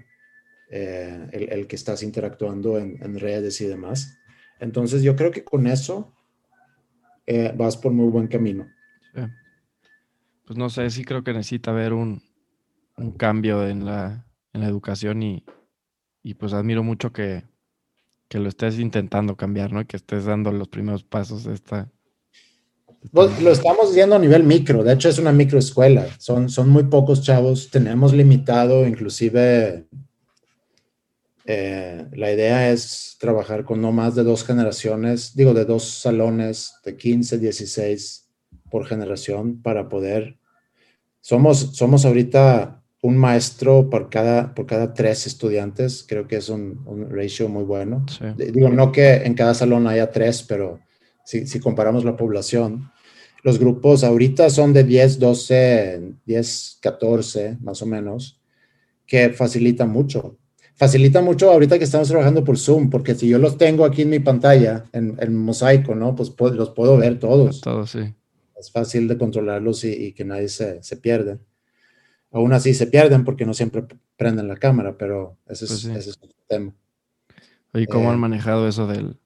eh, 0.70 1.28
el, 1.32 1.68
que 1.68 1.76
estás 1.76 2.04
interactuando 2.04 2.78
en, 2.78 3.20
redes 3.20 3.62
y 3.62 3.66
demás. 3.66 4.18
Entonces 4.60 5.04
yo 5.04 5.16
creo 5.16 5.32
que 5.32 5.44
con 5.44 5.68
eso 5.68 6.14
eh, 7.26 7.54
vas 7.56 7.78
por 7.78 7.94
muy 7.94 8.10
buen 8.10 8.28
camino 8.28 8.68
pues 10.48 10.58
no 10.58 10.70
sé, 10.70 10.90
sí 10.90 11.04
creo 11.04 11.26
que 11.26 11.34
necesita 11.34 11.72
haber 11.72 11.92
un, 11.92 12.24
cambio 13.18 13.68
en 13.68 13.86
la, 13.86 14.26
educación 14.54 15.22
y, 15.22 15.44
pues 16.40 16.54
admiro 16.54 16.84
mucho 16.84 17.12
que, 17.12 17.44
lo 18.32 18.48
estés 18.48 18.80
intentando 18.80 19.36
cambiar, 19.36 19.72
¿no? 19.74 19.86
Que 19.86 19.98
estés 19.98 20.26
dando 20.26 20.52
los 20.52 20.70
primeros 20.70 21.04
pasos 21.04 21.44
de 21.44 21.54
esta... 21.54 21.92
Pues, 23.12 23.42
lo 23.42 23.52
estamos 23.52 23.94
viendo 23.96 24.16
a 24.16 24.20
nivel 24.20 24.44
micro, 24.44 24.84
de 24.84 24.94
hecho 24.94 25.10
es 25.10 25.18
una 25.18 25.32
microescuela, 25.32 26.08
son, 26.20 26.50
son 26.50 26.70
muy 26.70 26.84
pocos 26.84 27.22
chavos, 27.22 27.70
tenemos 27.72 28.14
limitado 28.14 28.86
inclusive 28.86 29.88
eh, 31.50 32.06
la 32.12 32.34
idea 32.34 32.72
es 32.72 33.16
trabajar 33.22 33.64
con 33.64 33.82
no 33.82 33.94
más 33.94 34.16
de 34.16 34.24
dos 34.24 34.44
generaciones, 34.44 35.34
digo, 35.34 35.54
de 35.54 35.64
dos 35.64 35.86
salones 35.86 36.74
de 36.84 36.98
15, 36.98 37.40
16 37.40 38.28
por 38.70 38.86
generación 38.86 39.62
para 39.62 39.88
poder. 39.88 40.38
Somos, 41.22 41.78
somos 41.78 42.06
ahorita 42.06 42.84
un 43.02 43.18
maestro 43.18 43.90
por 43.90 44.10
cada, 44.10 44.54
por 44.54 44.66
cada 44.66 44.94
tres 44.94 45.26
estudiantes. 45.26 46.06
Creo 46.06 46.28
que 46.28 46.36
es 46.36 46.50
un, 46.50 46.84
un 46.86 47.10
ratio 47.10 47.48
muy 47.48 47.64
bueno. 47.64 48.06
Digo, 48.36 48.68
no 48.68 48.92
que 48.92 49.16
en 49.16 49.34
cada 49.34 49.54
salón 49.54 49.88
haya 49.88 50.12
tres, 50.12 50.44
pero 50.44 50.82
si, 51.28 51.46
si 51.46 51.60
comparamos 51.60 52.06
la 52.06 52.16
población, 52.16 52.92
los 53.44 53.60
grupos 53.60 54.04
ahorita 54.04 54.50
son 54.50 54.74
de 54.74 54.84
10, 54.84 55.20
12, 55.20 56.14
10, 56.26 56.78
14, 56.82 57.58
más 57.62 57.82
o 57.82 57.86
menos, 57.86 58.40
que 59.06 59.30
facilita 59.30 59.86
mucho. 59.86 60.38
Facilita 60.76 61.22
mucho 61.22 61.52
ahorita 61.52 61.78
que 61.78 61.84
estamos 61.84 62.08
trabajando 62.08 62.44
por 62.44 62.58
Zoom, 62.58 62.90
porque 62.90 63.16
si 63.16 63.28
yo 63.28 63.40
los 63.40 63.58
tengo 63.58 63.84
aquí 63.84 64.04
en 64.04 64.10
mi 64.10 64.20
pantalla, 64.20 64.86
en, 64.94 65.18
en 65.20 65.36
mosaico, 65.36 65.96
¿no? 65.96 66.16
Pues 66.16 66.32
los 66.54 66.70
puedo 66.72 66.98
ver 66.98 67.20
todos. 67.20 67.62
Todos, 67.62 67.92
sí 67.92 68.14
es 68.58 68.72
fácil 68.72 69.08
de 69.08 69.18
controlarlos 69.18 69.84
y, 69.84 70.14
que 70.14 70.26
nadie 70.26 70.50
se, 70.50 70.82
se, 70.82 70.98
pierde. 70.98 71.40
Aún 72.32 72.54
así 72.54 72.74
se 72.74 72.88
pierden 72.88 73.24
porque 73.24 73.46
no 73.46 73.54
siempre 73.54 73.86
prenden 74.18 74.48
la 74.48 74.58
cámara, 74.58 74.98
pero 74.98 75.38
ese 75.46 75.66
es, 75.66 75.86
pues 75.86 76.08
ese 76.08 76.20
tema. 76.48 76.74
¿Y 77.74 77.86
cómo 77.86 78.10
han 78.10 78.16
eh, 78.16 78.20
manejado 78.20 78.68
eso 78.68 78.88
del, 78.88 79.18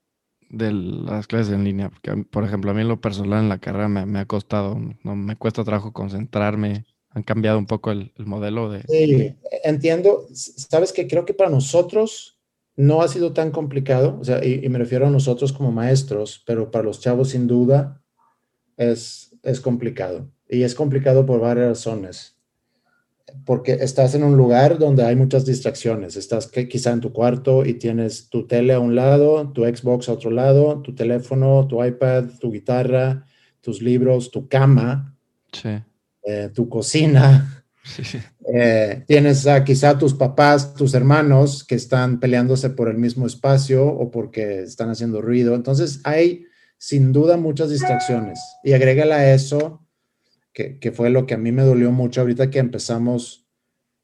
de 0.51 0.71
las 0.71 1.27
clases 1.27 1.53
en 1.53 1.63
línea? 1.63 1.89
Porque, 1.89 2.23
por 2.29 2.43
ejemplo, 2.43 2.71
a 2.71 2.73
mí 2.73 2.83
lo 2.83 3.01
personal 3.01 3.43
en 3.43 3.49
la 3.49 3.59
carrera 3.59 3.87
me, 3.87 4.19
ha 4.19 4.25
costado, 4.25 4.79
no 5.03 5.15
me 5.15 5.35
cuesta 5.35 5.63
trabajo 5.63 5.93
concentrarme. 5.93 6.85
Han 7.09 7.23
cambiado 7.23 7.57
un 7.57 7.65
poco 7.65 7.91
el, 7.91 8.11
modelo 8.17 8.69
de... 8.69 9.35
Entiendo. 9.63 10.27
Sabes 10.33 10.93
que 10.93 11.07
creo 11.07 11.25
que 11.25 11.33
para 11.33 11.49
nosotros 11.49 12.39
no 12.75 13.01
ha 13.01 13.07
sido 13.07 13.33
tan 13.33 13.51
complicado, 13.51 14.17
o 14.19 14.23
sea, 14.23 14.43
y, 14.45 14.61
y 14.63 14.69
me 14.69 14.79
refiero 14.79 15.07
a 15.07 15.09
nosotros 15.09 15.51
como 15.51 15.71
maestros, 15.71 16.41
pero 16.45 16.71
para 16.71 16.85
los 16.85 17.01
chavos 17.01 17.29
sin 17.29 17.47
duda 17.47 18.01
es, 18.77 19.37
es 19.43 19.59
complicado. 19.59 20.29
Y 20.47 20.63
es 20.63 20.75
complicado 20.75 21.25
por 21.25 21.39
varias 21.39 21.67
razones. 21.67 22.40
Porque 23.45 23.73
estás 23.73 24.15
en 24.15 24.23
un 24.23 24.37
lugar 24.37 24.77
donde 24.77 25.03
hay 25.03 25.15
muchas 25.15 25.45
distracciones. 25.45 26.15
Estás 26.15 26.47
quizá 26.47 26.91
en 26.91 27.01
tu 27.01 27.11
cuarto 27.11 27.65
y 27.65 27.75
tienes 27.75 28.29
tu 28.29 28.47
tele 28.47 28.73
a 28.73 28.79
un 28.79 28.95
lado, 28.95 29.51
tu 29.51 29.63
Xbox 29.63 30.09
a 30.09 30.13
otro 30.13 30.31
lado, 30.31 30.81
tu 30.81 30.93
teléfono, 30.95 31.67
tu 31.67 31.83
iPad, 31.83 32.25
tu 32.39 32.51
guitarra, 32.51 33.25
tus 33.61 33.81
libros, 33.81 34.31
tu 34.31 34.47
cama, 34.47 35.15
eh, 36.23 36.49
tu 36.53 36.69
cocina. 36.69 37.57
Eh, 38.53 39.03
tienes 39.07 39.47
a 39.47 39.63
quizá 39.63 39.97
tus 39.97 40.13
papás, 40.13 40.73
tus 40.73 40.93
hermanos 40.93 41.63
que 41.63 41.75
están 41.75 42.19
peleándose 42.19 42.71
por 42.71 42.89
el 42.89 42.97
mismo 42.97 43.25
espacio 43.25 43.87
o 43.87 44.11
porque 44.11 44.63
están 44.63 44.89
haciendo 44.89 45.21
ruido. 45.21 45.55
Entonces 45.55 46.01
hay 46.03 46.45
sin 46.81 47.13
duda 47.13 47.37
muchas 47.37 47.69
distracciones. 47.69 48.39
Y 48.63 48.73
agrégale 48.73 49.13
a 49.13 49.33
eso, 49.33 49.85
que, 50.53 50.91
fue 50.91 51.09
lo 51.09 51.25
que 51.25 51.33
a 51.33 51.37
mí 51.37 51.51
me 51.51 51.63
dolió 51.63 51.91
mucho 51.91 52.21
ahorita 52.21 52.49
que 52.49 52.59
empezamos 52.59 53.47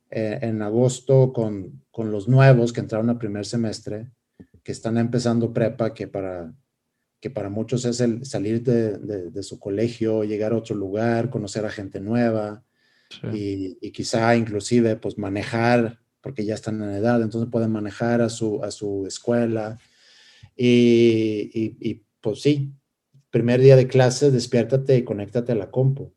eh, 0.09 0.39
en 0.41 0.61
agosto 0.61 1.33
con, 1.33 1.83
los 1.97 2.27
nuevos 2.27 2.73
que 2.73 2.79
entraron 2.79 3.09
al 3.09 3.17
primer 3.17 3.45
semestre, 3.45 4.11
que 4.63 4.71
están 4.71 4.97
empezando 4.97 5.51
prepa, 5.51 5.93
que 5.93 6.07
para, 6.07 6.53
que 7.19 7.31
para 7.31 7.49
muchos 7.49 7.85
es 7.85 7.99
el 8.01 8.23
salir 8.23 8.61
de, 8.63 9.43
su 9.43 9.59
colegio, 9.59 10.23
llegar 10.23 10.53
a 10.53 10.57
otro 10.57 10.75
lugar, 10.75 11.31
conocer 11.31 11.65
a 11.65 11.71
gente 11.71 11.99
nueva 11.99 12.63
y, 13.33 13.91
quizá 13.91 14.35
inclusive 14.35 14.95
pues 14.95 15.17
manejar, 15.17 15.99
porque 16.21 16.45
ya 16.45 16.53
están 16.53 16.83
en 16.83 16.91
edad, 16.91 17.21
entonces 17.21 17.49
pueden 17.49 17.71
manejar 17.71 18.21
a 18.21 18.29
su, 18.29 18.63
a 18.63 18.69
su 18.69 19.05
escuela. 19.07 19.79
Y, 20.55 21.49
y, 21.53 22.05
pues 22.21 22.41
sí, 22.41 22.73
primer 23.31 23.59
día 23.59 23.75
de 23.75 23.87
clase, 23.87 24.29
despiértate 24.29 24.97
y 24.97 25.03
conéctate 25.03 25.53
a 25.53 25.55
la 25.55 25.71
compu. 25.71 26.13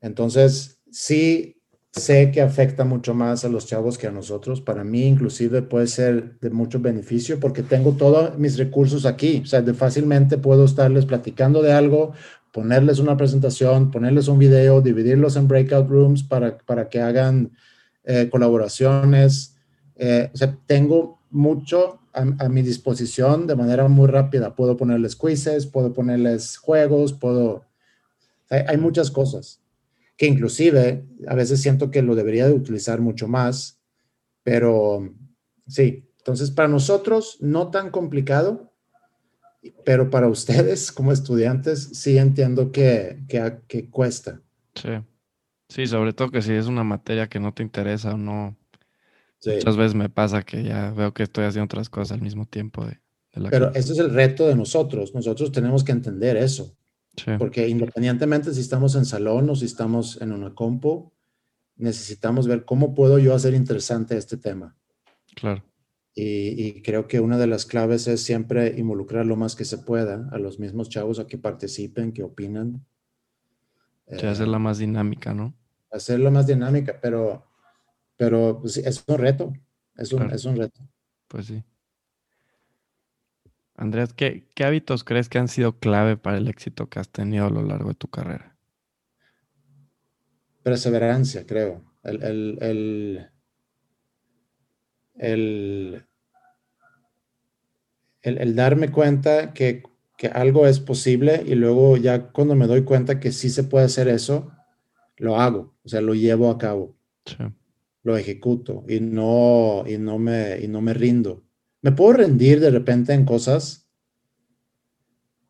Entonces, 0.00 0.80
sí 0.90 1.56
sé 1.92 2.30
que 2.30 2.40
afecta 2.40 2.84
mucho 2.84 3.14
más 3.14 3.44
a 3.44 3.48
los 3.48 3.66
chavos 3.66 3.98
que 3.98 4.06
a 4.06 4.12
nosotros. 4.12 4.60
Para 4.60 4.84
mí, 4.84 5.06
inclusive, 5.06 5.62
puede 5.62 5.86
ser 5.86 6.38
de 6.40 6.50
mucho 6.50 6.80
beneficio 6.80 7.40
porque 7.40 7.62
tengo 7.62 7.92
todos 7.92 8.38
mis 8.38 8.58
recursos 8.58 9.06
aquí. 9.06 9.42
O 9.44 9.46
sea, 9.46 9.62
de 9.62 9.74
fácilmente 9.74 10.38
puedo 10.38 10.64
estarles 10.64 11.06
platicando 11.06 11.62
de 11.62 11.72
algo, 11.72 12.12
ponerles 12.52 12.98
una 12.98 13.16
presentación, 13.16 13.90
ponerles 13.90 14.28
un 14.28 14.38
video, 14.38 14.80
dividirlos 14.80 15.36
en 15.36 15.48
breakout 15.48 15.88
rooms 15.88 16.22
para, 16.22 16.58
para 16.58 16.88
que 16.88 17.00
hagan 17.00 17.52
eh, 18.04 18.28
colaboraciones. 18.30 19.56
Eh, 19.96 20.30
o 20.32 20.36
sea, 20.36 20.56
tengo 20.66 21.20
mucho 21.30 22.00
a, 22.12 22.48
mi 22.48 22.62
disposición 22.62 23.46
de 23.46 23.56
manera 23.56 23.88
muy 23.88 24.08
rápida. 24.08 24.54
Puedo 24.54 24.76
ponerles 24.76 25.16
quizzes, 25.16 25.66
puedo 25.66 25.92
ponerles 25.92 26.56
juegos, 26.56 27.12
puedo... 27.12 27.64
Hay, 28.48 28.78
muchas 28.78 29.12
cosas 29.12 29.60
que 30.20 30.26
inclusive 30.26 31.02
a 31.28 31.34
veces 31.34 31.62
siento 31.62 31.90
que 31.90 32.02
lo 32.02 32.14
debería 32.14 32.46
de 32.46 32.52
utilizar 32.52 33.00
mucho 33.00 33.26
más, 33.26 33.80
pero 34.42 35.14
sí, 35.66 36.10
entonces 36.18 36.50
para 36.50 36.68
nosotros 36.68 37.38
no 37.40 37.70
tan 37.70 37.88
complicado, 37.88 38.70
pero 39.82 40.10
para 40.10 40.28
ustedes 40.28 40.92
como 40.92 41.12
estudiantes 41.12 41.88
sí 41.94 42.18
entiendo 42.18 42.70
que, 42.70 43.24
que, 43.28 43.60
que 43.66 43.88
cuesta. 43.88 44.42
Sí. 44.74 44.90
Sí, 45.70 45.86
sobre 45.86 46.12
todo 46.12 46.30
que 46.30 46.42
si 46.42 46.52
es 46.52 46.66
una 46.66 46.84
materia 46.84 47.26
que 47.26 47.40
no 47.40 47.54
te 47.54 47.62
interesa 47.62 48.12
o 48.12 48.18
no. 48.18 48.54
Muchas 49.46 49.78
veces 49.78 49.94
me 49.94 50.10
pasa 50.10 50.42
que 50.42 50.62
ya 50.64 50.90
veo 50.90 51.14
que 51.14 51.22
estoy 51.22 51.46
haciendo 51.46 51.64
otras 51.64 51.88
cosas 51.88 52.12
al 52.12 52.20
mismo 52.20 52.44
tiempo 52.44 52.84
de, 52.84 53.00
la 53.32 53.48
Pero 53.48 53.70
ese 53.70 53.94
es 53.94 53.98
el 53.98 54.12
reto 54.12 54.46
de 54.46 54.54
nosotros. 54.54 55.14
Nosotros 55.14 55.50
tenemos 55.50 55.82
que 55.82 55.92
entender 55.92 56.36
eso. 56.36 56.76
Porque 57.38 57.68
independientemente 57.68 58.52
si 58.54 58.60
estamos 58.60 58.94
en 58.94 59.04
salón 59.04 59.48
o 59.50 59.56
si 59.56 59.66
estamos 59.66 60.20
en 60.20 60.32
una 60.32 60.54
compu, 60.54 61.12
necesitamos 61.76 62.46
ver 62.46 62.64
cómo 62.64 62.94
puedo 62.94 63.18
yo 63.18 63.34
hacer 63.34 63.54
interesante 63.54 64.16
este 64.16 64.36
tema. 64.36 64.76
Claro. 65.34 65.64
Y, 66.14 66.82
creo 66.82 67.06
que 67.06 67.20
una 67.20 67.38
de 67.38 67.46
las 67.46 67.64
claves 67.64 68.06
es 68.06 68.22
siempre 68.22 68.78
involucrar 68.78 69.24
lo 69.24 69.36
más 69.36 69.56
que 69.56 69.64
se 69.64 69.78
pueda 69.78 70.28
a 70.32 70.38
los 70.38 70.58
mismos 70.58 70.88
chavos 70.90 71.18
a 71.18 71.26
que 71.26 71.38
participen, 71.38 72.12
que 72.12 72.22
opinan. 72.22 72.84
Que 74.18 74.26
hacerla 74.26 74.58
más 74.58 74.78
dinámica, 74.78 75.32
¿no? 75.32 75.54
Hacerlo 75.90 76.30
más 76.30 76.46
dinámica, 76.46 76.98
pero, 77.00 77.46
pero 78.16 78.58
pues, 78.60 78.76
es 78.76 79.02
un 79.06 79.18
reto. 79.18 79.52
Es 79.96 80.12
un, 80.12 80.30
es 80.30 80.44
un 80.44 80.56
reto. 80.56 80.80
Pues 81.28 81.46
sí. 81.46 81.62
Andrés, 83.80 84.12
¿qué, 84.12 84.44
hábitos 84.62 85.04
crees 85.04 85.30
que 85.30 85.38
han 85.38 85.48
sido 85.48 85.78
clave 85.78 86.18
para 86.18 86.36
el 86.36 86.48
éxito 86.48 86.90
que 86.90 86.98
has 86.98 87.08
tenido 87.08 87.46
a 87.46 87.50
lo 87.50 87.62
largo 87.62 87.88
de 87.88 87.94
tu 87.94 88.08
carrera? 88.08 88.54
Perseverancia, 90.62 91.46
creo. 91.46 91.82
El, 92.02 92.22
el, 92.22 93.30
el, 95.16 96.04
el 98.22 98.54
darme 98.54 98.90
cuenta 98.90 99.54
que, 99.54 99.82
algo 100.34 100.66
es 100.66 100.78
posible 100.78 101.42
y 101.46 101.54
luego 101.54 101.96
ya 101.96 102.32
cuando 102.32 102.54
me 102.54 102.66
doy 102.66 102.84
cuenta 102.84 103.18
que 103.18 103.32
sí 103.32 103.48
se 103.48 103.64
puede 103.64 103.86
hacer 103.86 104.08
eso, 104.08 104.52
lo 105.16 105.40
hago, 105.40 105.74
o 105.82 105.88
sea, 105.88 106.02
lo 106.02 106.12
llevo 106.12 106.50
a 106.50 106.58
cabo. 106.58 106.98
Lo 108.02 108.18
ejecuto 108.18 108.84
y 108.86 109.00
no, 109.00 109.84
y, 109.86 109.96
no 109.96 110.18
me, 110.18 110.60
y 110.60 110.68
no 110.68 110.82
me 110.82 110.92
rindo. 110.92 111.42
Me 111.82 111.92
puedo 111.92 112.14
rendir 112.14 112.60
de 112.60 112.70
repente 112.70 113.14
en 113.14 113.24
cosas, 113.24 113.88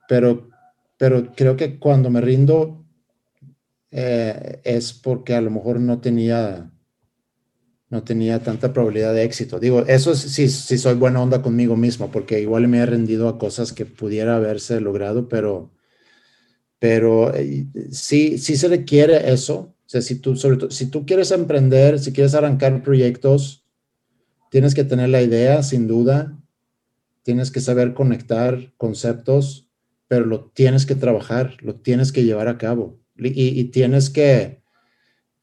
pero, 0.09 0.49
pero 0.97 1.33
creo 1.35 1.57
que 1.57 1.79
cuando 1.79 2.11
me 2.11 2.21
rindo 2.21 2.85
eh, 3.91 4.61
es 4.65 4.93
porque 4.93 5.35
a 5.35 5.41
lo 5.41 5.51
mejor 5.51 5.81
no 5.81 6.01
tenía, 6.01 6.71
no 7.89 8.05
tenía 8.05 8.41
tanta 8.41 8.73
probabilidad 8.73 9.15
de 9.15 9.25
éxito. 9.25 9.59
Digo, 9.59 9.85
eso 9.87 10.15
sí, 10.15 10.49
sí 10.49 10.79
soy 10.79 10.95
buena 10.95 11.21
onda 11.21 11.43
conmigo 11.43 11.77
mismo, 11.77 12.11
porque 12.11 12.41
igual 12.41 12.69
me 12.69 12.79
he 12.79 12.87
rendido 12.87 13.29
a 13.29 13.39
cosas 13.39 13.73
que 13.73 13.87
pudiera 13.87 14.37
haberse 14.37 14.81
logrado, 14.81 15.29
pero, 15.29 15.73
pero 16.79 17.35
eh, 17.35 17.67
sí, 17.91 18.39
sí 18.39 18.57
se 18.57 18.69
requiere 18.69 19.33
eso. 19.33 19.57
O 19.57 19.89
sea, 19.89 20.03
si 20.03 20.21
tú, 20.21 20.37
sobre 20.37 20.57
todo, 20.57 20.71
si 20.71 20.87
tú 20.87 21.05
quieres 21.05 21.33
emprender, 21.33 21.99
si 21.99 22.13
quieres 22.13 22.35
arrancar 22.35 22.81
proyectos, 22.83 23.60
tienes 24.51 24.75
que 24.75 24.85
tener 24.85 25.09
la 25.09 25.23
idea, 25.23 25.63
sin 25.63 25.87
duda. 25.89 26.39
Tienes 27.23 27.51
que 27.51 27.61
saber 27.61 27.95
conectar 27.95 28.73
conceptos, 28.77 29.69
pero 30.09 30.27
lo 30.27 30.51
tienes 30.51 30.85
que 30.85 30.95
trabajar, 30.95 31.57
lo 31.61 31.77
tienes 31.77 32.13
que 32.13 32.25
llevar 32.25 32.49
a 32.49 32.59
cabo. 32.59 32.99
Y, 33.17 33.65
tienes 33.65 34.11
que, 34.11 34.63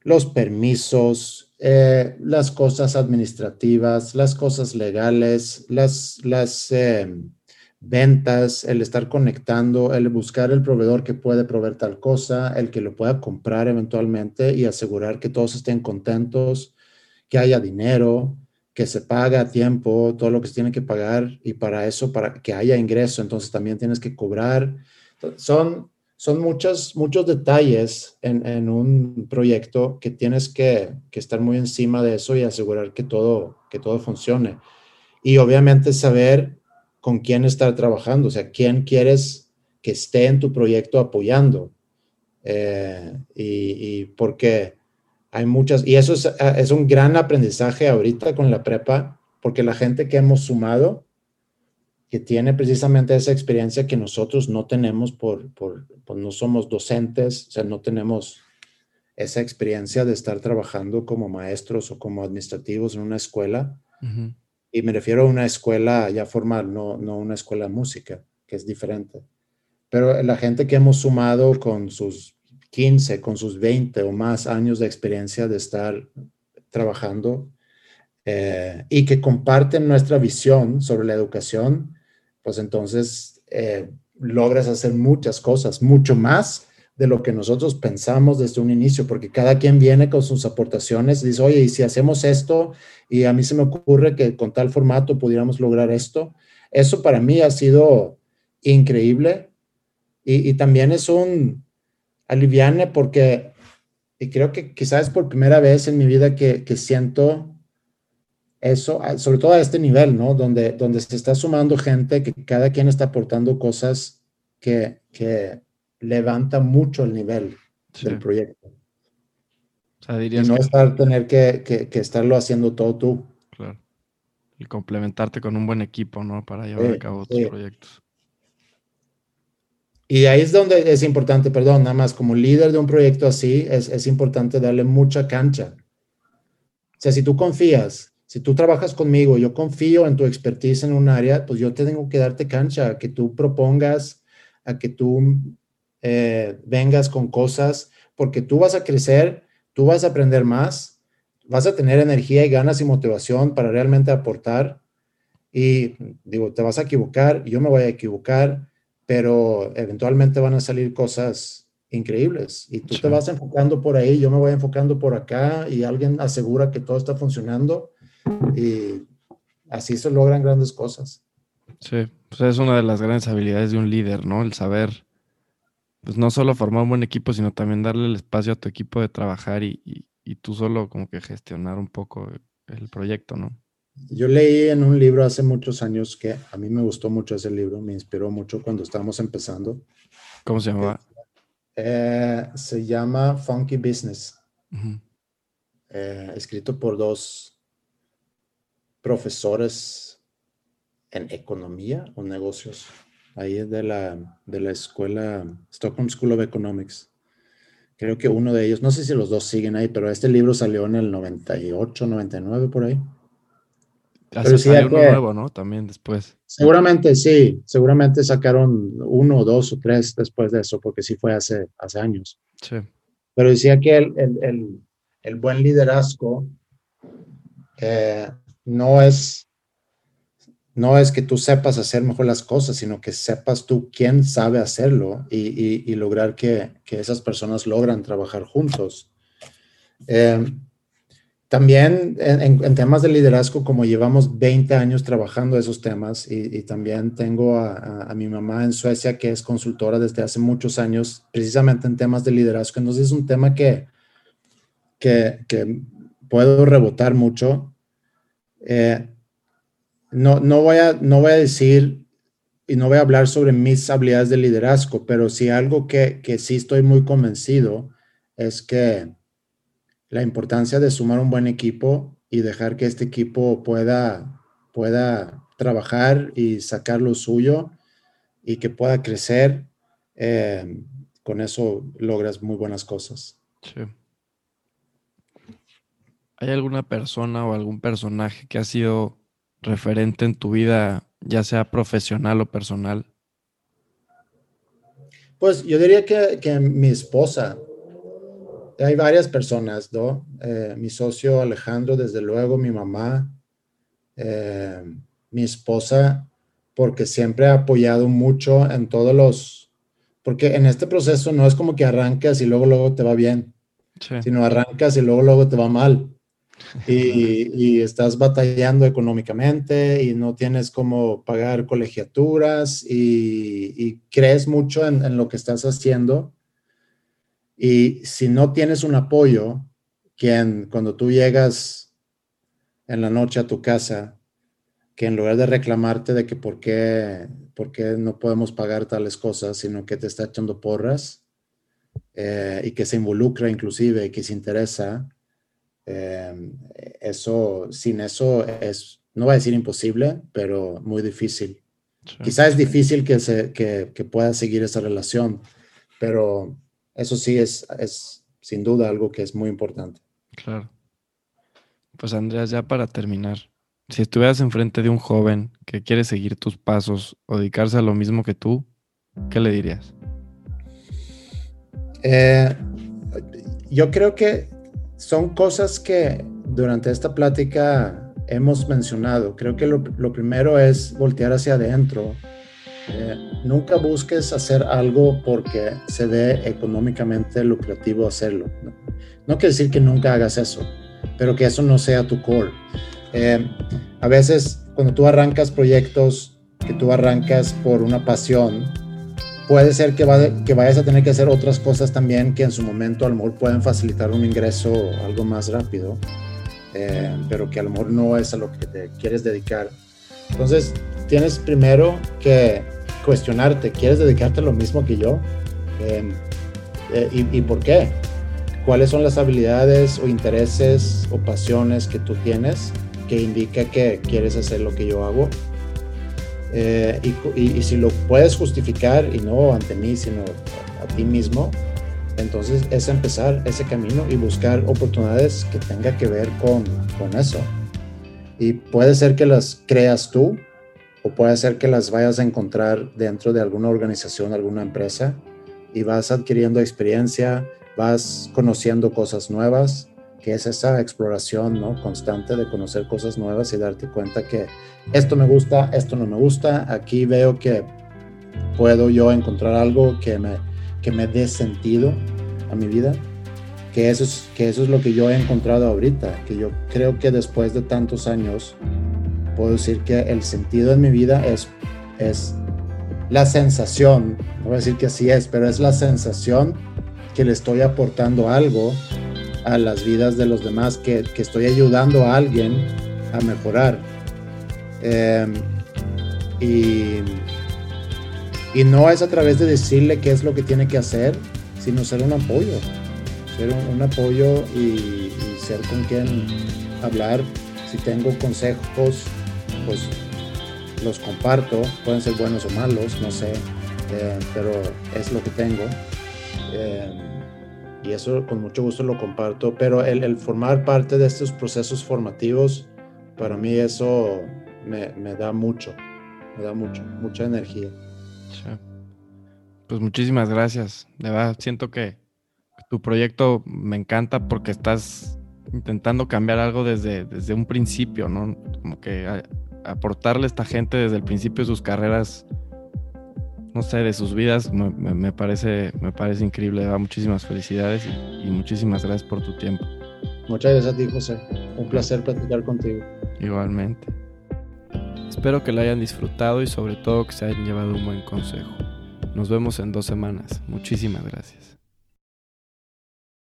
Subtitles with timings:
[0.02, 7.14] los permisos, eh, las cosas administrativas, las cosas legales, las, las eh,
[7.80, 12.82] ventas, el estar conectando, el buscar el proveedor que puede proveer tal cosa, el que
[12.82, 16.76] lo pueda comprar eventualmente y asegurar que todos estén contentos,
[17.30, 18.38] que haya dinero,
[18.78, 22.12] que se paga a tiempo todo lo que se tiene que pagar y para eso,
[22.12, 24.78] para que haya ingreso, entonces también tienes que cobrar.
[25.36, 31.58] Son, son muchos, muchos detalles en, en un proyecto que tienes que, que, estar muy
[31.58, 34.60] encima de eso y asegurar que todo, que todo funcione.
[35.24, 36.60] Y obviamente saber
[37.00, 39.52] con quién estar trabajando, o sea, quién quieres
[39.82, 41.72] que esté en tu proyecto apoyando.
[42.44, 44.77] Eh, y, y porque
[45.38, 49.76] hay muchas, y eso ah, es, un gran aprendizaje ahorita con la prepa, porque la
[49.76, 51.06] gente que hemos sumado,
[52.10, 57.50] que tiene precisamente esa experiencia que nosotros no tenemos por, por, pues no somos docentes,
[57.50, 58.42] o sea, no tenemos
[59.16, 63.80] esa experiencia de estar trabajando como maestros o como administrativos en una escuela.
[64.72, 68.56] Y me refiero a una escuela ya formal, no, no una escuela de música, que
[68.56, 69.24] es diferente.
[69.90, 72.37] Pero la gente que hemos sumado con sus
[72.70, 76.08] 15, con sus 20 o más años de experiencia de estar
[76.70, 77.50] trabajando
[78.26, 81.96] eh, y que comparten nuestra visión sobre la educación,
[82.44, 83.90] pues entonces eh,
[84.20, 89.32] logras hacer muchas cosas, mucho más de lo que nosotros pensamos desde un inicio, porque
[89.32, 92.74] cada quien viene con sus aportaciones, dice, oye, y si hacemos esto,
[93.08, 96.34] y a mí se me ocurre que con tal formato pudiéramos lograr esto,
[96.72, 98.18] eso para mí ha sido
[98.62, 99.52] increíble
[100.30, 101.64] y también es un,
[102.28, 103.54] aliviane porque
[104.20, 107.56] y creo que quizás es por primera vez en mi vida que, siento
[108.60, 110.34] eso, sobre todo a este nivel, ¿no?
[110.34, 114.24] Donde, donde se está sumando gente, que cada quien está aportando cosas
[114.60, 115.62] que, que
[116.00, 117.58] levanta mucho el nivel
[118.02, 118.70] del proyecto.
[120.00, 123.26] O sea, y no estar, tener que, que, estarlo haciendo todo tú.
[123.52, 123.78] Claro.
[124.58, 126.44] Y complementarte con un buen equipo, ¿no?
[126.44, 128.02] Para llevar a cabo tus proyectos.
[130.08, 133.68] Y ahí es donde es importante, perdón, nada más como líder de un proyecto así,
[133.70, 135.76] es, es, importante darle mucha cancha.
[136.24, 140.94] O sea, si tú confías, si tú trabajas conmigo, yo confío en tu expertise en
[140.94, 144.24] un área, pues yo tengo que darte cancha, a que tú propongas,
[144.64, 145.42] a que tú
[146.02, 149.44] eh, vengas con cosas, porque tú vas a crecer,
[149.74, 151.02] tú vas a aprender más,
[151.46, 154.82] vas a tener energía y ganas y motivación para realmente aportar.
[155.52, 158.70] Y digo, te vas a equivocar, yo me voy a equivocar
[159.08, 164.30] pero eventualmente van a salir cosas increíbles y tú te vas enfocando por ahí, yo
[164.30, 167.92] me voy enfocando por acá y alguien asegura que todo está funcionando
[168.56, 169.04] y
[169.70, 171.24] así se logran grandes cosas.
[171.80, 174.42] Sí, pues es una de las grandes habilidades de un líder, ¿no?
[174.42, 175.06] El saber,
[176.02, 179.00] pues no solo formar un buen equipo, sino también darle el espacio a tu equipo
[179.00, 179.82] de trabajar y,
[180.26, 182.30] y tú solo como que gestionar un poco
[182.68, 183.58] el proyecto, ¿no?
[184.10, 187.52] Yo leí en un libro hace muchos años que a mí me gustó mucho ese
[187.52, 189.82] libro, me inspiró mucho cuando estábamos empezando.
[190.44, 191.00] ¿Cómo se llamaba?
[191.76, 194.36] Eh, se llama Funky Business.
[195.90, 197.58] eh, escrito por dos
[199.02, 200.22] profesores
[201.12, 202.88] en economía o negocios,
[203.36, 207.10] ahí es de la, de la escuela Stockholm School of Economics.
[207.96, 210.54] Creo que uno de ellos, no sé si los dos siguen ahí, pero este libro
[210.54, 213.00] salió en el 98, 99 por ahí.
[214.30, 215.50] Pero sí uno nuevo, ¿no?
[215.50, 216.38] También después.
[216.46, 221.68] Seguramente sí, seguramente sacaron uno, dos o tres después de eso, porque sí fue hace,
[221.78, 222.40] hace años.
[222.62, 222.78] Sí.
[223.34, 224.82] Pero decía que el, el,
[225.22, 226.48] el, buen liderazgo
[227.80, 228.30] eh,
[228.66, 229.48] no es
[230.74, 234.60] no es que tú sepas hacer mejor las cosas, sino que sepas tú quién sabe
[234.60, 239.10] hacerlo y, y, lograr que, que, esas personas logran trabajar juntos.
[240.06, 240.46] Eh,
[241.50, 247.58] también en, temas de liderazgo, como llevamos 20 años trabajando esos temas y, también tengo
[247.58, 252.26] a, mi mamá en Suecia que es consultora desde hace muchos años precisamente en temas
[252.26, 252.80] de liderazgo.
[252.80, 253.88] Entonces es un tema que,
[255.00, 255.46] que,
[256.30, 257.74] puedo rebotar mucho.
[258.66, 259.08] Eh,
[260.12, 262.06] no, no, voy a, no voy a decir
[262.68, 266.40] y no voy a hablar sobre mis habilidades de liderazgo, pero sí algo que, que
[266.40, 267.90] sí estoy muy convencido
[268.36, 269.16] es que
[270.10, 274.42] la importancia de sumar un buen equipo y dejar que este equipo pueda,
[274.74, 277.72] pueda trabajar y sacar lo suyo
[278.44, 279.66] y que pueda crecer,
[280.16, 280.84] eh,
[281.24, 283.40] con eso logras muy buenas cosas.
[283.62, 283.82] Sí.
[286.38, 289.18] ¿Hay alguna persona o algún personaje que ha sido
[289.62, 293.06] referente en tu vida, ya sea profesional o personal?
[295.40, 297.58] Pues yo diría que, que mi esposa,
[298.80, 300.26] hay varias personas, ¿no?
[300.42, 303.32] Eh, mi socio Alejandro, desde luego, mi mamá,
[304.16, 304.84] eh,
[305.32, 306.28] mi esposa,
[306.76, 309.72] porque siempre ha apoyado mucho en todos los,
[310.24, 313.54] porque en este proceso no es como que arrancas y luego luego te va bien,
[314.22, 316.10] sino arrancas y luego luego te va mal.
[316.88, 325.18] Y, estás batallando económicamente y no tienes cómo pagar colegiaturas y, crees mucho en, en,
[325.18, 326.34] lo que estás haciendo
[327.58, 329.66] y si no tienes un apoyo,
[330.16, 331.96] quien cuando tú llegas
[332.86, 334.20] en la noche a tu casa,
[334.96, 339.18] que en lugar de reclamarte de que por qué, por qué no podemos pagar tales
[339.18, 341.24] cosas, sino que te está echando porras
[342.14, 345.10] eh, y que se involucra inclusive y que se interesa,
[345.86, 346.52] eh,
[347.02, 351.62] eso, sin eso es, no voy a decir imposible, pero muy difícil.
[352.24, 355.42] Quizás es difícil que, se, que, que pueda seguir esa relación,
[356.00, 356.58] pero
[356.98, 360.02] eso sí es, es sin duda algo que es muy importante.
[360.32, 360.70] Claro.
[361.96, 363.38] Pues Andreas, ya para terminar,
[363.90, 367.96] si estuvieras enfrente de un joven que quiere seguir tus pasos o dedicarse a lo
[367.96, 368.66] mismo que tú,
[369.30, 369.94] ¿qué le dirías?
[372.04, 372.56] Eh,
[373.70, 374.50] yo creo que
[374.98, 379.36] son cosas que durante esta plática hemos mencionado.
[379.36, 382.16] Creo que lo, lo primero es voltear hacia adentro
[382.90, 388.46] eh, nunca busques hacer algo porque se ve económicamente lucrativo hacerlo.
[389.26, 390.62] No, quiere decir que nunca hagas eso,
[391.18, 392.52] pero que eso no sea tu core.
[393.14, 393.46] Eh,
[394.00, 398.66] a veces cuando tú arrancas proyectos, que tú arrancas por una pasión,
[399.48, 400.06] puede ser que,
[400.46, 403.16] que vayas a tener que hacer otras cosas también que en su momento a lo
[403.16, 405.98] mejor pueden facilitar un ingreso algo más rápido,
[406.74, 409.70] eh, pero que a lo mejor no es a lo que te quieres dedicar.
[410.30, 410.74] Entonces,
[411.08, 412.62] tienes primero que
[413.08, 415.20] cuestionarte, ¿quieres dedicarte a lo mismo que yo?
[415.80, 416.12] Em,
[416.94, 417.88] eh, y, por qué?
[418.66, 422.74] ¿Cuáles son las habilidades o intereses o pasiones que tú tienes
[423.08, 425.30] que indica que quieres hacer lo que yo hago?
[426.52, 427.00] Eh,
[427.36, 430.24] y, si lo puedes justificar y no ante mí, sino
[430.84, 431.50] a, ti mismo,
[432.18, 436.66] entonces es empezar ese camino y buscar oportunidades que tenga que ver con,
[437.00, 437.40] con eso.
[438.38, 440.38] Y puede ser que las creas tú,
[441.08, 445.16] o puede ser que las vayas a encontrar dentro de alguna organización, alguna empresa,
[445.74, 447.48] y vas adquiriendo experiencia,
[447.78, 449.88] vas conociendo cosas nuevas,
[450.22, 451.82] que es esa exploración ¿no?
[451.82, 454.48] constante de conocer cosas nuevas y darte cuenta que
[454.92, 457.64] esto me gusta, esto no me gusta, aquí veo que
[458.58, 460.36] puedo yo encontrar algo que me,
[460.82, 461.94] que me dé sentido
[462.52, 462.92] a mi vida,
[463.74, 467.00] que eso, es, que eso es lo que yo he encontrado ahorita, que yo creo
[467.00, 468.58] que después de tantos años
[469.38, 471.48] puedo decir que el sentido de mi vida es,
[472.00, 472.36] es
[473.10, 476.56] la sensación, no voy a decir que así es, pero es la sensación
[477.16, 478.74] que le estoy aportando algo
[479.46, 482.68] a las vidas de los demás, que, que estoy ayudando a alguien
[483.14, 483.80] a mejorar.
[484.82, 485.34] Em,
[486.42, 487.02] y,
[488.54, 491.16] y no es a través de decirle qué es lo que tiene que hacer,
[491.60, 492.60] sino ser un apoyo.
[493.38, 496.26] ser un, apoyo y, ser con quien
[496.82, 497.22] hablar.
[497.70, 499.04] Si tengo consejos,
[499.68, 499.88] pues
[500.84, 503.34] los comparto, pueden ser buenos o malos, no sé,
[503.92, 504.52] eh, pero
[504.96, 505.64] es lo que tengo.
[506.54, 506.92] Eh,
[507.84, 512.68] y eso con mucho gusto lo comparto, pero el, formar parte de estos procesos formativos,
[513.18, 514.22] para mí eso
[514.66, 515.76] me, me da mucho,
[516.38, 517.70] me da mucho, mucha energía.
[519.68, 520.88] Pues muchísimas gracias.
[520.98, 521.98] De verdad, siento que
[522.70, 525.20] tu proyecto me encanta porque estás
[525.54, 528.36] intentando cambiar algo desde, desde un principio, ¿no?
[528.62, 529.24] Como que
[529.64, 532.26] aportarle a esta gente desde el principio de sus carreras,
[533.54, 536.66] no sé, de sus vidas, me, parece, me parece increíble.
[536.66, 539.66] De muchísimas felicidades y, y muchísimas gracias por tu tiempo.
[540.30, 541.20] Muchas gracias a ti, José.
[541.58, 542.84] Un placer platicar contigo.
[543.20, 543.88] Igualmente.
[545.10, 548.52] Espero que lo hayan disfrutado y sobre todo que se hayan llevado un buen consejo.
[549.16, 550.44] Nos vemos en dos semanas.
[550.48, 551.47] Muchísimas gracias.